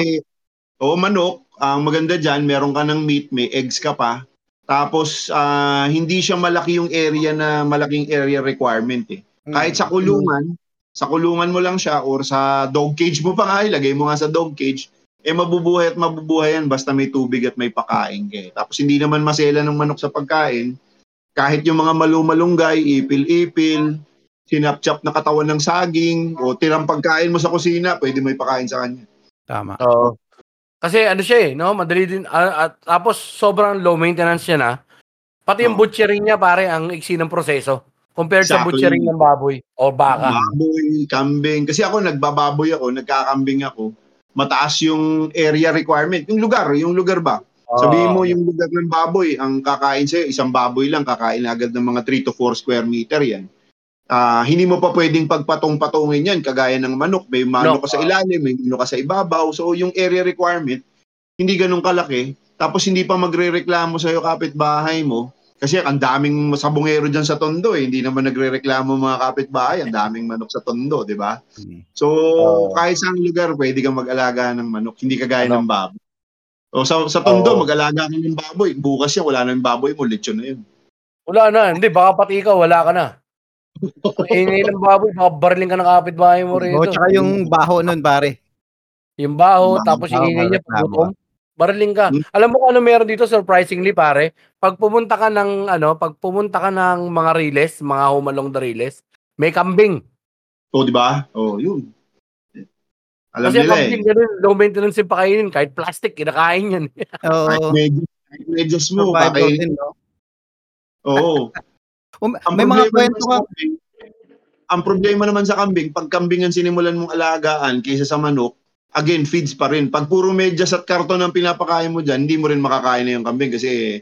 [0.84, 4.28] oo, manok, ang maganda dyan, meron ka ng meat, may eggs ka pa.
[4.66, 9.22] Tapos, ah, hindi siya malaki yung area na malaking area requirement eh.
[9.46, 10.58] Kahit sa kulungan,
[10.90, 14.26] sa kulungan mo lang siya or sa dog cage mo pa nga, ilagay mo nga
[14.26, 14.90] sa dog cage,
[15.26, 18.38] eh mabubuhay at mabubuhay yan basta may tubig at may pakain ka.
[18.42, 18.50] eh.
[18.54, 20.78] Tapos hindi naman masela ng manok sa pagkain.
[21.36, 24.02] Kahit yung mga malumalunggay, ipil-ipil,
[24.46, 28.86] sinapchap na katawan ng saging, o tirang pagkain mo sa kusina, pwede may pakain sa
[28.86, 29.04] kanya.
[29.46, 29.78] Tama.
[29.82, 30.18] Oo.
[30.86, 31.74] Kasi ano siya eh, no?
[31.74, 34.72] Madali din ah, at tapos sobrang low maintenance siya na.
[35.42, 35.82] Pati yung Oo.
[35.82, 37.90] butchering niya pare ang iksi ng proseso.
[38.14, 38.78] Compared sa Exactly.
[38.78, 40.30] butchering ng baboy o baka.
[40.30, 41.66] Baboy, kambing.
[41.66, 43.98] Kasi ako, nagbababoy ako, nagkakambing ako.
[44.38, 46.30] Mataas yung area requirement.
[46.30, 47.42] Yung lugar, yung lugar ba?
[47.66, 51.82] Sabihin mo yung lugar ng baboy, ang kakain sa'yo, isang baboy lang, kakain agad ng
[51.82, 53.50] mga 3 to 4 square meter yan.
[54.06, 57.26] Ah, hindi mo pa pwedeng pagpatong-patungin yan, kagaya ng manok.
[57.26, 59.50] May manok Manok, ka sa ilalim, may manok ka sa ibabaw.
[59.50, 60.86] So yung area requirement,
[61.42, 62.38] hindi ganun kalaki.
[62.56, 65.34] Tapos hindi pa magre-reklamo sa'yo kapitbahay mo.
[65.56, 67.90] Kasi ang daming sabungero dyan sa tondo eh.
[67.90, 69.78] Hindi naman nagre-reklamo mga kapitbahay.
[69.82, 71.42] Ang daming manok sa tondo, di ba?
[71.58, 71.82] Hmm.
[71.96, 72.76] So, Oo.
[72.76, 75.02] kahit saan lugar, pwede kang mag-alaga ng manok.
[75.02, 75.98] Hindi kagaya ng baboy.
[76.76, 77.66] O sa, sa tondo, Oo.
[77.66, 78.78] mag-alaga ka ng baboy.
[78.78, 80.04] Bukas yan, wala na yung baboy mo.
[80.06, 80.60] Lechon na yun.
[81.26, 81.62] Wala na.
[81.74, 83.06] Hindi, baka pati ikaw, wala ka na.
[84.04, 86.78] Ang ingay ng baboy, baka bariling ka ng kapitbahay mo rito.
[86.78, 88.40] O, tsaka yung baho nun, pare.
[89.16, 91.16] Yung baho, Baho, tapos yung ingay niya, gutom.
[91.56, 92.12] Bariling ka.
[92.12, 92.20] Hmm.
[92.36, 94.36] Alam mo kung ano meron dito, surprisingly, pare?
[94.60, 99.00] Pag pumunta ka ng, ano, pag pumunta ka ng mga riles, mga humalong the riles,
[99.40, 100.04] may kambing.
[100.76, 101.32] O, di ba?
[101.32, 101.88] O, yun.
[103.32, 103.80] Alam Kasi nila eh.
[103.88, 105.48] kambing, ganun, low maintenance yung pakainin.
[105.48, 106.86] Kahit plastic, kinakain yan.
[107.24, 107.48] Oo.
[107.48, 109.56] Kahit medyas, kahit medyas mo, Survival pakain.
[109.56, 109.88] din, no?
[111.08, 111.36] Oo.
[112.24, 113.38] Um, Ang may mga problema kwento ka.
[113.44, 113.74] kambing,
[114.66, 118.56] ang problema naman sa kambing, pag kambing ang sinimulan mong alagaan kaysa sa manok,
[118.96, 119.92] again, feeds pa rin.
[119.92, 123.28] Pag puro medyas at karton ang pinapakain mo dyan, hindi mo rin makakain na yung
[123.28, 124.02] kambing kasi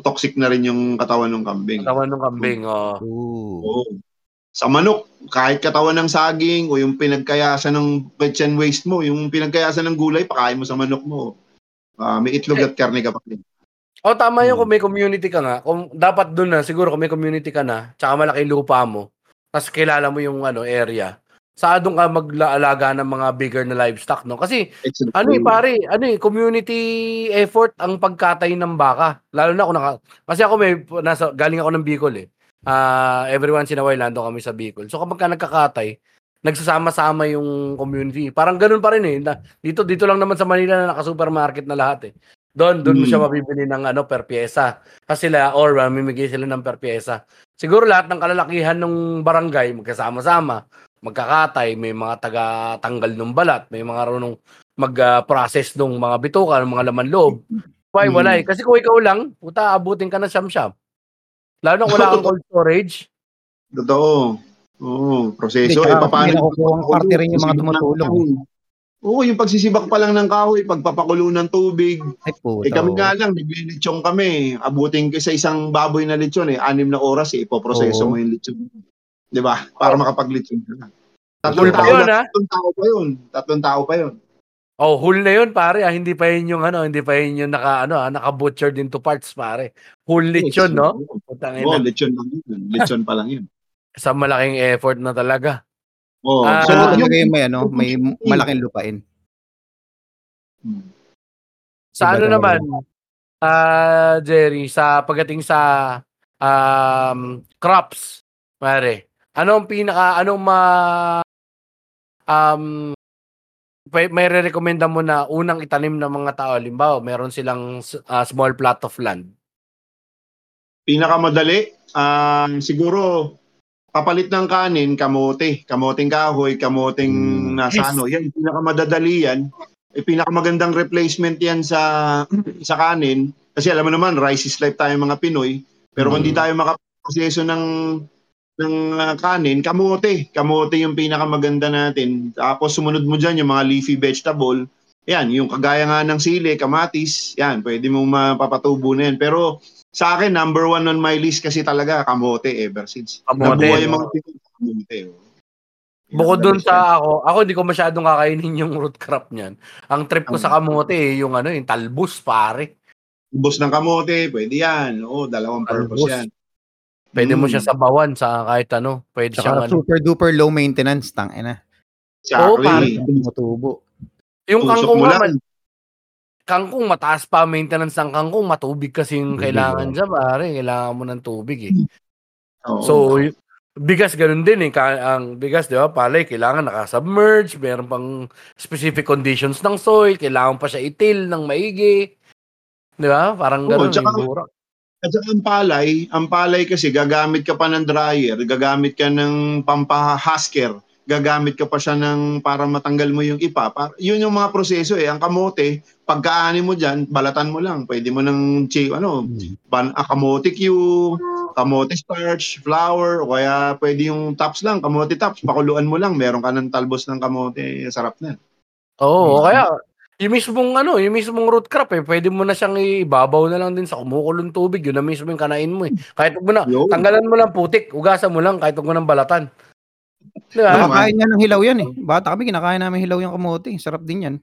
[0.00, 1.84] toxic na rin yung katawan ng kambing.
[1.84, 2.96] Katawan ng kambing, oh.
[3.04, 3.60] Ooh.
[3.60, 3.84] Oo.
[4.52, 7.88] Sa manok, kahit katawan ng saging o yung pinagkayasan ng
[8.20, 11.40] kitchen waste mo, yung pinagkayasan ng gulay, pakain mo sa manok mo.
[11.96, 13.40] Ah, may itlog at karne ka pa rin.
[14.00, 14.64] Oh, tama yun Hmm.
[14.64, 15.60] kung may community ka nga.
[15.60, 19.12] Kung dapat doon na siguro kung may community ka na, tsaka malaki lupa mo,
[19.52, 21.20] tapos kilala mo yung ano area.
[21.54, 24.40] Sa doon ka maglaalaga ng mga bigger na livestock, no?
[24.40, 25.12] Kasi Exactly.
[25.14, 26.80] ano eh pare, ano eh community
[27.30, 29.20] effort ang pagkatay ng baka.
[29.30, 29.90] Lalo na ako naka
[30.26, 30.72] kasi ako may
[31.04, 32.26] nasa galing ako ng Bicol eh.
[32.66, 34.88] Ah, every once in a while nando kami sa Bicol.
[34.90, 35.88] So kapag ka nagkakatay,
[36.42, 38.34] nagsasama-sama yung community.
[38.34, 39.22] Parang ganun pa rin eh.
[39.22, 42.12] Na, dito dito lang naman sa Manila na naka-supermarket na lahat eh.
[42.52, 43.08] Doon doon mo Mm.
[43.08, 44.76] siya mabibili ng ano per pyesa.
[45.02, 47.24] Kasi sila or mamimigay sila ng per pyesa.
[47.56, 48.94] Siguro lahat ng kalalakihan ng
[49.24, 50.68] barangay magkasama-sama,
[51.00, 54.36] magkakatay, may mga taga-tanggal ng balat, may mga runong
[54.76, 57.34] mag-process ng mga bituka, ng mga laman loob.
[57.88, 58.14] Why, Mm.
[58.14, 58.44] wala eh.
[58.44, 60.72] Kasi kung ikaw lang, puta, abutin ka na siyam-siyam.
[61.60, 63.08] Lalo na wala kang cold storage.
[63.70, 64.36] Totoo.
[64.82, 65.80] Oo, proseso.
[65.80, 66.26] Hindi, Eh, paano?
[66.26, 68.16] may nakukuhang parte rin yung mga tumutulong.
[69.02, 71.98] Oo, yung pagsisibak pa lang ng kahoy, pagpapakulo ng tubig.
[72.22, 72.62] Ay, puta.
[72.62, 74.54] Eh kami nga lang, naglilitsyon kami.
[74.62, 78.14] Abutin ko sa isang baboy na lechon eh, anim na oras eh, ipoproseso Oo.
[78.14, 78.54] mo yung lechon.
[79.32, 79.66] 'Di ba?
[79.74, 80.86] Para makapaglechon ka na.
[81.42, 82.22] Tatlong tao, yun, na, ha?
[82.30, 83.06] tatlong tao pa yun.
[83.34, 84.14] Tatlong tao pa yun.
[84.78, 85.82] Oh, whole na yun, pare.
[85.82, 85.90] Ah.
[85.90, 89.34] Hindi pa yun yung ano, hindi pa yun yung naka, ano, ah, naka-butchered into parts,
[89.34, 89.74] pare.
[90.06, 91.02] Whole lechon, no?
[91.26, 91.82] Putang Oo, ina.
[91.82, 92.60] lechon lang yun.
[92.70, 93.44] Lechon pa lang yun.
[93.98, 95.66] Sa malaking effort na talaga.
[96.22, 96.46] Oo.
[96.46, 98.96] Ah, so, Ano yung, may ano, may malaking lupain.
[101.92, 102.58] Sa Iba ano naman,
[103.42, 105.58] ah Jerry, sa pagdating sa
[106.38, 108.22] um, crops,
[108.56, 110.60] pare, anong pinaka, anong ma,
[112.30, 112.94] um,
[113.90, 118.54] may, may re-recommenda mo na unang itanim ng mga tao, limbawa, meron silang ah, small
[118.54, 119.26] plot of land.
[120.82, 123.34] pinakamadali, ah, siguro,
[123.92, 125.62] papalit ng kanin, kamote.
[125.68, 127.60] Kamoting kahoy, kamoting Mm.
[127.60, 127.88] nasa Yes.
[127.92, 128.08] ano.
[128.08, 129.40] Yan, pinakamadadali yan.
[129.92, 131.80] Eh, pinakamagandang replacement yan sa
[132.68, 133.30] sa kanin.
[133.52, 135.60] Kasi alam mo naman, rice is life tayo mga Pinoy.
[135.92, 136.24] Pero kung Mm.
[136.24, 137.64] hindi tayo makaproseso ng
[138.52, 140.28] ng ah, kanin, kamote.
[140.32, 142.32] Kamote yung pinakamaganda natin.
[142.32, 144.68] Tapos sumunod mo dyan yung mga leafy vegetable.
[145.04, 149.16] Yan, yung kagaya nga ng sili, kamatis, yan, pwede mong mapapatubo na yan.
[149.18, 149.58] Pero
[149.92, 153.20] sa akin, number one on my list kasi talaga kamote ever since.
[153.22, 153.92] Kamote, Nabuhay no?
[153.92, 154.06] mga
[154.50, 154.98] kamote.
[155.06, 155.20] oh.
[156.12, 159.56] Bukod doon sa ako, ako hindi ko masyadong kakainin yung root crop niyan.
[159.88, 162.80] Ang trip ko sa kamote eh, yung ano, yung talbos, pare.
[163.28, 165.00] Ubos ng kamote, pwede yan.
[165.02, 166.10] Oo, dalawang purpose Albus.
[166.10, 166.26] yan.
[167.08, 167.50] Pwede mo Mm.
[167.50, 169.04] siya sabawan sa kahit ano.
[169.08, 169.72] Pwede siyang Tsaka ano.
[169.74, 171.60] super duper low maintenance, tang ina.
[172.30, 172.88] Oo, pare.
[172.88, 173.04] Exactly.
[173.08, 173.70] Tumutubo.
[174.46, 175.20] Yung Tusok kangkong mo nga, lang.
[175.22, 175.40] man-
[176.42, 179.94] kangkong mataas pa maintenance ng kangkong, matubig kasi yung kailangan oh.
[179.94, 180.46] siya, pare.
[180.50, 181.74] Kailangan mo ng tubig eh.
[182.82, 183.18] So,
[183.72, 184.70] bigas ganun din eh.
[184.76, 188.06] Ang bigas, di ba, palay, kailangan nakasubmerge, meron pang
[188.54, 192.12] specific conditions ng soil, kailangan pa siya itil ng maigi.
[192.98, 193.32] Di ba?
[193.34, 193.90] Parang ganun.
[193.90, 194.46] tsaka- yung.
[195.02, 199.66] At saka ang palay, ang palay kasi gagamit ka pa ng dryer, gagamit ka ng
[199.66, 200.78] pampahasker,
[201.12, 203.68] gagamit ka pa siya ng para matanggal mo yung ipa.
[203.68, 205.12] Para, yun yung mga proseso eh.
[205.12, 207.84] Ang kamote, pagkaani mo dyan, balatan mo lang.
[207.84, 209.28] Pwede mo ng ano,
[209.68, 210.72] ban, ah, kamote Q,
[211.52, 216.40] kamote starch, flour, o kaya pwede yung tops lang, kamote tops, pakuluan mo lang, meron
[216.40, 218.40] ka ng talbos ng kamote, sarap na.
[219.00, 219.68] Oo, kaya
[220.22, 223.74] yung mismong ano, yung mismong root crop eh, pwede mo na siyang ibabaw na lang
[223.74, 225.92] din sa kumukulong tubig, yun na mismo yung kanain mo eh.
[226.14, 226.86] Kahit mo na, Yo.
[226.86, 229.50] tanggalan mo lang putik, ugasan mo lang kahit mo nang balatan.
[230.52, 230.76] Di ba?
[230.76, 230.84] Tama.
[230.84, 231.90] Nakakain niya ng hilaw yan eh.
[231.96, 233.72] Bata kami, kinakain namin hilaw yung kamote.
[233.80, 234.36] Sarap din yan.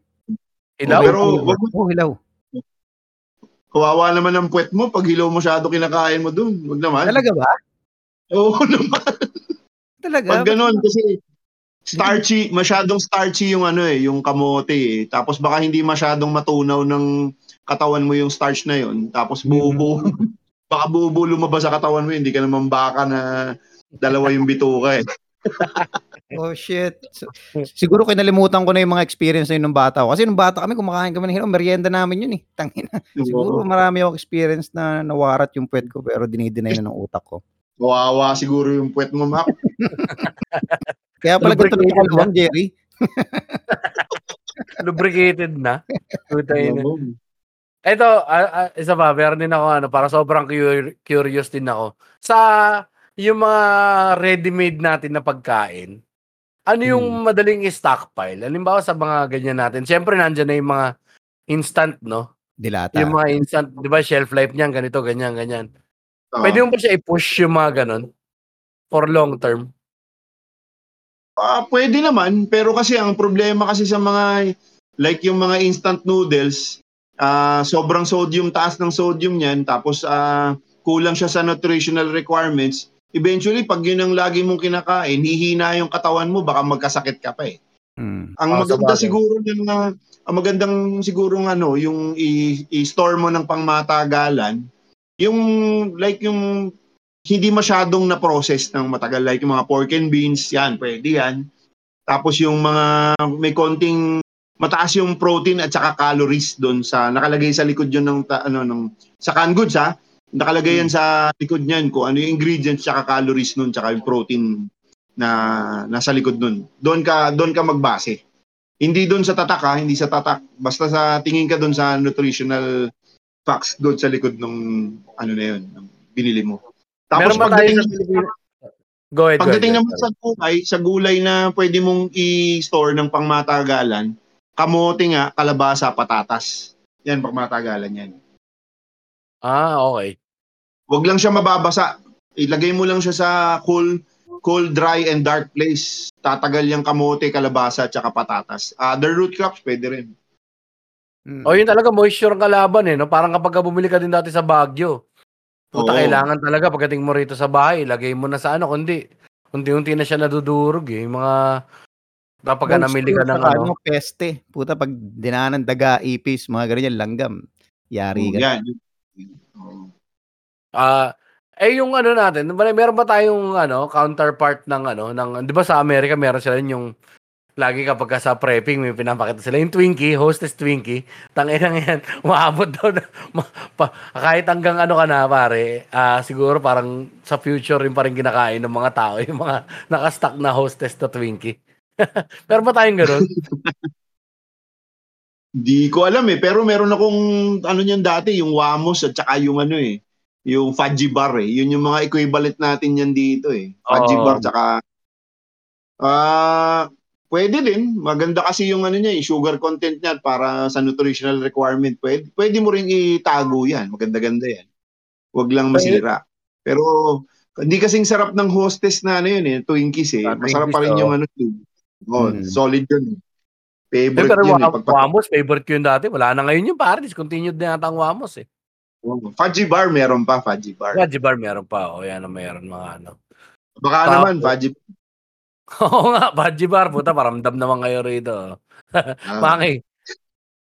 [0.81, 1.01] Ilaw.
[1.05, 2.09] Pero wag mo, Oo, hilaw.
[3.69, 6.57] kawawa naman ang puwet mo pag hilaw masyado kinakain mo dun.
[6.65, 7.05] Wag naman.
[7.05, 7.49] Talaga ba?
[8.33, 9.13] Oo naman.
[10.01, 10.27] Talaga?
[10.41, 11.21] Pag ganun, kasi
[11.85, 14.97] starchy, masyadong starchy yung ano eh, yung kamote eh.
[15.05, 17.29] Tapos baka hindi masyadong matunaw ng
[17.69, 19.13] katawan mo yung starch na yun.
[19.13, 20.01] Tapos buo-buo,
[20.71, 23.19] baka buo-buo lumabas sa katawan mo, hindi ka naman baka na
[23.93, 25.05] dalawa yung bituka eh.
[26.37, 26.99] Oh shit.
[27.15, 27.25] So,
[27.73, 30.13] siguro kinalimutan ko na yung mga experience na yun nung bata ko.
[30.13, 31.49] Kasi nung bata kami, kumakain kami ng hilaw.
[31.49, 32.41] Merienda namin yun eh.
[32.53, 32.91] Tangina.
[33.17, 37.41] Siguro marami akong experience na nawarat yung puwet ko pero dinideny na ng utak ko.
[37.79, 39.47] Kawawa siguro yung puwet mo, Mac.
[41.23, 42.65] Kaya pala ganito Lubricated na kalawang, Jerry.
[44.85, 45.73] Lubricated na.
[46.27, 46.83] Putay na.
[47.79, 51.95] Ito, ah, ah, isa pa, meron din ako ano, para sobrang cur- curious din ako.
[52.19, 52.35] Sa
[53.19, 53.61] yung mga
[54.15, 55.99] ready-made natin na pagkain,
[56.63, 58.47] ano yung madaling i-stockpile?
[58.47, 60.87] Halimbawa sa mga ganyan natin, syempre nandiyan na yung mga
[61.51, 62.31] instant, no?
[62.55, 62.95] Dilata.
[62.99, 65.67] Yung mga instant, di ba, shelf life niyan, ganito, ganyan, ganyan.
[66.31, 66.43] Oo.
[66.45, 68.07] Pwede mo ba siya i-push yung mga ganon?
[68.87, 69.69] For long term?
[71.39, 74.55] Ah, pwede naman, pero kasi ang problema kasi sa mga
[74.99, 76.83] like yung mga instant noodles,
[77.15, 82.91] ah sobrang sodium, taas ng sodium niyan, tapos ah kulang siya sa nutritional requirements.
[83.09, 87.49] Eventually, pag yun ang lagi mong kinakain, hihina yung katawan mo, baka magkasakit ka pa
[87.49, 87.57] eh.
[87.97, 88.37] Mm.
[88.37, 89.03] Ang Ah, maganda sabagay.
[89.03, 89.91] siguro yung na
[90.23, 94.61] ang magandang siguro ano, yung i- i-store mo ng pangmatagalan,
[95.17, 95.37] yung
[95.97, 96.69] like yung
[97.25, 101.35] hindi masyadong na-process ng matagal like yung mga pork and beans, yan, pwede yan.
[102.05, 102.85] Tapos yung mga
[103.35, 104.21] may konting
[104.55, 108.61] mataas yung protein at saka calories doon sa nakalagay sa likod yun ng ta- ano
[108.61, 108.81] ng
[109.17, 109.97] sa canned goods ha.
[110.29, 114.69] Nakalagay yan sa likod niyan kung ano yung ingredients tsaka calories nun tsaka yung protein
[115.17, 115.29] na
[115.89, 116.69] nasa likod nun.
[116.77, 118.21] Doon ka doon ka magbase.
[118.79, 120.39] Hindi doon sa tatak ha, hindi sa tatak.
[120.55, 122.87] Basta sa tingin ka doon sa nutritional
[123.43, 124.55] facts doon sa likod ng
[125.19, 126.61] ano na yun, ng binili mo.
[127.09, 127.85] Tapos Meron pagdating sa?
[129.09, 129.89] Go ahead, Pagdating go ahead.
[129.89, 134.13] naman sa gulay, sa gulay na pwede mong i-store ng pangmatagalan,
[134.53, 136.77] kamote nga, kalabasa, patatas.
[137.09, 138.11] Yan, pangmatagalan yan.
[139.39, 140.19] Ah, okay.
[140.89, 141.99] Huwag lang siya mababasa.
[142.35, 143.29] Ilagay mo lang siya sa
[143.63, 143.99] cool,
[144.43, 146.11] cool, dry, and dark place.
[146.19, 148.75] Tatagal yung kamote, kalabasa, at saka patatas.
[148.75, 150.07] Other root crops, pwede rin.
[151.27, 151.43] Mm.
[151.43, 152.95] O yun talaga, moisture ang kalaban eh.
[152.95, 153.11] No?
[153.11, 155.11] Parang kapag ka bumili ka din dati sa Baguio,
[155.69, 155.97] puta Oo.
[155.99, 159.03] kailangan talaga pagdating mo rito sa bahay, lagay mo na sa ano, kundi,
[159.51, 161.03] unti-unti na siya nadudurog eh.
[161.05, 161.35] Yung mga,
[162.43, 164.47] kapag ka namili ka ng Saka ano, peste.
[164.49, 167.33] Puta, pag dinaanan daga, ipis, mga ganyan, langgam.
[167.91, 168.39] Yari ka.
[168.39, 168.63] Yan.
[169.59, 169.91] Oo.
[170.75, 171.11] ah,
[171.59, 175.63] eh yung ano natin, mer- meron ba tayong ano, counterpart ng ano, ng, di ba
[175.67, 176.95] sa Amerika meron sila yung,
[177.59, 181.03] lagi kapag ka sa prepping, may pinapakita sila yung Twinkie, hostess Twinkie,
[181.35, 183.03] tangin yan, umaabot daw na,
[183.35, 188.07] ma- pa, kahit hanggang ano ka na pare, ah, siguro parang sa future rin pa
[188.07, 191.59] rin kinakain ng mga tao, yung mga nakastock na hostess na Twinkie.
[192.49, 193.25] meron ba tayong ganun?
[195.59, 197.19] Di ko alam eh, pero meron akong
[197.67, 199.99] ano niyan dati, yung Wamos at saka yung ano eh,
[200.47, 201.49] yung Fudgy Bar eh.
[201.51, 203.75] Yun yung mga equivalent natin yan dito eh.
[203.83, 204.23] Fudgy Oo.
[204.23, 204.63] Bar tsaka
[205.99, 206.87] ah
[207.27, 207.99] pwede din.
[207.99, 211.99] Maganda kasi yung ano niya, yung sugar content niya para sa nutritional requirement.
[211.99, 213.91] Pwede, pwede mo rin itago yan.
[213.91, 214.67] Maganda-ganda yan.
[215.35, 216.25] Huwag lang masira.
[216.65, 216.81] Pero
[217.59, 220.25] hindi kasing sarap ng hostess na ano yun eh, Twinkies eh.
[220.25, 221.27] Ah, Masarap pa rin yung ano.
[222.07, 222.47] Oh, Mm.
[222.47, 223.19] solid yun.
[223.91, 223.97] Eh.
[223.99, 224.69] Eh, Favorite pero yun eh.
[224.69, 226.05] Wa- Wamos, favorite ko yun dati.
[226.07, 228.45] Wala na ngayon yung pare, discontinued na yata ang Wamos eh.
[228.99, 230.91] Oh, Fudgy bar meron pa, Fudgy bar.
[230.93, 231.89] Fudgy bar meron pa.
[231.91, 233.17] O yan ang meron mga ano.
[233.75, 234.69] Baka Tapos- naman Fudgy
[235.85, 236.89] Oo nga, Fudgy bar.
[236.89, 238.57] Puta, paramdam naman kayo rito.
[238.91, 239.79] ah, Maki.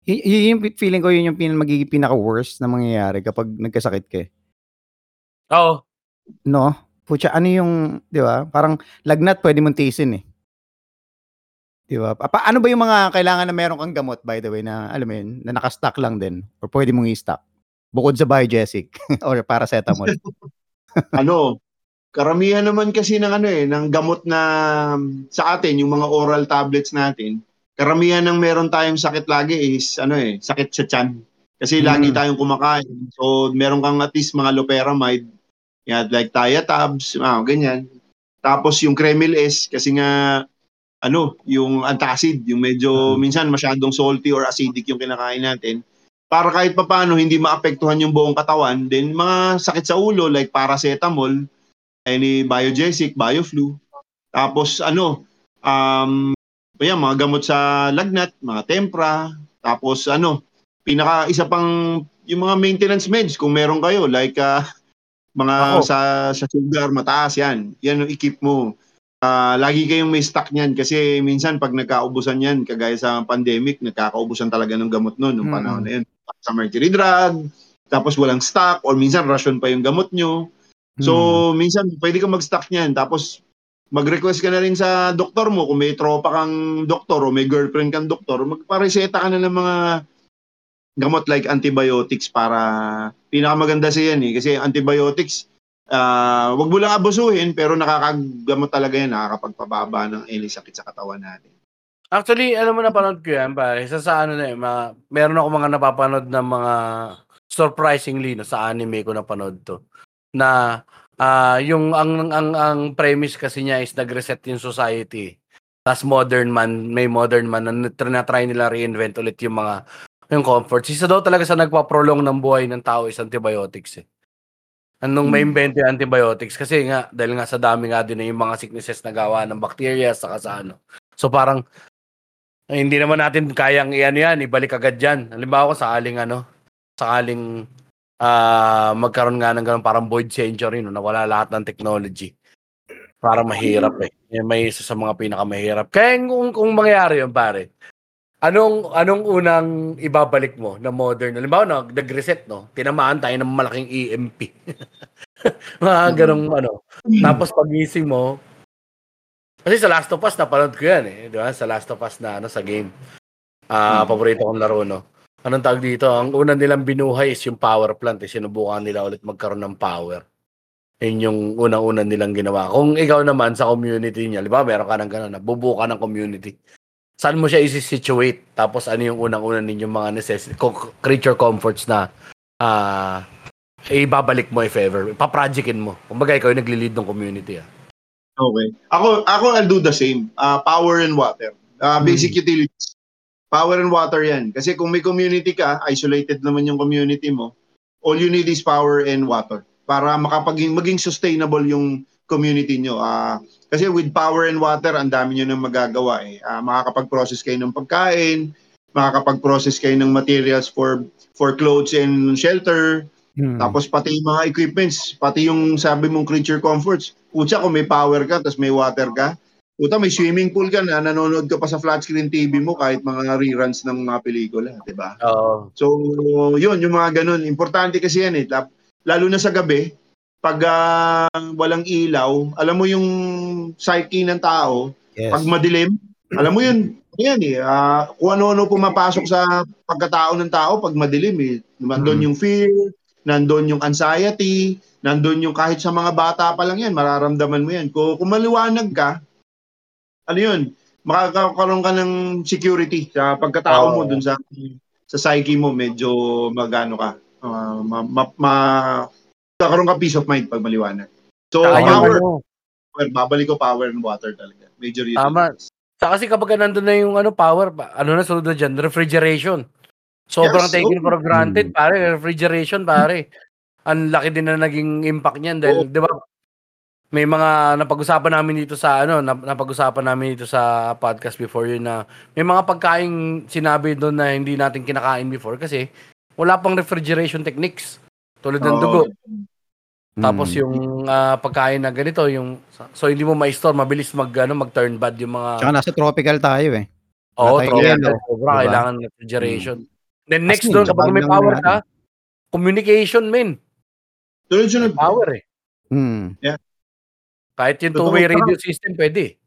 [0.05, 4.19] Y- y- yung feeling ko yun yung pin- magiging pinaka-worst na mangyayari kapag nagkasakit ka.
[4.25, 4.29] eh.
[5.53, 5.85] Oo.
[6.45, 6.73] No?
[7.03, 7.73] Pucha, ano yung,
[8.05, 8.45] di ba?
[8.45, 10.23] Parang lagnat pwede mong tiisin eh.
[11.89, 12.13] Di ba?
[12.13, 14.93] Pa- pa- ano ba yung mga kailangan na meron kang gamot, by the way, na,
[14.93, 16.45] alam mo yun, na nakastock lang din?
[16.61, 17.41] Or pwede mong i-stock?
[17.89, 18.93] Bukod sa Biogesic
[19.27, 20.13] or paracetamol.
[21.21, 21.57] ano,
[22.13, 24.41] karamihan naman kasi ng ano eh, ng gamot na
[25.33, 27.41] sa atin, yung mga oral tablets natin,
[27.73, 31.25] karamihan ng meron tayong sakit lagi is ano eh, sakit sa tiyan.
[31.59, 32.15] Kasi lagi Mm.
[32.15, 33.11] tayong kumakain.
[33.17, 35.27] So, meron kang at least mga loperamide,
[35.89, 37.89] Yan, like Taya Tabs, ah, ganyan.
[38.45, 40.45] Tapos yung Kremil S, kasi nga,
[40.99, 45.87] ano, yung antacid, yung medyo minsan masyadong salty or acidic yung kinakain natin.
[46.29, 51.47] Para kahit papano hindi maapektuhan yung buong katawan, then mga sakit sa ulo like paracetamol,
[52.05, 53.79] any biogesic, bioflu.
[54.29, 55.25] Tapos ano,
[55.65, 56.37] um,
[56.77, 59.33] ayan, mga gamot sa lagnat, mga tempra,
[59.65, 60.45] tapos ano,
[60.85, 64.61] pinaka isa pang yung mga maintenance meds kung meron kayo like uh,
[65.33, 65.79] mga Ako.
[65.81, 65.99] sa
[66.37, 67.73] sa sugar mataas yan.
[67.81, 68.77] Yan yung i-keep mo.
[69.19, 74.47] Ah, lagi kayong may stock niyan kasi minsan pag nagkaubusan yan kagaya sa pandemic, nagkakaubusan
[74.47, 76.05] talaga ng gamot noon nung panahon na yun.
[76.39, 77.51] Sa mercury drug,
[77.91, 80.47] tapos walang stock or minsan ration pa yung gamot nyo.
[81.03, 83.43] So, minsan pwede ka mag-stock niyan tapos
[83.91, 87.91] mag-request ka na rin sa doktor mo kung may tropa kang doktor o may girlfriend
[87.91, 89.75] kang doktor, magpareseta ka na ng mga
[90.99, 92.59] gamot like antibiotics para
[93.31, 95.47] pinakamaganda sa yan eh kasi antibiotics
[95.89, 101.21] ah wag mo lang abusuhin pero nakakagamot talaga yan nakakapagpababa ng any sakit sa katawan
[101.21, 101.53] natin.
[102.09, 103.85] Actually, alam mo napanood ko yan, pare.
[103.85, 106.75] Sa, sa ano na eh, mga, meron ako mga napapanood na mga
[107.53, 109.85] surprisingly no, sa anime ko napanood to.
[110.33, 110.81] Na
[111.21, 115.37] ah yung ang, ang ang premise kasi niya is nag-reset yung society.
[115.85, 119.85] Tapos modern man, may modern man na try nila reinvent ulit yung mga
[120.33, 120.93] yung comforts.
[120.93, 124.07] Isa daw talaga sa nagpa-prolong ng buhay ng tao is antibiotics eh.
[124.99, 128.43] Anong may invento yung antibiotics kasi nga dahil nga sa dami nga din na yung
[128.43, 130.83] mga sicknesses na gawa ng bacteria saka sa ano.
[131.15, 131.63] So parang
[132.67, 135.31] ay, hindi naman natin kayang iyan yan, ibalik agad yan.
[135.31, 136.37] Halimbawa kung sakaling ano,
[136.99, 137.43] sakaling
[138.19, 142.35] ah magkaroon nga ng ganun parang void century no, nawala lahat ng technology.
[143.23, 144.11] Para mahirap eh.
[144.35, 145.87] Yan may isa sa mga pinakamahirap.
[145.95, 147.71] Kaya kung, kung mangyari yun pare,
[148.39, 149.69] anong anong unang
[149.99, 151.39] ibabalik mo na modern?
[151.39, 152.71] Halimbawa, no, nag-reset, no?
[152.75, 154.41] Tinamaan tayo ng malaking EMP.
[155.85, 156.83] mga ganong ano.
[157.23, 158.39] Tapos pagising mo,
[159.63, 161.19] kasi sa Last of Us, napanood ko yan eh.
[161.29, 161.51] Di ba?
[161.53, 162.89] Sa Last of Us na ano, sa game.
[163.69, 164.09] Ah, Hmm.
[164.09, 165.13] paborito kong laro, no?
[165.45, 166.09] Anong tawag dito?
[166.09, 168.23] Ang una nilang binuhay is yung power plant.
[168.25, 168.31] Eh.
[168.31, 170.25] Sinubukan nila ulit magkaroon ng power.
[170.99, 172.73] Yun yung unang-una nilang ginawa.
[172.73, 176.01] Kung ikaw naman sa community niya, di ba, meron ka ng gano'n, nabubuo ka ng
[176.03, 176.59] community.
[177.19, 178.55] Saan mo siya isi-situate?
[178.55, 182.07] Tapos ano yung unang-una ninyong mga necessity, co- creature comforts na
[182.63, 183.27] ah
[183.91, 185.11] ibabalik mo if ever.
[185.19, 185.99] Paprojectin mo.
[186.07, 187.59] Kumbaga ikaw yung nagli-lead ng community.
[187.59, 187.67] Ah.
[188.39, 188.71] Okay.
[188.95, 190.31] Ako ako I'll do the same.
[190.39, 191.51] Ah, power and water.
[191.83, 192.95] Ah, basic utilities.
[193.51, 194.55] Power and water 'yan.
[194.55, 197.51] Kasi kung may community ka, isolated naman yung community mo,
[198.07, 203.03] all you need is power and water para makapaging maging sustainable yung community nyo.
[203.03, 206.41] Ah, kasi with power and water, ang dami nyo nang magagawa eh.
[206.45, 208.53] Ah, makakapag-process kayo ng pagkain,
[208.97, 211.05] makakapag-process kayo ng materials for
[211.37, 213.07] for clothes and shelter,
[213.39, 213.55] Hmm.
[213.55, 217.15] tapos pati yung mga equipments, pati yung sabi mong creature comforts.
[217.31, 219.39] Pucha, kung may power ka, tapos may water ka,
[219.79, 223.07] puta, may swimming pool ka na, nanonood ka pa sa flat screen TV mo kahit
[223.07, 225.15] mga reruns ng mga pelikula, di ba?
[225.23, 225.71] Oo.
[225.79, 225.87] So,
[226.59, 227.47] yun, yung mga ganun.
[227.47, 228.51] Importante kasi yan eh.
[229.07, 229.95] Lalo na sa gabi,
[230.43, 233.07] pag ah, walang ilaw, alam mo yung
[233.77, 235.35] psyche ng tao, Yes.
[235.35, 235.99] pag madilim,
[236.31, 241.35] alam mo yun, yan eh, ah, kung ano-ano pumapasok sa pagkatao ng tao pag madilim
[241.43, 241.57] eh.
[241.83, 242.25] Nandun Mm.
[242.31, 242.71] yung fear,
[243.27, 247.91] nandun yung anxiety, nandun yung kahit sa mga bata pa lang yan, mararamdaman mo yan.
[247.91, 249.19] Kung, kung maliwanag ka,
[250.31, 250.61] ano yun,
[251.03, 252.13] makakaroon ka ng
[252.47, 254.11] security sa pagkatao mo Oo.
[254.15, 254.39] dun sa
[255.09, 256.13] sa psyche mo, medyo
[256.55, 259.09] magano ka, ah, ma, ma, ma-
[259.59, 261.11] magkakaroon ka peace of mind pag maliwanag.
[261.51, 262.47] So, yung power, ano,
[262.99, 264.67] well, babalik ko power and water talaga.
[264.83, 265.55] Major Tama.
[265.55, 265.71] utilities.
[265.99, 269.67] Saka kasi kapag nandun na yung ano, power, pa- ano na sunod na dyan, refrigeration.
[270.29, 271.05] Sobrang Yes, taken oh.
[271.07, 272.15] for granted, pare.
[272.15, 273.31] Refrigeration, pare.
[273.87, 276.11] Ang laki din na naging impact niyan dahil, di ba,
[277.09, 281.89] may mga napag-usapan namin dito sa ano, nap- napag-usapan namin dito sa podcast before yun
[281.89, 282.05] na
[282.37, 285.89] may mga pagkain sinabi doon na hindi natin kinakain before kasi
[286.37, 287.97] wala pang refrigeration techniques.
[288.45, 288.83] Tulad ng Oo.
[288.85, 289.01] dugo.
[290.19, 290.27] Hmm.
[290.27, 292.59] Tapos yung ah, pagkain na ganito, yung
[292.91, 296.75] so hindi mo ma-store, mabilis mag ano, mag-turn bad yung mga Tsaka nasa tropical tayo
[296.75, 296.91] eh.
[297.39, 297.87] Oo, tayong tropical.
[297.87, 298.09] yelo.
[298.27, 298.59] Sobra, Diba?
[298.67, 299.77] kailangan ng refrigeration.
[300.27, 301.75] Then As next doon, kapag may power ka,
[302.51, 303.63] communication, men.
[304.51, 304.99] Sunod-sunod.
[304.99, 305.43] Power eh.
[305.87, 306.35] Hmm.
[307.55, 309.39] Kahit yung two-way radio system, pwede.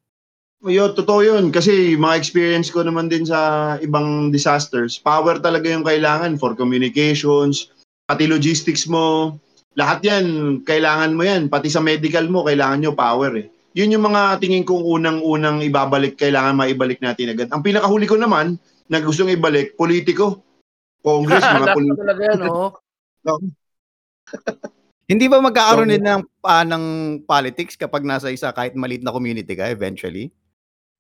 [0.63, 1.51] Yo, totoo yun.
[1.51, 7.75] Kasi mga experience ko naman din sa ibang disasters, power talaga yung kailangan for communications,
[8.07, 9.35] pati logistics mo,
[9.71, 10.25] lahat yan,
[10.61, 11.47] kailangan mo yan.
[11.47, 13.47] Pati sa medical mo, kailangan nyo power eh.
[13.71, 17.47] Yun yung mga tingin kong unang-unang ibabalik, kailangan maibalik natin agad.
[17.49, 20.43] Ang pinakahuli ko naman, na gustong ibalik, politiko.
[20.99, 21.99] Congress, mga politiko.
[22.03, 22.67] talaga yan, oo.
[25.11, 26.83] Hindi ba magkakaroon So- din ng, ah, ng
[27.23, 30.31] politics kapag nasa isa kahit maliit na community ka eventually?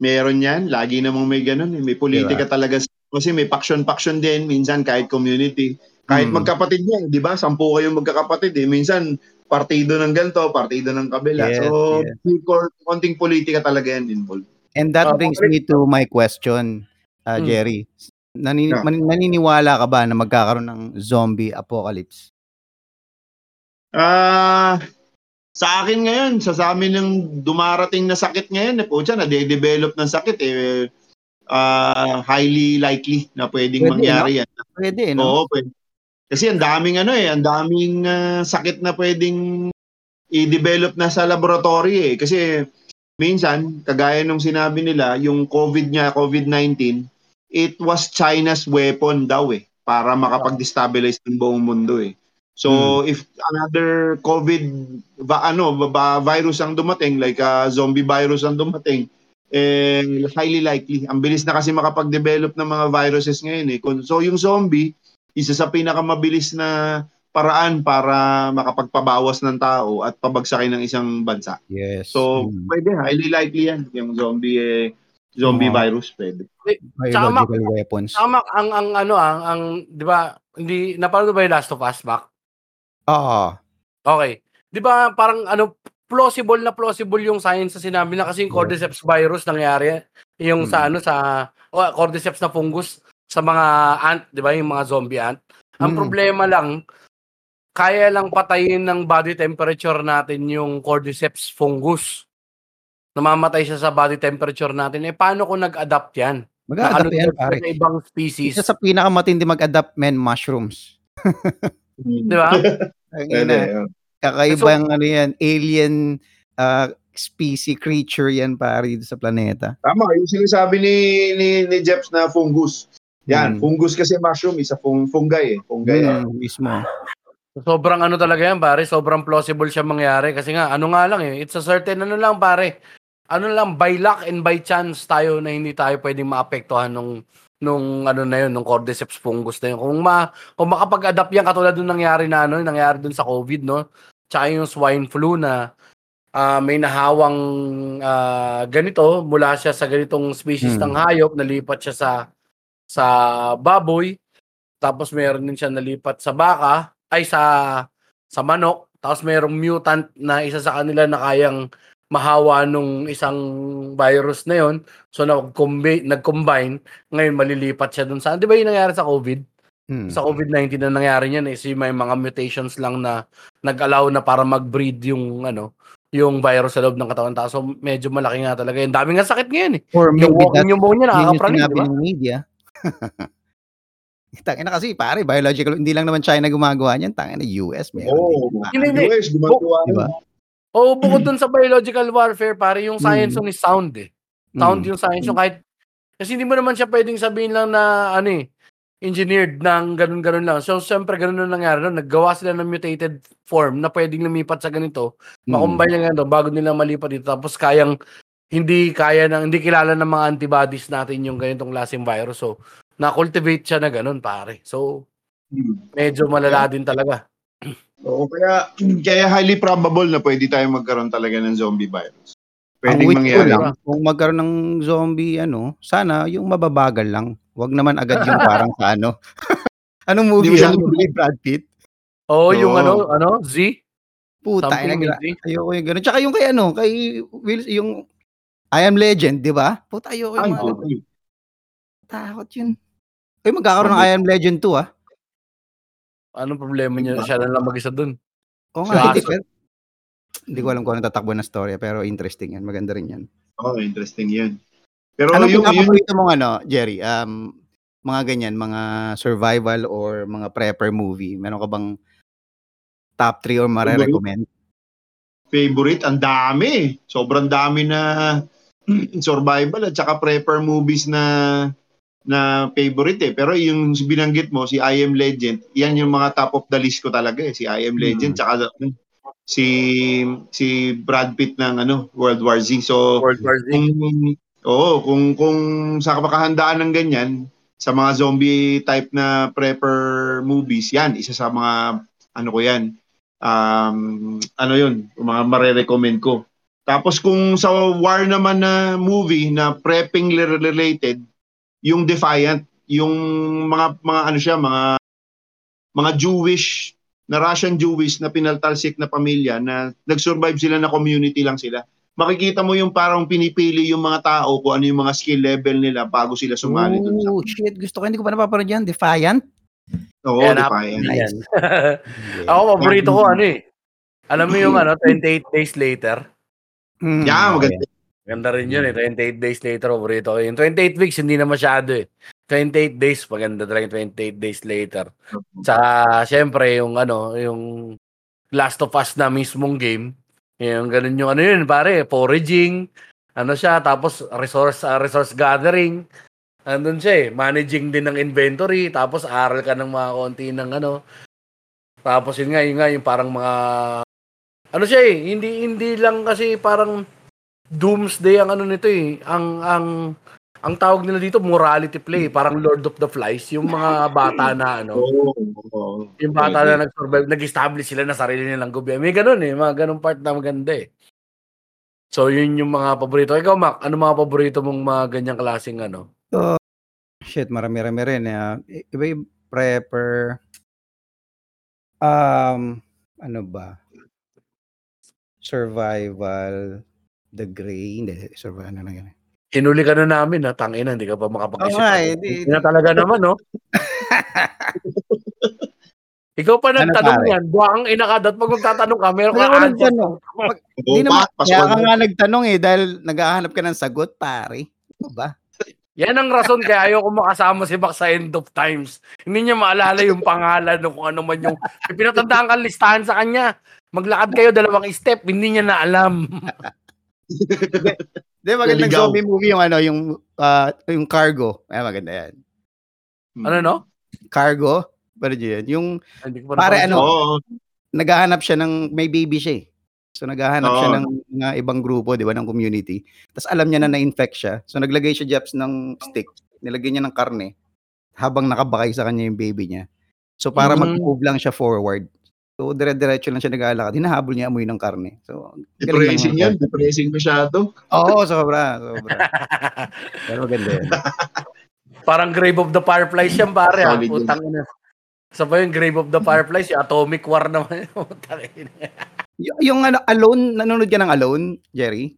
[0.01, 0.67] Meron yan.
[0.67, 1.71] Lagi namang may ganun.
[1.71, 1.83] eh.
[1.83, 2.81] May politika talaga.
[3.07, 4.49] Kasi may faction-faction din.
[4.49, 5.77] Minsan kahit community.
[6.11, 6.43] Kahit Hmm.
[6.43, 7.03] magkapatid yan.
[7.07, 7.39] Di ba?
[7.39, 8.51] Sampu kayong magkakapatid.
[8.59, 8.67] Eh.
[8.67, 9.15] Minsan
[9.47, 11.47] partido ng ganito, partido ng kabila.
[11.47, 12.19] Yes, so, yes.
[12.83, 14.43] konting politika talaga yan involved.
[14.75, 16.83] And that Ah, brings me to my question,
[17.23, 17.47] ah, Hmm.
[17.47, 17.87] Jerry.
[18.31, 18.87] Nanini- Yeah.
[18.87, 22.31] naniniwala ka ba na magkakaroon ng zombie apocalypse?
[23.91, 24.79] Ah,
[25.51, 27.09] sa akin ngayon, sa sa amin ng
[27.43, 30.87] dumarating na sakit ngayon, eh, po na de-develop ng sakit eh
[31.51, 34.47] ah, highly likely na pwedeng Pwede, mangyari yan.
[34.71, 35.23] Pwede, no?
[35.27, 35.67] Oo, pwede.
[36.31, 39.67] Kasi ang daming ano eh, ang daming ah, sakit na pwedeng
[40.31, 42.15] i-develop na sa laboratory eh.
[42.15, 42.63] Kasi
[43.19, 47.03] minsan, kagaya nung sinabi nila, yung COVID niya, COVID-19,
[47.51, 52.15] it was China's weapon daw eh, para makapag-destabilize ng buong mundo eh.
[52.55, 54.63] So, if another COVID
[55.27, 59.11] va, ano, ba, virus ang dumating, like a zombie virus ang dumating,
[59.51, 61.03] eh, highly likely.
[61.11, 63.79] Ang bilis na kasi makapag-develop ng mga viruses ngayon eh.
[64.07, 64.95] So, yung zombie,
[65.33, 67.01] isa sa pinakamabilis na
[67.31, 71.63] paraan para makapagpabawas ng tao at pabagsakin ng isang bansa.
[71.71, 72.11] Yes.
[72.11, 72.67] So, Hmm.
[72.67, 73.87] pwede, highly likely yan.
[73.95, 74.85] Yung zombie eh,
[75.31, 75.75] zombie Oo.
[75.75, 76.51] virus, pwede.
[76.99, 78.11] Biological weapons.
[78.19, 82.03] Tama, ang, ang ano ah, ang, di ba, hindi, napanood ba yung Last of Us,
[82.03, 82.27] Mac?
[83.07, 83.55] Oo.
[84.03, 84.43] Okay.
[84.67, 85.79] Di ba, parang ano,
[86.11, 90.03] plausible na plausible yung science na sinabi na kasi yung cordyceps virus nangyari
[90.35, 90.87] yung sa Hmm.
[90.91, 91.13] ano sa
[91.71, 92.99] oh, cordyceps na fungus
[93.31, 93.65] sa mga
[94.03, 95.39] ant, 'di ba, yung mga zombie ant.
[95.79, 95.99] Ang Hmm.
[96.03, 96.83] problema lang
[97.71, 102.27] kaya lang patayin ng body temperature natin yung cordyceps fungus.
[103.15, 105.07] Namamatay siya sa body temperature natin.
[105.07, 106.43] Eh paano kung nag-adapt 'yan?
[106.67, 107.57] Mag-a-adapt Naano yan, pare.
[107.59, 110.99] sa ibang species, Isa sa pinakamatindi mag-adapt, men, mushrooms.
[111.99, 112.51] 'di ba?
[113.15, 113.91] Ang.
[114.21, 116.21] Kakaibang ano yan, alien
[116.55, 119.75] uh, species creature yan pare dito sa planeta.
[119.83, 120.95] Tama, yung sinasabi ni,
[121.35, 122.87] ni, ni Jeps na fungus.
[123.29, 123.61] Yan, Hmm.
[123.61, 125.57] fungus kasi mushroom, isa fung, fungi eh.
[125.63, 126.01] Fungi.
[126.01, 126.69] Mm, mismo.
[127.53, 128.87] Sobrang ano talaga yan, pare.
[128.87, 130.31] Sobrang plausible siya mangyari.
[130.31, 131.43] Kasi nga, ano nga lang eh.
[131.43, 132.81] It's a certain ano lang, pare.
[133.27, 137.21] Ano lang, by luck and by chance tayo na hindi tayo pwedeng maapektuhan nung
[137.61, 139.77] nung ano na yun, nung cordyceps fungus na yun.
[139.77, 140.25] Kung, ma,
[140.57, 143.85] kung makapag-adapt yan katulad nung nangyari na ano, nangyari dun sa COVID, no?
[144.25, 145.69] Tsaka yung swine flu na
[146.33, 147.37] ah, may nahawang
[148.01, 150.89] ah, ganito, mula siya sa ganitong species Hmm.
[150.89, 152.09] ng hayop, nalipat siya sa
[152.91, 153.05] sa
[153.55, 154.19] baboy,
[154.83, 157.41] tapos meron din siya nalipat sa baka, ay sa
[158.27, 161.71] sa manok, tapos merong mutant na isa sa kanila na kayang
[162.11, 163.39] mahawa nung isang
[163.95, 164.75] virus na yon.
[165.15, 166.83] So nag-combine, nag-combine,
[167.15, 169.39] ngayon malilipat siya dun sa, 'di ba 'yung nangyari sa COVID?
[169.91, 170.07] Mm.
[170.11, 173.27] Sa COVID-19 na nangyari niyan is yung may mga mutations lang na
[173.63, 175.75] nag-allow na para mag-breed yung ano,
[176.11, 177.47] yung virus sa loob ng katawan tao.
[177.47, 178.79] So medyo malaki nga talaga.
[178.83, 179.81] Yung dami nga sakit ngayon eh.
[179.95, 181.85] Or Yung maybe walking that's pneumonia yun yung sinabi di ba?
[181.87, 182.35] ng media.
[184.47, 188.15] Tangina na kasi pare, biological, hindi lang naman China gumagawa niyan, tangina na US meron
[188.15, 188.31] Oo.
[188.31, 188.41] din.
[188.47, 188.67] diba?
[188.71, 189.03] Hindi, hindi.
[189.11, 190.07] US, gumagawa Diba?
[190.71, 193.43] Oo, bukod dun sa biological warfare, pare, yung science Mm.
[193.43, 193.51] mm.
[193.51, 194.07] is sound eh.
[194.55, 194.87] Sound Mm.
[194.95, 195.59] yung science yung kahit
[196.15, 198.47] kasi hindi mo naman siya pwedeng sabihin lang na ano eh,
[199.01, 200.59] engineered ng ganun-ganun lang.
[200.61, 201.81] So, siyempre, ganun na nangyari.
[201.81, 201.89] No?
[201.89, 205.17] Naggawa sila ng mutated form na pwedeng lumipat sa ganito.
[205.49, 205.57] Mm.
[205.57, 207.25] Makumbine lang ganito bago nila malipat dito.
[207.25, 207.97] Tapos kayang
[208.51, 212.43] hindi kaya ng hindi kilala ng mga antibodies natin yung ganitong klaseng virus.
[212.43, 212.59] So,
[212.99, 214.59] na-cultivate siya na ganun, pare.
[214.67, 215.07] So,
[215.51, 215.91] Hmm.
[215.91, 217.27] medyo malala din talaga.
[218.07, 218.71] Oo, kaya,
[219.07, 222.35] kaya highly probable na pwede tayo magkaroon talaga ng zombie virus.
[222.81, 223.51] Ko mangyari.
[223.51, 227.35] lang, kung magkaroon ng zombie, ano, sana yung mababagal lang.
[227.51, 229.19] Wag naman agad yung parang sa ano.
[230.09, 230.79] Anong movie yan?
[230.79, 231.67] Movie Brad Pitt?
[232.31, 232.79] Oo, yung Oo.
[232.79, 233.83] ano, ano, Z?
[234.41, 236.01] Puta, ayoko yung gano'n.
[236.01, 236.91] Tsaka yung kay ano, kay
[237.29, 237.89] Will, yung
[238.71, 239.83] I Am Legend, di ba?
[239.91, 240.97] Puta, ayoko Ay, yung mga, okay.
[242.07, 242.69] takot yun.
[243.43, 244.87] Ay, magkakaroon ng I Am Legend 2, ah.
[246.39, 247.19] Anong problema niya?
[247.19, 248.15] Siya na lang mag-isa dun.
[248.79, 249.27] Oo nga, hindi, Aso.
[249.27, 249.43] pero,
[250.47, 252.63] hindi ko alam kung ano tatakbo na story, pero interesting yan.
[252.63, 253.23] Maganda rin yan.
[253.59, 254.55] Oo, interesting yun.
[255.19, 257.03] Pero Anong yung, yun, pinakapaborito mong ano, Jerry?
[257.03, 257.51] Um,
[258.07, 258.81] mga ganyan, mga
[259.19, 261.35] survival or mga prepper movie.
[261.35, 261.87] Meron ka bang
[263.19, 264.47] top 3 or mare-recommend?
[265.51, 266.95] favorite, ang dami.
[267.05, 267.99] Sobrang dami na
[269.25, 271.23] survival at saka prepper movies na
[272.21, 273.33] na favorite eh.
[273.33, 277.01] Pero yung binanggit mo, si I Am Legend, yan yung mga top of the list
[277.01, 277.53] ko talaga eh.
[277.53, 278.69] Si I Am Legend, tsaka
[279.45, 279.65] si
[280.53, 282.85] si Brad Pitt ng ano, World War Z.
[282.85, 283.73] So, World War Z.
[283.73, 283.87] kung
[284.61, 285.57] oo, kung kung
[285.97, 287.31] sa kapakahandaan ng ganyan
[287.81, 292.05] sa mga zombie type na prepper movies, yan isa sa mga
[292.37, 292.93] ano ko yan.
[293.41, 296.45] um, ano yun, mga marerecommend ko.
[296.85, 297.69] Tapos kung sa
[298.01, 301.21] war naman na movie na prepping related,
[301.85, 303.13] yung Defiant, yung
[303.69, 304.81] mga mga ano siya, mga
[305.93, 306.95] mga Jewish
[307.31, 311.85] na Russian Jewish na pinaltalsik na pamilya na nag-survive sila na community lang sila.
[312.19, 316.03] Makikita mo yung parang pinipili yung mga tao kung ano yung mga skill level nila
[316.03, 317.79] bago sila sumali dun sa Oh, shit.
[317.79, 318.83] Gusto ko, hindi ko pa napapanood yan.
[318.83, 319.39] Defiant?
[320.27, 321.03] Oo, Yan, Defiant.
[321.07, 321.35] Yan.
[322.51, 323.63] Ako, paborito ko ano eh.
[324.27, 326.27] Alam mo yung ano, 28 days later.
[327.01, 327.85] Mm, Yeah, maganda.
[328.21, 328.93] Ganda rin yun eh.
[328.93, 330.53] 28 days later, paborito ko yun.
[330.53, 332.05] 28 weeks, hindi na masyado eh.
[332.45, 335.09] 28 days, maganda talaga yung 28 days later.
[335.65, 337.61] Tsaka, syempre, yung ano, yung
[338.53, 340.13] Last of Us na mismong game.
[340.61, 342.85] Yung ganun yung ano yun, pare, foraging,
[343.33, 346.05] ano siya, tapos resource uh, resource gathering.
[346.61, 351.01] Andun siya eh, managing din ng inventory, tapos aral ka ng mga konti ng ano.
[352.05, 353.53] Tapos yun nga, yun nga, yung parang mga
[354.71, 357.03] ano siya eh, hindi hindi lang kasi parang
[357.67, 359.19] doomsday ang ano nito eh.
[359.27, 359.85] Ang ang
[360.61, 364.85] ang tawag nila dito morality play, parang Lord of the Flies, yung mga bata na
[364.85, 365.01] ano,
[366.21, 369.01] yung bata na nag-survive, nag-establish sila na sarili nilang gobyerno.
[369.01, 370.93] May ganun eh, mga ganun part na maganda eh.
[372.11, 373.33] So yun yung mga paborito.
[373.33, 376.11] Ikaw Mac, ano mga paborito mong mga ganyang klaseng ano?
[377.23, 378.27] Shit, marami-rami rin.
[378.27, 380.43] Uh, iba yung prepper.
[382.03, 382.83] Um,
[383.17, 383.79] ano ba?
[385.41, 386.81] Survival.
[387.31, 387.99] The Gray.
[387.99, 388.71] Hindi, survival.
[388.71, 389.07] Ano na yan?
[389.51, 391.67] Hinuli ka na namin ha, tangina, hindi ka pa makapag-isip.
[391.67, 391.99] Oo nga, Ano?
[391.99, 393.35] eh, di- Hindi na talaga naman, no?
[396.31, 397.27] Ikaw pa Ano, nagtanong pare?
[397.27, 397.43] yan.
[397.51, 399.91] Buwang inakad at pag magtatanong ka, meron ka answer.
[400.79, 404.71] Hindi naman, kaya ka nga nagtanong eh, dahil naghahanap ka ng sagot, pare.
[405.03, 405.35] Ano ba?
[405.99, 409.03] Yan ang rason kaya ayaw ko makasama si Mac sa end of times.
[409.27, 411.59] Hindi niya maalala yung pangalan o kung ano man yung...
[411.91, 413.59] Pinatandaan kang listahan sa kanya.
[413.91, 416.27] Maglakad kayo dalawang step, hindi niya na alam.
[418.41, 419.07] Di magandang Naligaw.
[419.07, 419.99] zombie movie yung ano, yung,
[420.35, 421.63] ah, yung Cargo.
[421.67, 422.33] Ay, maganda yan.
[423.37, 423.75] ano no?
[424.27, 424.87] Cargo?
[425.21, 425.63] Ano yun?
[425.67, 425.87] Yung
[426.23, 426.95] Hindi Pare, ano?
[426.97, 427.35] Oo.
[427.91, 429.63] naghahanap siya ng, may baby siya eh.
[430.11, 430.95] So naghahanap siya Oo.
[430.97, 433.03] ng mga ibang grupo, di ba, ng community.
[433.29, 434.53] Tapos alam niya na na-infect siya.
[434.65, 436.27] So naglagay siya, Jeps, ng stick.
[436.59, 437.55] Nilagay niya ng karne
[438.11, 439.83] habang nakabakay sa kanya yung baby niya.
[440.35, 440.79] So para Mm.
[440.95, 442.07] mag-move lang siya forward.
[442.61, 443.97] So dire-diretso lang siya nag-aalakad.
[443.97, 445.17] Hinahabol niya amoy ng karne.
[445.25, 446.61] So Depressing yan.
[446.61, 447.73] Depressing masyado.
[447.89, 449.17] Oo, sobra, sobra.
[450.29, 450.85] Pero maganda yan.
[452.05, 453.81] Parang Grave of the Fireflies yan, pare.
[453.81, 453.97] ah.
[453.97, 454.61] Putang ina.
[455.33, 456.69] Sa ba yung Grave of the Fireflies?
[456.69, 457.89] Yung Atomic War naman.
[457.97, 458.69] Putang ina.
[459.41, 462.13] Y- yung ano, Alone, nanonood ka ng Alone, Jerry?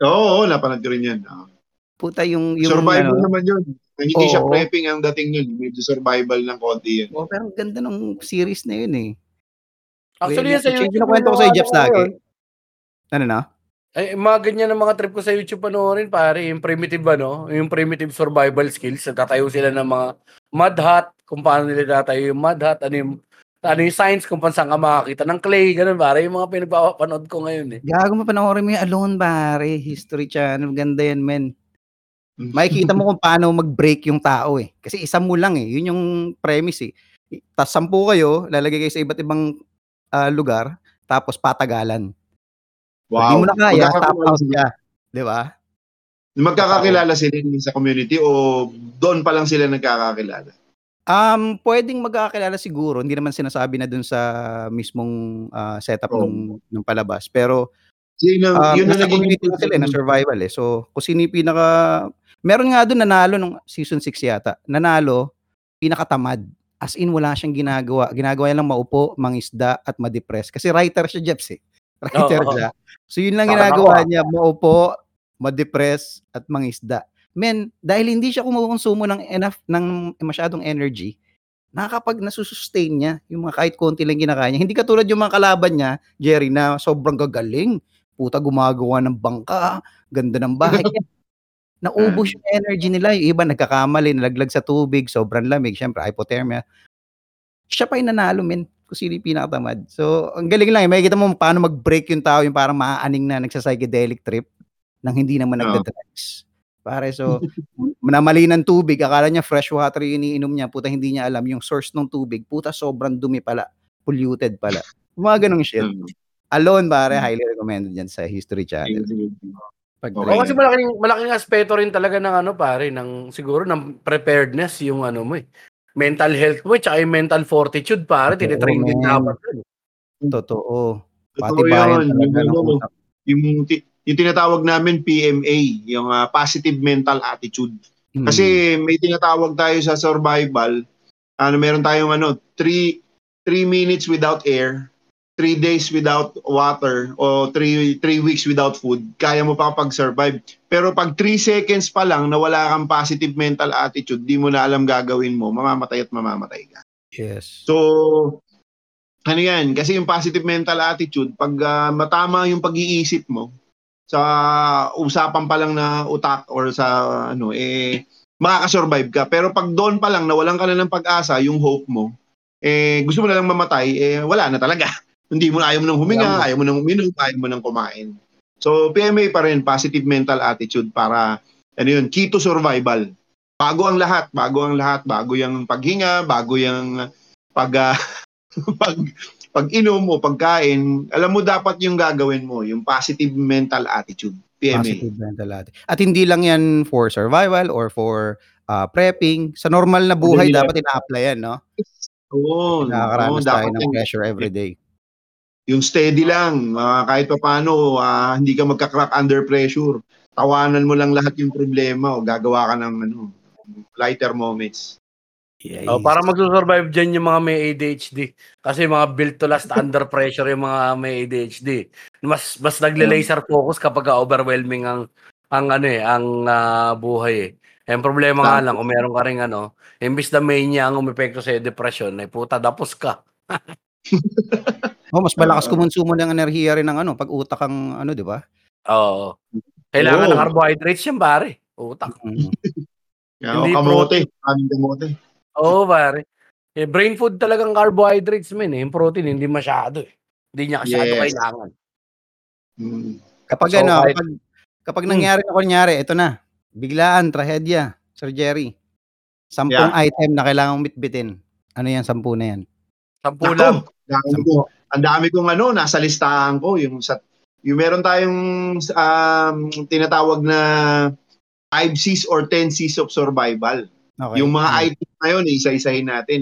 [0.00, 1.20] Oo, oo, napanood ko rin yan.
[1.28, 1.52] Oo.
[2.00, 2.56] Puta yung...
[2.56, 3.62] yung survival ano, naman yun.
[4.00, 4.48] Hindi siya Oo.
[4.48, 5.48] prepping ang dating yun.
[5.60, 7.12] Medyo survival ng konti yun.
[7.12, 9.10] Oh, pero ganda ng series na yun eh.
[10.20, 11.08] Actually, yan sa YouTube.
[11.08, 12.02] ko yung sa mga Jeps ano lagi.
[13.10, 13.40] Ano na?
[13.90, 16.46] Ay, mga ganyan ng mga trip ko sa YouTube panoorin, pare.
[16.46, 19.02] Yung primitive, ano, yung primitive survival skills.
[19.02, 20.06] Tatayo sila ng mga
[20.54, 23.12] mud hut, kung paano nila tatayo yung mud hut, ano yung,
[23.66, 26.22] ano yung science, kung paano saan ka makakita ng clay, ganun, pare.
[26.22, 27.80] Yung mga pinagpapanood ko ngayon, eh.
[27.82, 29.74] Gago mo panoorin mo yung Alone, pare.
[29.82, 30.70] History Channel.
[30.70, 31.44] Ganda yan, men.
[32.40, 34.72] Makikita mo kung paano mag-break yung tao eh.
[34.80, 35.66] Kasi isa mo lang eh.
[35.66, 36.02] Yun yung
[36.40, 36.92] premise eh.
[37.52, 39.60] Tapos sampu kayo, lalagay kayo sa iba't ibang
[40.10, 40.76] ah, lugar,
[41.06, 42.10] tapos patagalan.
[43.10, 43.42] Hindi Wow.
[43.42, 44.66] mo na kaya, Magkakakilala out ka.
[45.10, 45.40] Di ba?
[46.30, 48.70] magkakakilala sila sa community o
[49.02, 50.54] doon pa lang sila nagkakakilala?
[51.10, 54.18] Um, pwedeng magkakilala siguro, hindi naman sinasabi na dun sa
[54.70, 56.22] mismong ah, setup Oo.
[56.22, 56.34] ng,
[56.70, 57.26] ng palabas.
[57.26, 57.74] Pero
[58.20, 60.52] ang, Um, yun nasa naging community na sila, na survival eh.
[60.52, 61.66] So, kung sino yung pinaka...
[62.44, 64.60] Meron nga doon nanalo nung season 6 yata.
[64.68, 65.32] Nanalo,
[65.80, 66.44] pinakatamad.
[66.80, 68.08] As in, wala siyang ginagawa.
[68.16, 70.48] Ginagawa niya lang maupo, mangisda, at ma-depress.
[70.48, 71.60] Kasi writer siya, Jeps eh.
[72.00, 72.56] Writer Oo.
[72.56, 72.68] siya.
[73.04, 74.96] So, yun lang ginagawa ako, niya, maupo,
[75.36, 77.04] ma-depress, at mangisda.
[77.36, 81.20] Men, dahil hindi siya kumukonsumo ng enough, ng masyadong energy,
[81.70, 84.64] nakakapag nasusustain niya yung mga kahit konti lang ginakain niya.
[84.64, 87.78] Hindi katulad yung mga kalaban niya, Jerry, na sobrang gagaling.
[88.16, 90.80] Puta, gumagawa ng bangka, ganda ng bahay.
[91.80, 93.16] Naubos yung energy nila.
[93.16, 96.60] Yung iba nagkakamali, nalaglag sa tubig, sobrang lamig, syempre hypothermia.
[97.68, 98.68] Siya pa yung nanalo, men.
[98.84, 99.86] Kung sino yung pinakatamad.
[99.86, 100.82] So, ang galing lang.
[100.84, 100.90] Eh.
[100.90, 104.50] Makikita mo paano mag-break yung tao, yung parang maaaning na nagsa-psychedelic trip
[104.98, 105.78] nang hindi naman Oo.
[105.78, 106.42] nagda-drugs.
[106.82, 107.38] Pare, so,
[108.02, 111.62] namali ng tubig, akala niya fresh water yung iniinom niya, puta hindi niya alam yung
[111.62, 113.68] source ng tubig, puta sobrang dumi pala,
[114.02, 114.82] polluted pala.
[115.14, 115.86] Mga ganong shit.
[115.86, 116.08] Mm.
[116.50, 117.22] Alone, pare, Mm.
[117.22, 119.06] highly recommended yan sa History Channel.
[120.00, 120.32] Pag Okay.
[120.32, 125.04] Oo, kasi malaking, malaking aspeto rin talaga ng ano, pare, ng, siguro, ng preparedness, yung
[125.04, 125.44] ano mo eh.
[125.92, 129.36] Mental health mo, eh, tsaka yung mental fortitude, pare, Oo, tinitrain din dapat.
[129.52, 129.60] yun.
[130.32, 131.04] Totoo.
[131.36, 132.16] Pati bayan yun.
[132.16, 132.88] talaga Yung, ng ano,
[133.28, 133.40] yung,
[134.08, 137.76] yung tinatawag namin PMA, yung ah, positive mental attitude.
[138.16, 138.24] Mm.
[138.24, 138.44] Kasi
[138.80, 140.80] may tinatawag tayo sa survival,
[141.36, 143.04] ano meron tayong ano, 3
[143.44, 144.88] 3 minutes without air,
[145.40, 150.44] 3 days without water o 3 3 weeks without food, kaya mo pa pag-survive.
[150.68, 154.68] Pero pag 3 seconds pa lang na wala kang positive mental attitude, di mo na
[154.68, 156.80] alam gagawin mo, mamamatay at mamamatay ka.
[157.16, 157.64] yes.
[157.64, 157.74] So,
[159.24, 163.52] ano yan, kasi yung positive mental attitude, pag ah, matama yung pag-iisip mo,
[164.10, 164.20] sa
[164.98, 166.86] usapan pa lang na utak or sa
[167.30, 168.04] ano, eh,
[168.42, 169.22] makakasurvive ka.
[169.30, 172.10] Pero pag doon pa lang, nawalan ka na ng pag-asa, yung hope mo,
[172.58, 174.90] eh, gusto mo na lang mamatay, eh, wala na talaga.
[175.30, 178.18] Hindi mo ayaw mo nang huminga, ayaw mo nang uminom, ayaw mo nang kumain.
[178.58, 181.38] So, PMA pa rin, positive mental attitude para,
[181.78, 183.08] ano yun, key to survival.
[183.56, 187.08] Bago ang lahat, bago ang lahat, bago yung paghinga, bago yung
[187.54, 187.98] pag, ah,
[188.82, 188.98] pag,
[189.54, 194.34] pag-inom o pagkain, alam mo dapat yung gagawin mo, yung positive mental attitude.
[194.60, 194.82] PMA.
[194.82, 195.86] Positive mental attitude.
[195.86, 198.36] At hindi lang yan for survival or for
[198.68, 199.54] uh, prepping.
[199.54, 201.62] Sa normal na buhay, dapat ina-apply yan, no?
[202.30, 204.78] Oo, oo, Nakakaranas tayo dapat ng pressure every day.
[205.70, 210.02] Yung steady lang, ah, kahit pa paano, ah, hindi ka magka-crack under pressure.
[210.34, 213.30] Tawanan mo lang lahat yung problema o gagawa ka ng ano,
[213.94, 214.98] lighter moments.
[215.60, 215.84] Yes.
[215.92, 218.32] Oh, para magsusurvive dyan yung mga may ADHD.
[218.64, 221.92] Kasi mga built to last under pressure yung mga may ADHD.
[222.24, 225.00] Mas mas nagle-laser focus kapag overwhelming ang
[225.52, 227.50] ang ano eh, ang ah, buhay eh.
[227.90, 231.58] Ang problema nga lang kung meron ka ring ano, imbis na mania ang umepekto sa
[231.58, 233.18] depression, ay puta dapos ka.
[235.10, 235.74] Oh, mas malakas Oo.
[235.74, 238.38] kumonsumo ng enerhiya rin ng ano, pag utak ang ano, di ba?
[238.88, 239.34] Oo.
[239.90, 240.32] Kailangan Oo.
[240.32, 241.58] ng carbohydrates yan, pare.
[241.74, 242.14] Utak.
[242.22, 242.50] Mm.
[243.40, 245.06] Kaya Hindi o kamote, aming kamote.
[245.58, 246.20] Oo, pare.
[246.70, 248.80] Eh, brain food talagang carbohydrates men eh.
[248.84, 250.12] Yung protein, hindi masyado eh.
[250.52, 251.20] Hindi niya masyado Yes.
[251.24, 251.68] kailangan.
[252.78, 253.12] Mm.
[253.46, 254.28] Kapag So, ano, kahit- kapag,
[254.84, 255.12] kapag Hmm.
[255.12, 256.28] nangyari na kunyari, ito na,
[256.70, 257.82] biglaan, trahedya,
[258.14, 258.76] Sir Jerry.
[259.48, 261.28] Sampung item na kailangang bitbitin.
[261.74, 262.60] Ano yan, sampu na yan?
[263.18, 263.76] Sampu Nako, lang.
[264.06, 264.52] dami Sampu.
[264.52, 267.22] ko, ang dami kong ano, nasa listahan ko, yung sa,
[267.62, 268.40] yung meron tayong
[268.82, 269.56] um,
[269.86, 270.58] tinatawag na
[271.70, 273.86] 5 C's or 10 C's of survival.
[274.18, 274.36] Okay.
[274.42, 274.80] Yung mga Mm.
[274.90, 276.40] items na yun, isa-isahin natin.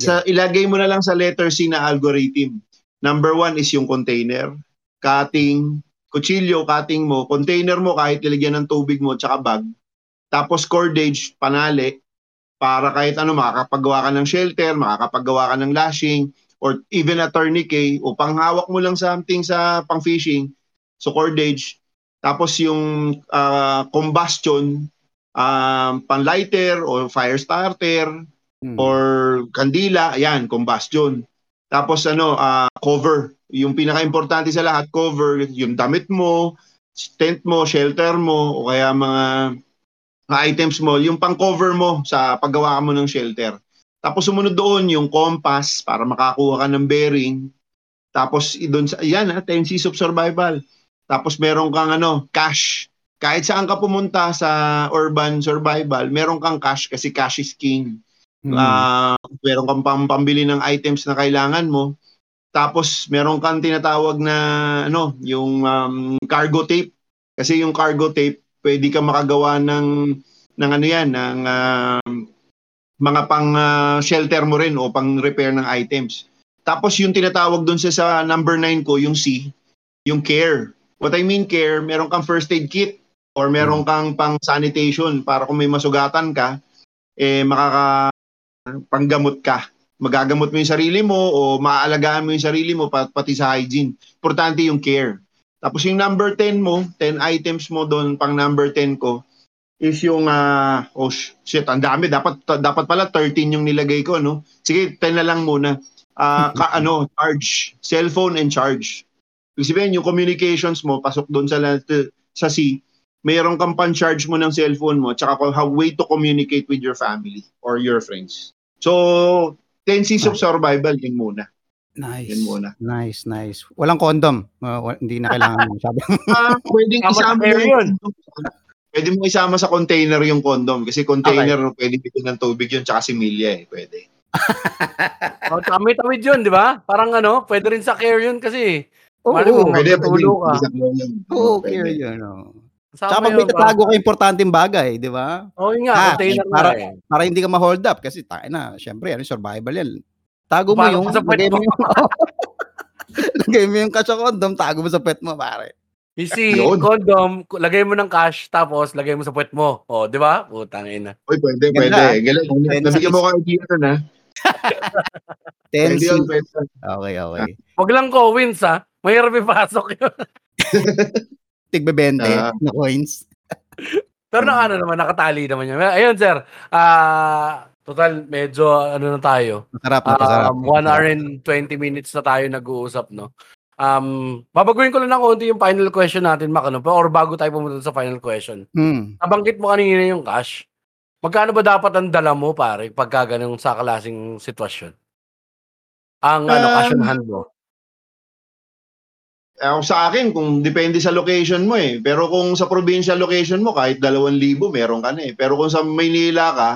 [0.00, 2.60] Sa, ilagay mo na lang sa letter C na algorithm.
[3.00, 4.52] Number one is yung container,
[5.00, 5.80] cutting,
[6.12, 9.64] kutsilyo, cutting mo, container mo kahit ilagyan ng tubig mo, tsaka bag.
[10.28, 11.96] Tapos cordage, panali,
[12.60, 16.28] para kahit ano, makakapagawa ka ng shelter, makakapagawa ka ng lashing,
[16.60, 20.52] or even a tourniquet, o panghawak mo lang something sa pang-fishing,
[21.00, 21.80] so cordage.
[22.20, 24.84] Tapos yung ah, combustion,
[25.32, 28.28] um, pan-lighter or fire starter,
[28.60, 28.76] Mm.
[28.76, 28.96] or
[29.56, 31.24] kandila, ayan, combustion.
[31.72, 33.32] Tapos ano, ah, cover.
[33.48, 36.60] Yung pinaka-importante sa lahat, cover, yung damit mo,
[37.16, 39.56] tent mo, shelter mo, o kaya mga,
[40.28, 43.56] mga items mo, yung pang-cover mo sa paggawa mo ng shelter.
[44.00, 47.52] Tapos sumunod doon yung compass para makakuha ka ng bearing.
[48.10, 50.58] Tapos doon sa, yan ha, 10 C's of survival.
[51.04, 52.88] Tapos meron kang ano, cash.
[53.20, 58.00] Kahit saan ka pumunta sa urban survival, meron kang cash kasi cash is king.
[58.40, 58.56] Mm.
[58.56, 62.00] Ah, meron kang pam- pambili ng items na kailangan mo.
[62.50, 64.36] Tapos meron kang tinatawag na
[64.88, 66.96] ano, yung um, cargo tape.
[67.36, 70.16] Kasi yung cargo tape, pwede ka makagawa ng
[70.60, 72.12] ng ano yan, ng um,
[73.00, 76.28] mga pang ah, shelter mo rin o pang repair ng items.
[76.60, 79.48] Tapos yung tinatawag doon sa, sa number 9 ko, yung C,
[80.04, 80.76] yung care.
[81.00, 83.00] What I mean care, meron kang first aid kit
[83.32, 86.60] or meron kang pang sanitation para kung may masugatan ka,
[87.16, 88.12] eh makaka
[88.92, 89.72] panggamot ka.
[90.00, 93.96] Magagamot mo yung sarili mo o maaalagaan mo yung sarili mo pat, pati sa hygiene.
[94.20, 95.20] Importante yung care.
[95.60, 99.24] Tapos yung number 10 mo, 10 items mo doon pang number 10 ko
[99.80, 104.20] is yung ah, oh sh- shit, ang dami dapat dapat pala 13 yung nilagay ko
[104.20, 104.44] no.
[104.60, 105.80] Sige, 10 na lang muna.
[106.20, 109.08] Ah, ka, ano, charge, cellphone and charge.
[109.56, 111.58] Ibig sabihin, yung communications mo pasok doon sa
[112.36, 112.84] sa C,
[113.24, 117.44] mayroon kang pan-charge mo ng cellphone mo tsaka how way to communicate with your family
[117.64, 118.52] or your friends.
[118.80, 119.56] So,
[119.88, 121.48] 10 C's of survival, yun muna.
[121.96, 122.32] Nice.
[122.32, 122.68] Yun muna.
[122.80, 123.66] Nice, nice.
[123.76, 124.48] Walang condom.
[124.62, 125.74] Uh, wa- hindi na kailangan mo.
[125.82, 125.98] Sabi.
[126.32, 127.86] Ah, pwedeng isama yung yun.
[128.90, 133.06] Pwede mo isama sa container yung condom kasi container pwede bigyan ng tubig yun tsaka
[133.06, 133.98] similya eh, pwede.
[135.50, 136.78] Oh, tawid-tawid yun, di ba?
[136.78, 138.86] Parang ano, pwede rin sa care yun kasi.
[139.26, 140.22] Oo, Mali mo, Pwede, pwede.
[140.22, 140.52] ka.
[141.34, 141.74] Oo, Pwede.
[141.74, 142.18] care yun.
[142.22, 142.54] Oh.
[142.94, 145.50] Tsaka pag may tatago ka importanteng bagay, di ba?
[145.58, 146.92] Oh, yun nga, Ah, container para- na eh.
[147.02, 149.98] Para hindi ka ma-hold up kasi tayo na, syempre, ano, survival yan.
[150.46, 151.76] Tago mo yung, lagay mo yung,
[153.42, 155.74] Lagay mo yung cash sa condom, tago mo sa pet mo, pare.
[156.14, 156.76] Easy, Yun.
[156.76, 159.86] condom, lagay mo ng cash, tapos lagay mo sa puwet mo.
[159.86, 160.44] O, di ba?
[160.44, 161.14] Putang ina.
[161.24, 161.94] Uy, pwede, Ganda, pwede.
[161.96, 162.12] ah.
[162.18, 162.48] Galing.
[162.60, 163.94] Pwede Nabigyan sa- mo ko idea nun, ha?
[165.70, 166.48] 10 Pwede yun, pwede.
[166.82, 167.50] Okay, okay.
[167.76, 168.82] Wag lang coins ha.
[169.00, 170.14] Mahirap ipasok yun.
[171.72, 172.50] Tigbebente Ah.
[172.58, 173.24] na coins.
[174.26, 175.78] Pero na ano naman, nakatali naman yun.
[175.78, 176.42] Ayun, sir.
[176.68, 179.70] Ah, total, medyo ano na tayo.
[179.70, 180.50] Masarap na, masarap.
[180.50, 183.30] Um, 1 hour and 20 minutes na tayo nag-uusap, no?
[183.80, 186.84] Um, babaguhin ko lang ng konti yung final question natin, Mac, ano?
[186.84, 188.68] Or bago tayo pumunta sa final question.
[188.76, 189.16] Hmm.
[189.16, 190.68] Nabanggit mo kanina yung cash.
[191.24, 194.92] Magkano ba dapat ang dala mo, pare, pagka ganun sa klaseng sitwasyon?
[196.20, 197.40] Ang ano, Um, cash on hand mo.
[199.60, 202.00] Ako sa akin, kung depende sa location mo eh.
[202.04, 205.32] Pero kung sa provincial location mo, kahit 2,000 meron ka na eh.
[205.36, 206.70] Pero kung sa Maynila ka,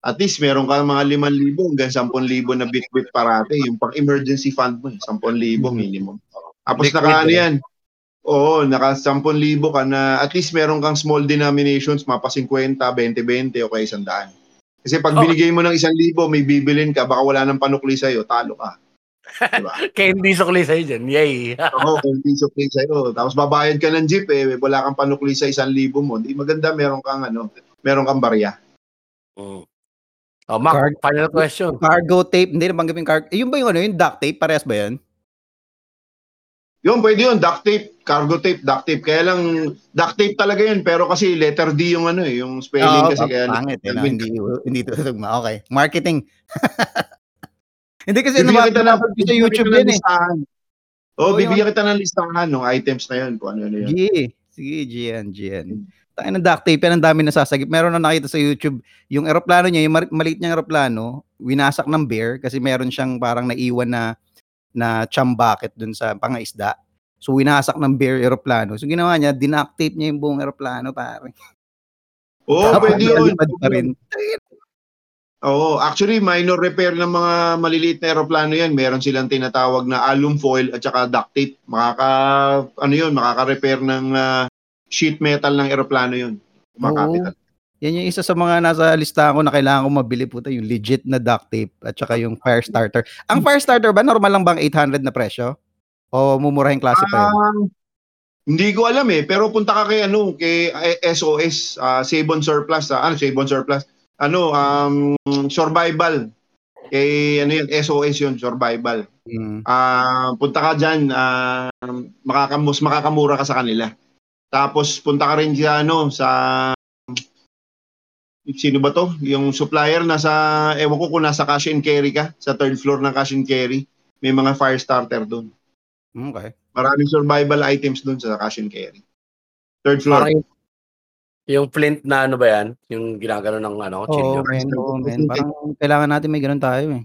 [0.00, 3.52] at least meron ka mga 5,000 hanggang 10,000 na bit-bit parate.
[3.68, 6.16] Yung pang emergency fund mo, eh, 10,000 minimum.
[6.64, 7.38] Tapos Liquid naka ano eh.
[7.40, 7.52] yan,
[8.24, 13.68] oo, naka 10,000 ka na at least meron kang small denominations, mapa 50, 20-20 o
[13.68, 14.32] kaya 100.
[14.80, 15.20] Kasi pag Oh.
[15.20, 18.80] binigay mo ng 1,000, may bibilin ka, baka wala nang panukli sa'yo, talo ka.
[19.30, 19.72] Diba?
[20.16, 21.04] Hindi sukli sa'yo dyan.
[21.06, 21.32] Yay!
[21.86, 23.12] Oo, piso play sa'yo.
[23.12, 26.16] Tapos babayad ka ng jeep eh, wala kang panukli sa isang libo mo.
[26.18, 27.52] Di maganda meron kang ano,
[27.84, 28.56] meron kang barya.
[29.38, 29.69] Mm.
[30.50, 31.78] Oh, Mac, Card- final question.
[31.78, 33.26] Cargo tape, hindi nabanggit yung cargo.
[33.30, 34.34] Eh, Yun ba yung ano, yung duct tape?
[34.36, 34.98] Parehas ba yan?
[36.80, 39.04] Yun, pwede yun, duct tape, cargo tape, duct tape.
[39.04, 39.40] Kaya lang,
[39.92, 43.28] duct tape talaga yun, pero kasi letter D yung ano eh, yung spelling Oo, kasi
[43.28, 43.46] kaya.
[43.46, 44.00] pangit eh, no?
[44.00, 44.26] Alvin, hindi,
[44.64, 45.28] hindi tutugma.
[45.44, 45.56] Okay.
[45.68, 46.24] Marketing.
[48.08, 49.92] hindi kasi Bibigyan kita ko sa YouTube yan eh.
[49.92, 50.36] listahan.
[51.20, 53.88] Oh, Oo, bibigyan kita ng listahan ng items na yun, kung ano yun.
[53.92, 55.66] Sige, sige, Gian, Gian.
[56.20, 57.64] Tayo ng duct tape, ang dami nasasagip.
[57.72, 62.36] Meron na nakita sa YouTube, yung eroplano niya, yung maliit niyang eroplano, winasak ng bear
[62.36, 64.02] kasi meron siyang parang naiwan na
[64.76, 66.76] na chum bucket dun sa pangaisda.
[67.16, 68.76] So winasak ng bear eroplano.
[68.76, 71.32] So ginawa niya, dinuct tape niya yung buong eroplano, pare.
[72.44, 73.32] Oo, oh, pwede yun.
[73.32, 73.96] pa rin.
[75.40, 77.34] Oo, actually minor repair ng mga
[77.64, 78.76] maliliit na eroplano yan.
[78.76, 81.56] Meron silang tinatawag na alum foil at saka duct tape.
[81.64, 82.08] Makaka
[82.76, 84.44] ano yun, makaka-repair ng ah,
[84.90, 86.34] sheet metal ng eroplano yun.
[86.76, 87.38] Makapit.
[87.80, 91.00] Yan yung isa sa mga nasa listahan ko na kailangan ko mabili po yung legit
[91.08, 93.08] na duct tape at saka yung fire starter.
[93.32, 95.56] Ang fire starter ba normal lang bang 800 na presyo?
[96.12, 97.32] O mumurahing klase pa yun?
[97.32, 97.56] Ah,
[98.44, 102.44] hindi ko alam eh, pero punta ka kay ano, kay eh, SOS, ah, Save on
[102.44, 103.88] Surplus, ah, ano Save on Surplus,
[104.20, 105.16] ano, um,
[105.48, 106.28] survival.
[106.90, 109.06] Kay ano yun, SOS yun, survival.
[109.24, 109.62] Mm.
[109.64, 111.70] Ah, punta ka diyan, ah,
[112.26, 113.88] makakamus makakamura ka sa kanila.
[114.50, 116.28] Tapos punta ka rin sa ano, sa
[118.50, 119.14] sino ba to?
[119.22, 123.14] Yung supplier nasa ewan ko kung nasa cash and carry ka, sa third floor ng
[123.14, 123.86] cash and carry.
[124.18, 125.54] May mga fire starter doon.
[126.12, 126.50] Okay.
[126.74, 129.06] Maraming survival items doon sa cash and carry.
[129.86, 130.26] Third floor.
[130.26, 130.46] Parang yung,
[131.46, 132.66] yung flint na ano ba yan?
[132.90, 134.40] Yung ginagano ng ano, Oo, chilyo.
[134.42, 134.66] men.
[134.74, 135.20] Oo, men.
[135.30, 137.04] Parang kailangan natin may ganun tayo eh.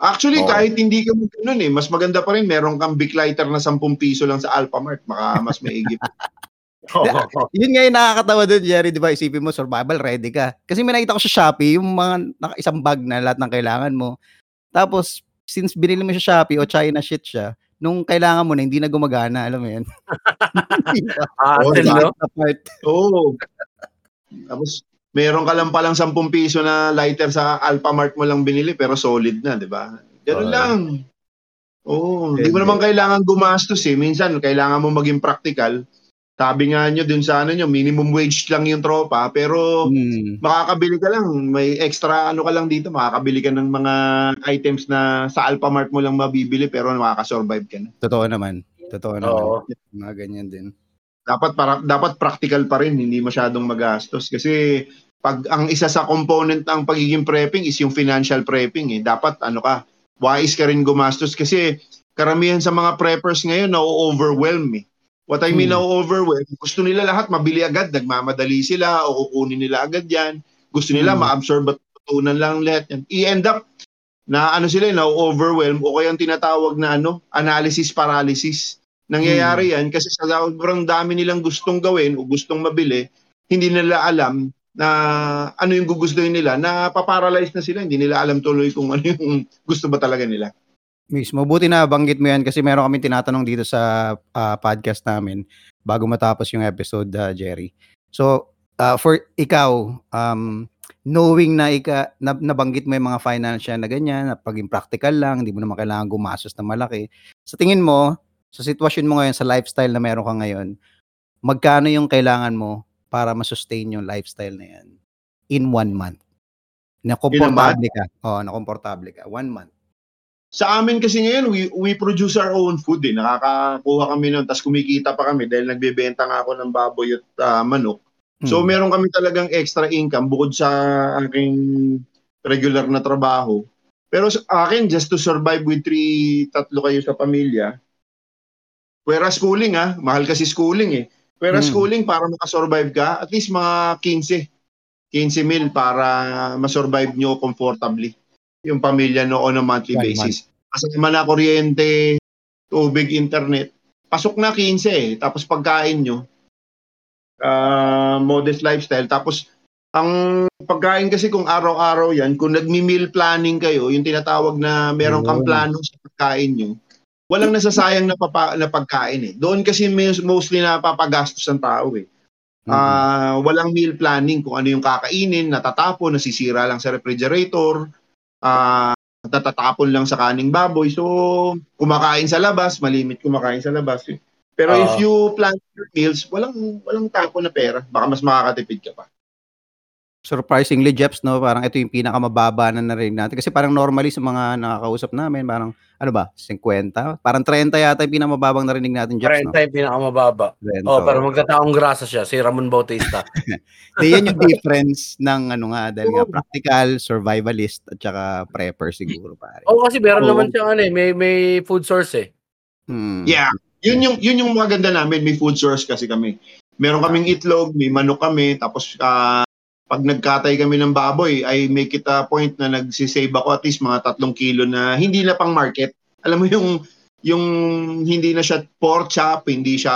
[0.00, 0.48] Actually, Oo.
[0.48, 3.76] kahit hindi ka ganun eh, mas maganda pa rin meron kang big lighter na 10
[4.00, 5.04] piso lang sa Alphamart.
[5.04, 6.00] Maka mas maigip.
[7.52, 9.12] Yun nga yung nakakatawa doon, Jerry, di ba?
[9.12, 10.56] Isipin mo, survival, ready ka.
[10.64, 13.92] Kasi may nakita ko sa Shopee, yung mga naka isang bag na lahat ng kailangan
[13.94, 14.16] mo.
[14.72, 18.80] Tapos, since binili mo sa Shopee o China shit siya, nung kailangan mo na, hindi
[18.80, 19.84] na gumagana, alam mo yun?
[21.38, 22.10] Ah, diba?
[22.10, 22.12] no?
[22.88, 23.36] Oo.
[24.48, 28.94] Tapos, meron ka lang palang 10 piso na lighter sa Alphamart mo lang binili pero
[28.94, 29.94] solid na, di ba?
[30.22, 30.52] Ganun Oo.
[30.52, 30.78] lang.
[31.88, 33.96] Oo, hindi mo naman kailangan gumastos eh.
[33.96, 35.82] Minsan, kailangan mo maging practical.
[36.36, 40.40] Sabi nga nyo dun sa ano nyo, minimum wage lang yung tropa, pero Hmm.
[40.40, 41.52] makakabili ka lang.
[41.52, 43.94] May extra ano ka lang dito, makakabili ka ng mga
[44.48, 47.88] items na sa Alphamart mo lang mabibili pero makakasurvive ka na.
[48.00, 48.64] Totoo naman.
[48.88, 49.36] Totoo naman.
[49.36, 49.56] Oo.
[49.92, 50.66] Mga ganyan din.
[51.26, 54.84] Dapat para dapat practical pa rin, hindi masyadong magastos kasi
[55.20, 59.00] pag ang isa sa component ng pagiging prepping is yung financial prepping eh.
[59.04, 59.84] Dapat ano ka,
[60.16, 61.76] wise ka rin gumastos kasi
[62.16, 64.84] karamihan sa mga preppers ngayon na overwhelm eh.
[65.28, 65.78] What I mean Hmm.
[65.78, 70.42] na overwhelm, gusto nila lahat mabili agad, nagmamadali sila o kukunin nila agad yan.
[70.74, 71.22] Gusto nila Hmm.
[71.22, 73.06] ma-absorb at tutunan lang lahat yan.
[73.06, 73.62] I-end up
[74.26, 78.79] na ano sila na overwhelm o kaya yung tinatawag na ano, analysis paralysis.
[79.10, 83.10] Nangyayari yan kasi sa sobrang dami nilang gustong gawin o gustong mabili,
[83.50, 84.88] hindi nila alam na
[85.58, 89.42] ano yung gugustuhin nila, na paparalyze na sila, hindi nila alam tuloy kung ano yung
[89.70, 90.54] gusto ba talaga nila.
[91.10, 91.42] Mismo.
[91.42, 95.42] Buti na banggit mo yan kasi meron kami tinatanong dito sa ah, podcast namin
[95.82, 97.74] bago matapos yung episode, ah, Jerry.
[98.14, 100.70] So, ah, for ikaw, um,
[101.02, 105.42] knowing na ika na, nabanggit mo yung mga financial na ganyan, na paging practical lang,
[105.42, 107.10] hindi mo naman kailangan gumastos na malaki.
[107.42, 108.14] Sa tingin mo,
[108.50, 110.68] sa sitwasyon mo ngayon, sa lifestyle na meron ka ngayon,
[111.40, 114.86] magkano yung kailangan mo para ma-sustain yung lifestyle na yan
[115.50, 116.22] in one month?
[117.02, 118.04] Na komportable ka.
[118.26, 119.24] Oo, na komportable ka.
[119.26, 119.72] One month.
[120.50, 123.14] Sa amin kasi ngayon, we, we produce our own food eh.
[123.14, 127.62] Nakakakuha kami nun, tapos kumikita pa kami dahil nagbebenta nga ako ng baboy at uh,
[127.62, 128.02] manok.
[128.42, 128.66] So, hmm.
[128.66, 130.68] meron kami talagang extra income bukod sa
[131.22, 131.54] aking
[132.42, 133.62] regular na trabaho.
[134.10, 137.78] Pero sa akin, just to survive with three, tatlo kayo sa pamilya.
[139.10, 141.04] Whereas schooling ah, mahal kasi schooling eh.
[141.42, 141.72] Whereas hmm.
[141.74, 144.46] schooling, para makasurvive ka, at least mga 15.
[145.10, 146.06] 15 mil para
[146.54, 148.14] masurvive nyo comfortably
[148.62, 150.46] yung pamilya no on a monthly One basis.
[150.46, 150.70] Month.
[150.70, 152.22] Kasama na kuryente,
[152.70, 153.74] tubig, internet,
[154.06, 155.08] pasok na 15 eh.
[155.18, 156.22] Tapos pagkain nyo,
[157.42, 159.10] uh, modest lifestyle.
[159.10, 159.50] Tapos
[159.90, 165.42] ang pagkain kasi kung araw-araw yan, kung nagmi-meal planning kayo, yung tinatawag na meron kang
[165.42, 166.70] plano sa pagkain nyo,
[167.30, 169.34] walang nasasayang na, papa, na pagkain eh.
[169.38, 169.86] Doon kasi
[170.26, 172.10] mostly napapagastos ng tao eh.
[172.66, 177.86] Uh, walang meal planning kung ano yung kakainin, natatapon, nasisira lang sa refrigerator,
[178.42, 178.94] uh,
[179.26, 180.90] natatapon lang sa kaning baboy.
[180.90, 184.06] So, kumakain sa labas, malimit kumakain sa labas.
[184.10, 184.18] Eh.
[184.58, 187.86] Pero uh, if you plan your meals, walang walang tapon na pera.
[187.86, 189.06] Baka mas makakatipid ka pa
[190.20, 191.40] surprisingly Jeps no?
[191.40, 193.36] Parang ito yung pinakamababa na narinig natin.
[193.40, 198.14] Kasi parang normally sa mga nakakausap namin parang ano ba 50 parang 30 yata yung
[198.16, 199.56] pinakamababang narinig natin Jeps 30 no?
[199.56, 200.46] yung pinakamababa.
[200.84, 203.24] Oh pero magkataong grasa siya si Ramon Bautista.
[204.00, 209.36] Di yan yung difference ng ano nga dahil nga practical survivalist at saka prepper siguro
[209.36, 209.64] pare.
[209.64, 210.36] Oh kasi meron oh.
[210.36, 212.28] naman siyang ano eh may may food source eh.
[212.88, 213.24] Hmm.
[213.24, 213.48] yeah.
[213.80, 215.24] Yun yung yun yung maganda namin.
[215.24, 216.36] May food source kasi kami.
[216.76, 219.44] Meron kaming itlog may manok kami tapos uh,
[219.90, 223.82] pag nagkatay kami ng baboy, I make it a point na nagsisave ako at least
[223.82, 225.90] mga tatlong kilo na hindi na pang market.
[226.22, 226.86] Alam mo yung
[227.26, 227.44] yung
[228.06, 229.90] hindi na siya pork chop, hindi siya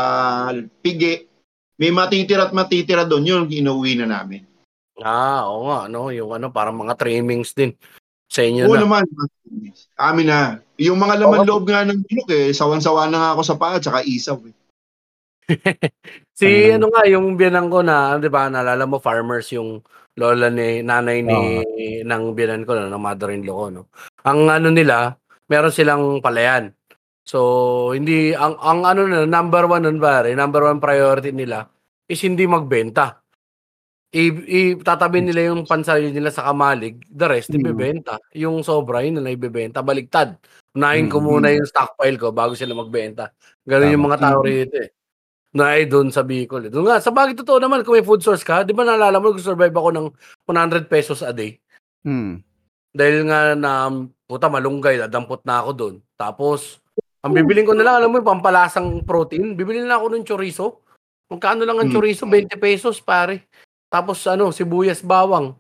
[0.83, 1.23] pigi.
[1.79, 4.43] May matitira at matitira doon, yun inuwi na namin.
[4.99, 7.75] Ah, oo nga, no, yung ano, parang mga trimmings din
[8.27, 8.83] sa inyo Oo na.
[8.83, 9.07] naman,
[9.95, 10.41] amin na.
[10.79, 13.79] Yung mga laman oh, loob nga ng bulok eh, sawan-sawa na nga ako sa paa,
[13.79, 14.55] tsaka isaw eh.
[16.39, 19.85] Si ano nga yung biyenan ko na 'di ba naalala mo farmers yung
[20.17, 22.07] lola ni nanay ni Oo.
[22.07, 23.83] ng biyenan ko no, ng mother-in-law ko 'no.
[24.25, 25.15] Ang ano nila,
[25.51, 26.73] meron silang palayan.
[27.25, 31.69] So hindi ang ang ano na number one nun pare, number one priority nila
[32.09, 33.21] is hindi magbenta.
[34.15, 34.31] I
[34.79, 37.67] itatabi nila yung pansarili nila sa kamalig, the rest Mm.
[37.67, 38.15] ibebenta.
[38.39, 40.39] Yung sobra yun na ibebenta, baligtad.
[40.75, 41.59] Unahin ko muna mm.
[41.59, 43.35] yung stockpile ko bago sila magbenta.
[43.67, 44.95] Gano'n yung mga tao rito eh
[45.55, 46.67] na ay doon sa Bicol.
[46.67, 46.71] Eh.
[46.71, 49.31] Doon nga, sa bagay totoo naman, kung may food source ka, di ba naalala mo,
[49.39, 50.07] survive ako ng
[50.51, 51.63] 100 pesos a day.
[52.03, 52.43] Hmm.
[52.91, 53.87] Dahil nga na,
[54.27, 55.95] puta, malunggay, dampot na ako doon.
[56.19, 56.83] Tapos,
[57.23, 60.67] ang bibiling ko na lang, alam mo, pampalasang protein, bibilin na ako ng chorizo.
[61.31, 61.95] Magkano lang ang hmm.
[61.95, 62.27] chorizo?
[62.27, 63.47] 20 pesos, pare.
[63.87, 65.55] Tapos, ano, sibuyas bawang.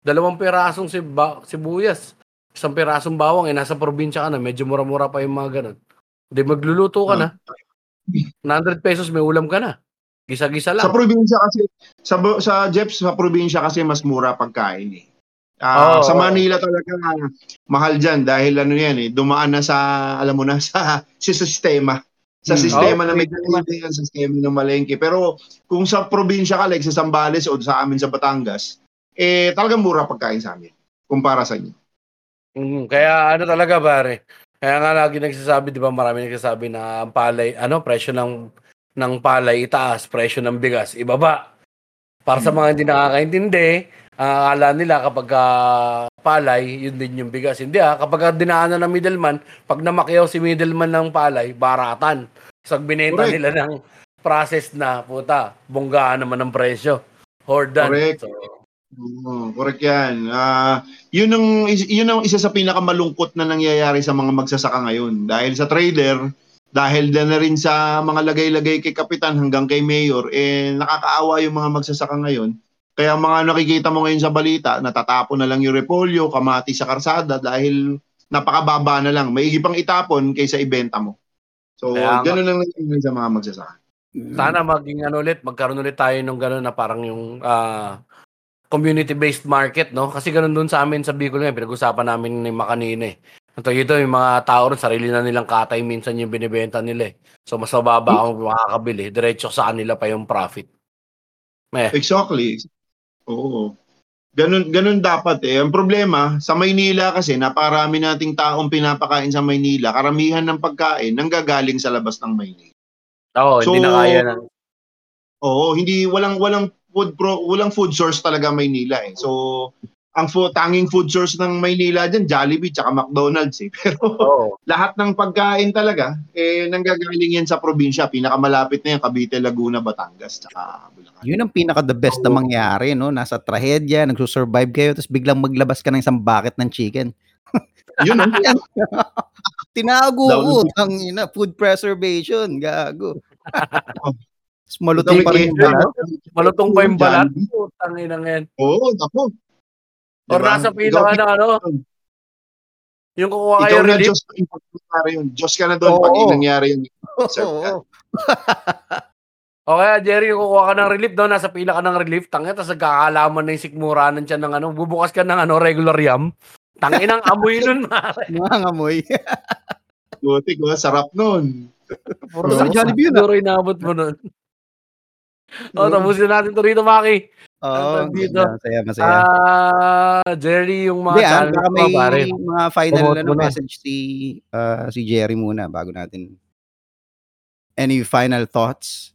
[0.00, 2.14] Dalawang pirasong siba, sibuyas.
[2.54, 5.76] Isang pirasong bawang, eh, nasa probinsya ka na, medyo mura-mura pa yung mga ganun.
[6.30, 7.34] Hindi, magluluto ka na.
[8.08, 9.78] 100 pesos may ulam ka na.
[10.30, 10.86] Gisa-gisa lang.
[10.86, 11.60] Sa probinsya kasi,
[12.06, 15.10] sa, sa Jeps, sa probinsya kasi mas mura pagkain eh.
[15.60, 16.96] Uh, oh, sa Manila talaga
[17.68, 22.00] mahal diyan dahil ano yan eh dumaan na sa alam mo na sa sa sistema
[22.40, 22.64] sa hmm.
[22.64, 25.36] sistema oh, na may yan sa sistema ng malengke pero
[25.68, 28.80] kung sa probinsya ka like sa Sambales o sa amin sa Batangas
[29.12, 30.72] eh talagang mura pagkain sa amin
[31.04, 31.76] kumpara sa inyo
[32.56, 34.24] mm, kaya ano talaga pare
[34.60, 38.52] kaya nga lagi nagsasabi, 'di ba, marami nagsasabi na ang palay, ano, presyo ng
[38.92, 41.56] ng palay itaas, presyo ng bigas ibaba.
[42.20, 42.56] Para sa hmm.
[42.60, 43.68] mga hindi nakakaintindi,
[44.20, 47.64] uh, akala nila kapag uh, palay, yun din yung bigas.
[47.64, 52.28] Hindi ah, kapag dinaanan ng middleman, pag namakyaw si middleman ng palay, baratan.
[52.60, 53.34] So, binenta Correct.
[53.40, 53.72] nila ng
[54.20, 57.00] process na, puta, bonggaan naman ng presyo.
[57.48, 57.88] Hordan.
[57.88, 58.20] Correct.
[58.20, 58.59] So,
[58.98, 60.26] Oo, correct 'yan.
[60.34, 60.82] Ah,
[61.14, 65.70] 'yun ang yun ang isa sa pinakamalungkot na nangyayari sa mga magsasaka ngayon dahil sa
[65.70, 66.18] trader,
[66.74, 71.70] dahil na rin sa mga lagay-lagay kay kapitan hanggang kay mayor eh nakakaawa yung mga
[71.70, 72.50] magsasaka ngayon.
[72.98, 77.38] Kaya mga nakikita mo ngayon sa balita, natatapon na lang yung repolyo, kamati sa karsada
[77.38, 77.94] dahil
[78.26, 79.30] napakababa na lang.
[79.30, 81.16] May pang itapon kaysa ibenta mo.
[81.78, 83.74] So, Kaya, ganun lang nangyayari sa mga magsasaka.
[84.10, 88.02] Sana maging ano ulit, magkaroon ulit tayo ng gano'n na parang yung uh,
[88.70, 90.08] community-based market, no?
[90.14, 93.18] Kasi ganun doon sa amin sa Bicol ngayon, pinag-usapan namin ni makanina eh.
[93.58, 97.18] Ito, ito, yung mga tao rin, sarili na nilang katay minsan yung binibenta nila eh.
[97.42, 99.10] So, mas mababa ang makakabili.
[99.10, 100.70] Diretso sa kanila pa yung profit.
[101.74, 101.90] Eh.
[101.90, 102.62] Exactly.
[103.26, 103.74] Oo.
[104.30, 105.58] Ganun, ganun dapat eh.
[105.58, 109.90] Ang problema, sa Maynila kasi, naparami nating taong pinapakain sa Maynila.
[109.90, 112.74] Karamihan ng pagkain nanggagaling sa labas ng Maynila.
[113.34, 114.42] Oo, hindi na So, kaya ng
[115.40, 119.14] Oo, hindi walang walang food pro, walang food source talaga Maynila eh.
[119.14, 119.70] So,
[120.18, 123.70] ang fo, tanging food source ng Maynila diyan Jollibee tsaka McDonald's eh.
[123.78, 124.58] Pero Oo.
[124.66, 128.10] lahat ng pagkain talaga eh nanggagaling yan sa probinsya.
[128.10, 131.22] Pinakamalapit na yan Cavite, Laguna, Batangas tsaka Bulacan.
[131.22, 133.14] Yun ang pinaka the best na mangyari, no?
[133.14, 137.14] Nasa trahedya, nagsusurvive kayo, tapos biglang maglabas ka ng isang bucket ng chicken.
[138.06, 138.40] Yun oh.
[138.40, 138.56] Yan.
[139.76, 143.20] Tinago ko, ang ina, food preservation, gago.
[144.78, 145.88] Malutong pa rin yung balat.
[146.30, 147.28] Malutong pa yung balat.
[147.50, 148.44] Putang ina yan.
[148.62, 149.34] Oo, ako.
[150.30, 150.46] Or Diba?
[150.54, 151.46] nasa pinaka Ikaw, na ano,
[153.18, 154.06] yung kukuha ikaw kayo na relief.
[154.06, 155.26] Diyos pag nangyari yun.
[155.34, 156.80] Diyos ka na doon pag nangyari yun.
[157.26, 157.82] Sir, Oo.
[159.70, 162.54] O kaya, Jerry, yung kukuha ka ng relief daw, nasa pila ka ng relief, tangin,
[162.58, 166.34] tapos nagkakalaman na yung sikmuranan siya ng ano, bubukas ka ng ano, regular yam.
[166.80, 168.24] Tangin ang amoy nun, mare.
[168.34, 169.04] Mga ngamoy.
[170.18, 171.70] Buti ko, sarap nun.
[172.34, 173.18] Puro Sa Jollibee yun, ah.
[173.22, 174.14] Siguro inabot mo nun.
[175.74, 177.28] O, tapusin natin to rito, Maki.
[177.60, 178.40] Oo, Ang dito.
[178.40, 179.12] masaya, masaya.
[179.20, 182.20] Ah, Jerry, yung mga ah, challenge baka mo, may pare.
[182.24, 183.40] mga final ano, na.
[183.44, 183.94] message si
[184.48, 186.40] ah, si Jerry muna bago natin.
[187.76, 189.12] Any final thoughts?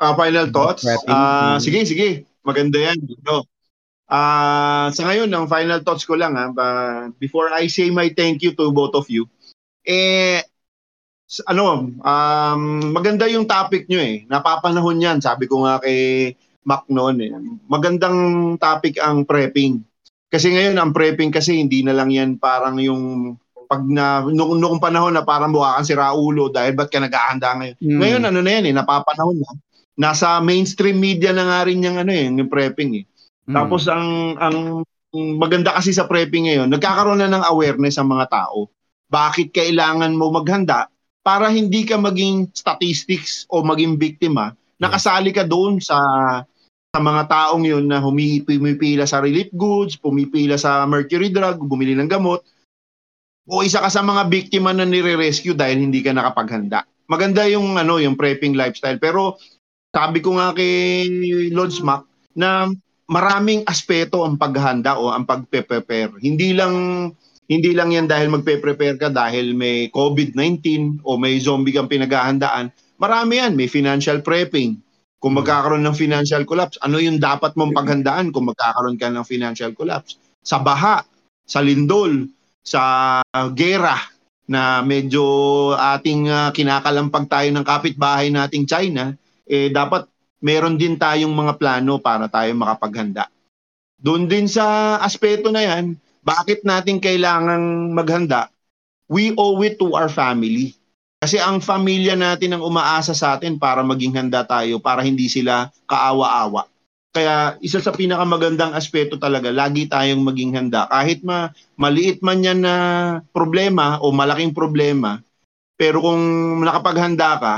[0.00, 0.82] Ah, final thoughts?
[1.06, 1.60] Ah, Mm.
[1.60, 2.08] sige, sige.
[2.42, 2.98] Maganda yan.
[3.22, 3.44] No.
[4.08, 6.48] Ah, sa ngayon, ang final thoughts ko lang ha,
[7.16, 9.24] before I say my thank you to both of you,
[9.84, 10.42] eh,
[11.48, 14.28] ano, um, maganda yung topic nyo eh.
[14.28, 15.18] Napapanahon yan.
[15.24, 16.32] Sabi ko nga kay
[16.68, 17.32] Mac noon eh.
[17.66, 18.18] Magandang
[18.60, 19.80] topic ang prepping.
[20.28, 23.34] Kasi ngayon, ang prepping kasi hindi na lang yan parang yung
[23.72, 27.56] pag na, noong, noong panahon na parang mukha kang si Raulo dahil ba't ka naghahanda
[27.56, 27.76] ngayon?
[27.80, 27.98] Mm.
[28.04, 29.50] Ngayon ano na yan eh, napapanahon na.
[29.96, 33.04] Nasa mainstream media na nga rin yung ano eh, yung prepping eh.
[33.48, 33.54] Mm.
[33.56, 38.68] Tapos ang ang maganda kasi sa prepping ngayon, nagkakaroon na ng awareness ang mga tao.
[39.08, 40.91] Bakit kailangan mo maghanda
[41.22, 44.52] para hindi ka maging statistics o maging biktima.
[44.82, 45.98] Nakasali ka doon sa
[46.92, 51.96] sa mga taong yun na humi, pumipila sa relief goods, pumipila sa mercury drug, bumili
[51.96, 52.44] ng gamot,
[53.48, 56.84] o isa ka sa mga biktima na nire-rescue dahil hindi ka nakapaghanda.
[57.08, 59.00] Maganda yung ano, yung prepping lifestyle.
[59.00, 59.40] Pero
[59.88, 61.08] sabi ko nga kay
[61.48, 62.04] Lord Smack
[62.36, 62.68] na
[63.08, 66.20] maraming aspeto ang paghahanda o ang pagpe-prepare.
[66.20, 67.08] Hindi lang
[67.52, 72.72] hindi lang yan dahil magpe-prepare ka dahil may COVID-19 o may zombie kang pinaghahandaan.
[72.96, 74.78] Marami yan, may financial prepping.
[75.22, 79.70] Kung magkakaroon ng financial collapse, ano yung dapat mong paghandaan kung magkakaroon ka ng financial
[79.70, 80.18] collapse?
[80.42, 81.06] Sa baha,
[81.46, 82.26] sa lindol,
[82.62, 83.18] sa
[83.54, 83.98] gera
[84.50, 85.22] na medyo
[85.78, 89.14] ating ah, kinakalampag tayo ng kapitbahay nating China,
[89.46, 90.10] eh dapat
[90.42, 93.30] meron din tayong mga plano para tayo makapaghanda.
[94.02, 98.48] Doon din sa aspeto na yan, bakit natin kailangang maghanda?
[99.10, 100.78] We owe it to our family.
[101.22, 105.70] Kasi ang pamilya natin ang umaasa sa atin para maging handa tayo, para hindi sila
[105.86, 106.66] kaawa-awa.
[107.12, 110.88] Kaya isa sa pinakamagandang aspeto talaga, lagi tayong maging handa.
[110.88, 112.74] Kahit ma maliit man yan na
[113.30, 115.20] problema o malaking problema,
[115.76, 116.22] pero kung
[116.64, 117.54] nakapaghanda ka,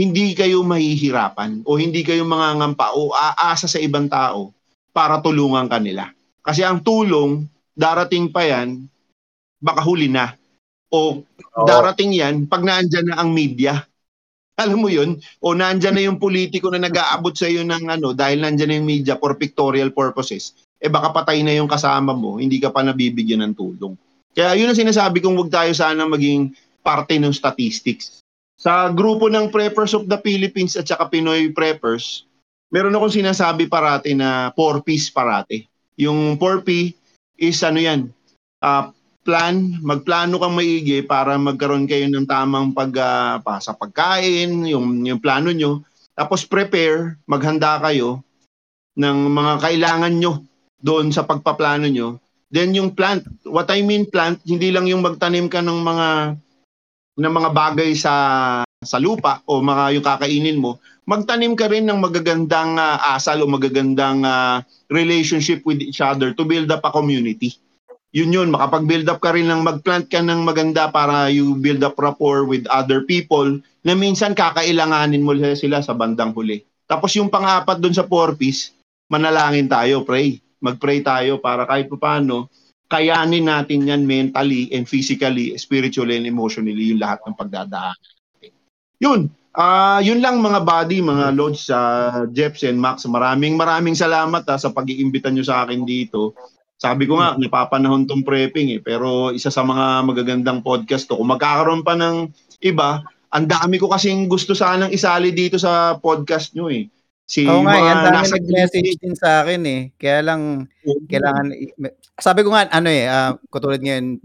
[0.00, 4.48] hindi kayo mahihirapan o hindi kayo mangangampa o aasa sa ibang tao
[4.96, 6.08] para tulungan kanila.
[6.40, 7.44] Kasi ang tulong,
[7.80, 8.84] darating pa yan,
[9.56, 10.36] baka huli na.
[10.92, 11.24] O
[11.64, 13.80] darating yan pag naandyan na ang media.
[14.60, 15.16] Alam mo yun?
[15.40, 18.88] O naandyan na yung politiko na nag-aabot sa iyo ng ano, dahil naandyan na yung
[18.90, 23.40] media for pictorial purposes, eh baka patay na yung kasama mo, hindi ka pa nabibigyan
[23.48, 23.96] ng tulong.
[24.36, 26.52] Kaya yun ang sinasabi kong wag tayo sana maging
[26.84, 28.20] parte ng statistics.
[28.60, 32.28] Sa grupo ng Preppers of the Philippines at saka Pinoy Preppers,
[32.68, 35.64] meron akong sinasabi parati na 4Ps parati.
[35.96, 36.99] Yung 4P
[37.40, 38.12] is ano yan,
[38.60, 38.92] ah,
[39.24, 45.02] plan, magplano kang maigi para magkaroon kayo ng tamang pag ah, pa, sa pagkain, yung
[45.08, 45.80] yung plano nyo.
[46.12, 48.20] Tapos prepare, maghanda kayo
[49.00, 50.44] ng mga kailangan nyo
[50.84, 52.20] doon sa pagpaplano nyo.
[52.52, 56.08] Then yung plant, what I mean plant, hindi lang yung magtanim ka ng mga
[57.20, 58.14] ng mga bagay sa
[58.80, 60.80] sa lupa o mga yung kakainin mo,
[61.10, 66.46] magtanim ka rin ng magagandang ah, asal o magagandang ah, relationship with each other to
[66.46, 67.58] build up a community
[68.10, 71.94] yun yun, makapag-build up ka rin ng mag-plant ka ng maganda para you build up
[71.94, 73.46] rapport with other people
[73.86, 76.66] na minsan kakailanganin mo sila sa bandang huli.
[76.90, 78.74] Tapos yung pang-apat dun sa four-piece,
[79.06, 80.42] manalangin tayo, pray.
[80.58, 82.50] Mag-pray tayo para kahit paano,
[82.90, 87.94] kayanin natin yan mentally and physically, spiritually and emotionally yung lahat ng pagdadaan.
[89.00, 91.78] yun, ah yun lang mga buddy, mga lodge sa
[92.30, 93.06] Jeps and Max.
[93.06, 96.34] Maraming maraming salamat ha, sa pag-iimbita nyo sa akin dito.
[96.80, 98.80] Sabi ko nga, napapanahon tong prepping eh.
[98.80, 101.20] Pero isa sa mga magagandang podcast to.
[101.20, 102.32] Kung magkakaroon pa ng
[102.64, 106.88] iba, ang dami ko kasing gusto sanang isali dito sa podcast nyo eh.
[107.30, 109.80] Si Oo nga, yan dami nasa nag-message din sa akin eh.
[109.94, 110.66] Kaya lang,
[111.06, 111.54] kailangan,
[112.18, 114.18] sabi ko nga, ano eh, ah, katulad ngayon,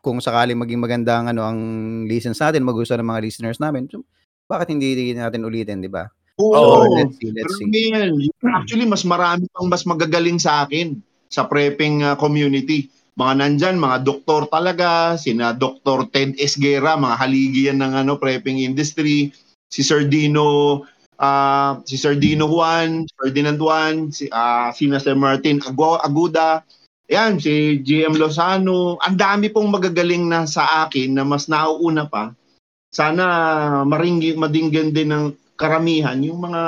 [0.00, 1.60] kung sakaling maging maganda ang, ano, ang
[2.08, 4.06] listens natin, magustuhan ng mga listeners namin, so,
[4.46, 6.06] bakit hindi natin ulitin, di ba?
[6.38, 6.54] Oo.
[6.54, 7.68] So, let's see, let's see.
[7.90, 8.12] yan,
[8.54, 10.98] actually, mas marami pang mas magagaling sa akin
[11.28, 12.88] sa prepping uh, community.
[13.16, 16.04] Mga nandyan, mga doktor talaga, sina Dr.
[16.12, 19.32] Ted Esguera, mga haligi yan ng ano, prepping industry,
[19.72, 20.84] si Sir Dino,
[21.16, 26.60] ah, si Sir Dino Juan, Ferdinand Juan, si, ah, sina Sir Martin Agu- Aguda,
[27.08, 32.36] yan, si GM Lozano, ang dami pong magagaling na sa akin na mas nauuna pa.
[32.96, 33.24] Sana
[33.84, 36.62] maringgi, madinggan din ng karamihan yung mga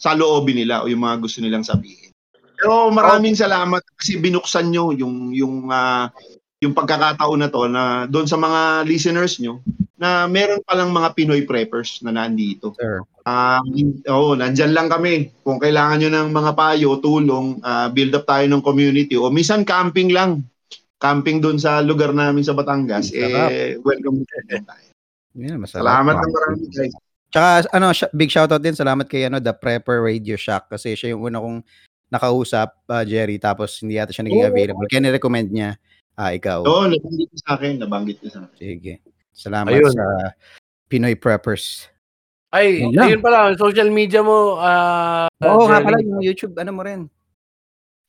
[0.00, 2.16] sa loobin nila o yung mga gusto nilang sabihin.
[2.56, 6.08] Pero maraming salamat kasi binuksan nyo yung yung ah,
[6.64, 9.60] yung pagkakataon na to na doon sa mga listeners nyo
[10.00, 12.72] na meron palang mga Pinoy preppers na nandito.
[12.80, 13.04] Sir.
[13.28, 15.28] Um, oh, nandyan lang kami.
[15.44, 19.60] Kung kailangan nyo ng mga payo, tulong, ah, build up tayo ng community o minsan
[19.60, 20.40] camping lang.
[20.96, 23.52] Camping doon sa lugar namin sa Batangas, Sarap.
[23.52, 24.93] eh, welcome tayo.
[25.34, 25.82] Yeah, masarap.
[25.82, 26.94] Salamat ng marami guys.
[27.28, 28.78] Tsaka ano, sh- big shoutout din.
[28.78, 31.66] Salamat kay ano, The Prepper Radio Shack kasi siya yung una kong
[32.06, 34.50] nakausap, ah, Jerry, tapos hindi yata siya naging Oo.
[34.54, 34.86] available.
[34.86, 35.74] Kaya nirecommend niya,
[36.14, 36.62] ah, ikaw.
[36.62, 38.56] Oo, nabanggit niya sa akin, nabanggit niya sa akin.
[38.56, 38.92] Sige.
[39.34, 39.90] Salamat Ayun.
[39.90, 40.04] sa
[40.86, 41.90] Pinoy Preppers.
[42.54, 43.10] Ay, Yun lang.
[43.10, 45.86] ayun pala, social media mo, ah, Oo nga Jerry.
[45.90, 47.10] pala, yung YouTube, ano mo rin.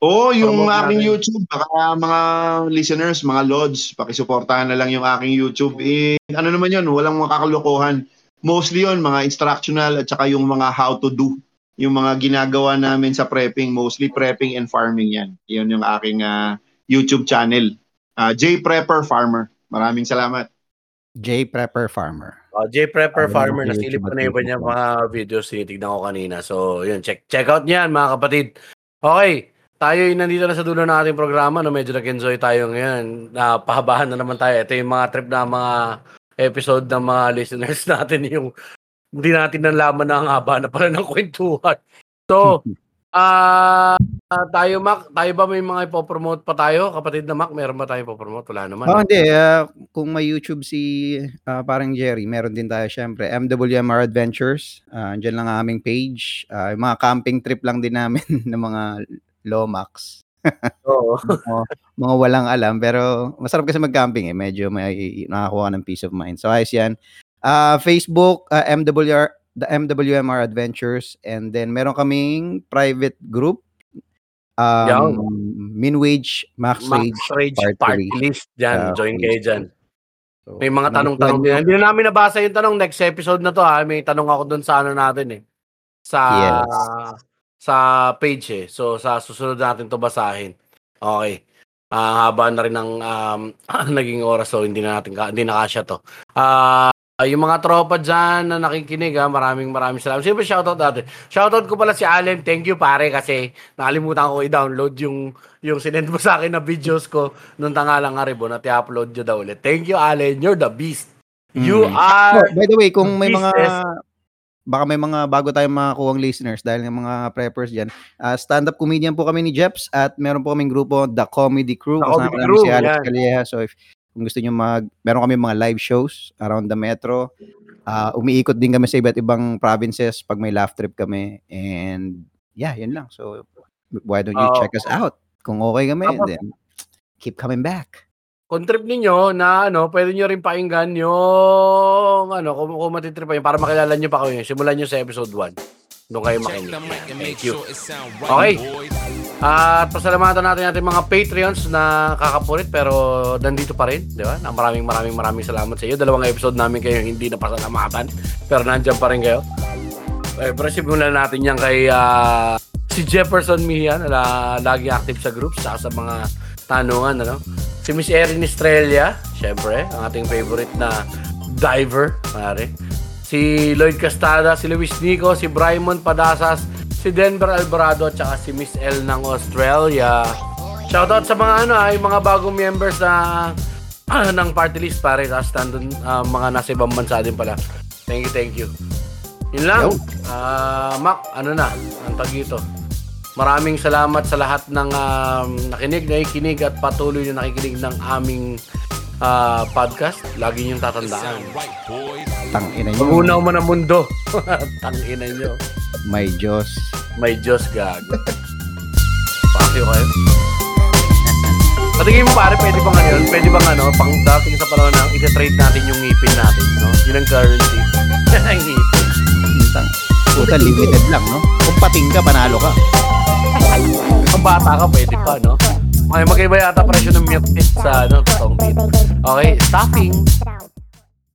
[0.03, 1.09] Oo, yung Promote aking natin.
[1.15, 2.19] YouTube, baka mga
[2.67, 5.79] listeners, mga lodge, pakisuportahan na lang yung aking YouTube.
[5.79, 8.03] Eh, ano naman yun, walang mga kakalokohan.
[8.43, 11.39] Mostly yun, mga instructional at saka yung mga how to do.
[11.79, 15.35] Yung mga ginagawa namin sa prepping, mostly prepping and farming yan.
[15.47, 16.59] Yun yung aking ah,
[16.91, 17.73] YouTube channel.
[18.15, 19.51] Ah, J Prepper Farmer.
[19.71, 20.51] Maraming salamat.
[21.15, 22.35] J Prepper Farmer.
[22.55, 26.39] Oh, J Prepper Ayun, Farmer, nasilip ko na iba niya mga videos, tinitignan ko kanina.
[26.39, 28.45] So, yun, check check out niyan mga kapatid.
[29.03, 33.31] Okay, tayo yung nandito na sa dulo ng ating programa, no, medyo nag-enjoy tayo ngayon.
[33.35, 34.55] Na pahabahan na naman tayo.
[34.55, 35.73] Ito yung mga trip na mga
[36.35, 38.47] episode ng mga listeners natin yung
[39.15, 41.79] hindi natin nalaman na ang haba na pala ng kwentuhan.
[42.27, 42.63] So,
[43.15, 43.95] ah
[44.51, 46.91] tayo Mac, tayo ba may mga ipopromote pa tayo?
[46.91, 48.49] Kapatid na Mac, meron ba tayo ipopromote?
[48.51, 48.85] Wala naman.
[48.89, 49.31] Oh, hindi.
[49.31, 51.15] ah, kung may YouTube si
[51.47, 53.29] ah, parang Jerry, meron din tayo syempre.
[53.31, 54.83] MWMR Adventures.
[54.89, 56.43] Uh, Diyan lang ang aming page.
[56.51, 58.81] Ah, yung mga camping trip lang din namin ng mga
[59.45, 60.21] Lomax.
[60.85, 61.17] Oo.
[62.01, 64.35] mga walang alam pero masarap kasi mag-camping eh.
[64.35, 66.37] Medyo may nakakuha ng peace of mind.
[66.37, 66.97] So ayos yan.
[67.45, 73.65] Ah, Facebook, ah, MWR, the MWMR Adventures and then meron kaming private group
[74.57, 75.29] um,
[75.75, 78.47] Minwage, Max, Max Rage, Rage Party Party, List.
[78.55, 79.63] Dyan, Ah, join kayo dyan.
[80.45, 81.53] So, May mga ano, tanong-tanong din.
[81.57, 82.75] Hindi na namin nabasa yung tanong.
[82.77, 83.81] Next episode na to ha.
[83.81, 85.41] May tanong ako dun sa ano natin eh.
[86.05, 87.34] Sa Yes.
[87.65, 87.75] Sa
[88.21, 88.65] page eh.
[88.69, 90.53] So sa susunod natin to basahin.
[91.01, 91.41] Okay.
[91.89, 93.41] Ah, haba na rin ng um,
[93.97, 95.97] naging oras so hindi na natin ka, hindi na kasya to.
[96.37, 96.89] Ah,
[97.23, 100.19] yung mga tropa dyan na nakikinig ha, maraming maraming salamat.
[100.19, 101.07] Siyempre shoutout natin.
[101.31, 102.43] Shoutout ko pala si Allen.
[102.43, 105.31] Thank you pare kasi nakalimutan ko i-download yung
[105.63, 109.37] yung sinend mo sa akin na videos ko nung tangalang aribon at i-upload nyo daw
[109.41, 109.63] ulit.
[109.63, 110.43] Thank you Allen.
[110.43, 111.09] You're the beast.
[111.55, 111.95] You Mm.
[111.95, 113.47] are Oh, by the way, kung may mga.
[114.65, 117.93] Baka may mga bago tayong makakuhang listeners dahil ng mga preppers diyan.
[118.35, 122.01] stand-up comedian po kami ni Jeps at meron po kaming grupo The Comedy Crew.
[122.01, 123.03] The Kasama Comedy Crew, si Alex yan.
[123.05, 123.39] Calleja.
[123.45, 123.77] So if
[124.11, 127.29] kung gusto niyo mag meron kami mga live shows around the metro.
[127.85, 132.25] Ah, umiikot din kami sa iba't ibang provinces pag may laugh trip kami and
[132.57, 133.05] yeah, yun lang.
[133.13, 133.45] So
[134.01, 134.57] why don't you Oo.
[134.57, 135.21] check us out?
[135.45, 136.49] Kung okay kami, Tapos- then
[137.21, 138.04] keep coming back.
[138.45, 143.33] Kung trip ninyo na ano, pwede nyo rin pakinggan yung ano, kung, kung matitrip pa
[143.33, 144.45] yun, para makilala nyo pa kayo.
[144.45, 146.13] Simulan nyo sa episode 1.
[146.13, 146.69] Doon kayo makinig.
[147.17, 147.57] Thank you.
[148.21, 148.61] Okay.
[149.41, 152.93] At pasalamatan natin ating mga Patreons na kakapulit pero
[153.41, 154.37] nandito pa rin, di ba?
[154.37, 155.97] Na maraming maraming maraming salamat sa iyo.
[155.97, 158.05] Dalawang episode namin kayo hindi napasalamatan
[158.45, 159.41] pero nandiyan pa rin kayo.
[160.37, 162.61] Eh, pero simulan natin yan kay ah,
[162.93, 166.29] si Jefferson Mihian na lagi active sa groups sa sa mga
[166.69, 167.41] tanungan ano.
[167.85, 171.05] Si Miss Erin Estrella, syempre, ang ating favorite na
[171.53, 172.73] diver, pare.
[173.21, 178.73] Si Lloyd Castada, si Luis Nico, si Brymon Padasas, si Denver Alvarado at si Miss
[178.81, 180.25] L ng Australia.
[180.89, 183.53] Shoutout sa mga ano, ay mga bagong members na
[184.09, 185.29] ah, ng party list pare.
[185.29, 187.53] Tapos nandun ah, mga nasa ibang bansa din pala.
[188.09, 188.65] Thank you, thank you.
[189.53, 189.93] Yun lang.
[190.25, 191.69] Ah, Mac, ano na?
[192.09, 192.57] Ang tag dito.
[193.35, 198.55] Maraming salamat sa lahat ng um, nakinig, nakikinig at patuloy na nakikinig ng aming
[199.19, 200.23] ah, podcast.
[200.39, 201.43] Lagi niyong tatandaan.
[202.55, 202.99] Tangina nyo.
[203.03, 204.07] Magunaw man ang mundo.
[204.83, 205.51] Tangina nyo.
[206.07, 206.79] May Diyos.
[207.19, 208.15] May Diyos gago.
[209.51, 210.05] Pakyo kayo.
[211.99, 213.23] Patingin mo pare, pwede bang ano yun?
[213.27, 216.87] Pwede bang ano, pang dating sa panahon na iti-trade natin yung ngipin natin, no?
[217.07, 217.79] Yun ang currency.
[218.51, 219.07] Ang ngipin.
[219.71, 219.87] Tang
[220.35, 221.39] Puta, limited lang, no?
[221.63, 222.71] Kung pating ka, panalo ka.
[224.31, 225.55] Kung bata ka, pwede pa, no?
[226.05, 228.77] Okay, magkaiba yata presyo ng milk tea sa ano, toong teeth.
[229.25, 230.13] Okay, stuffing.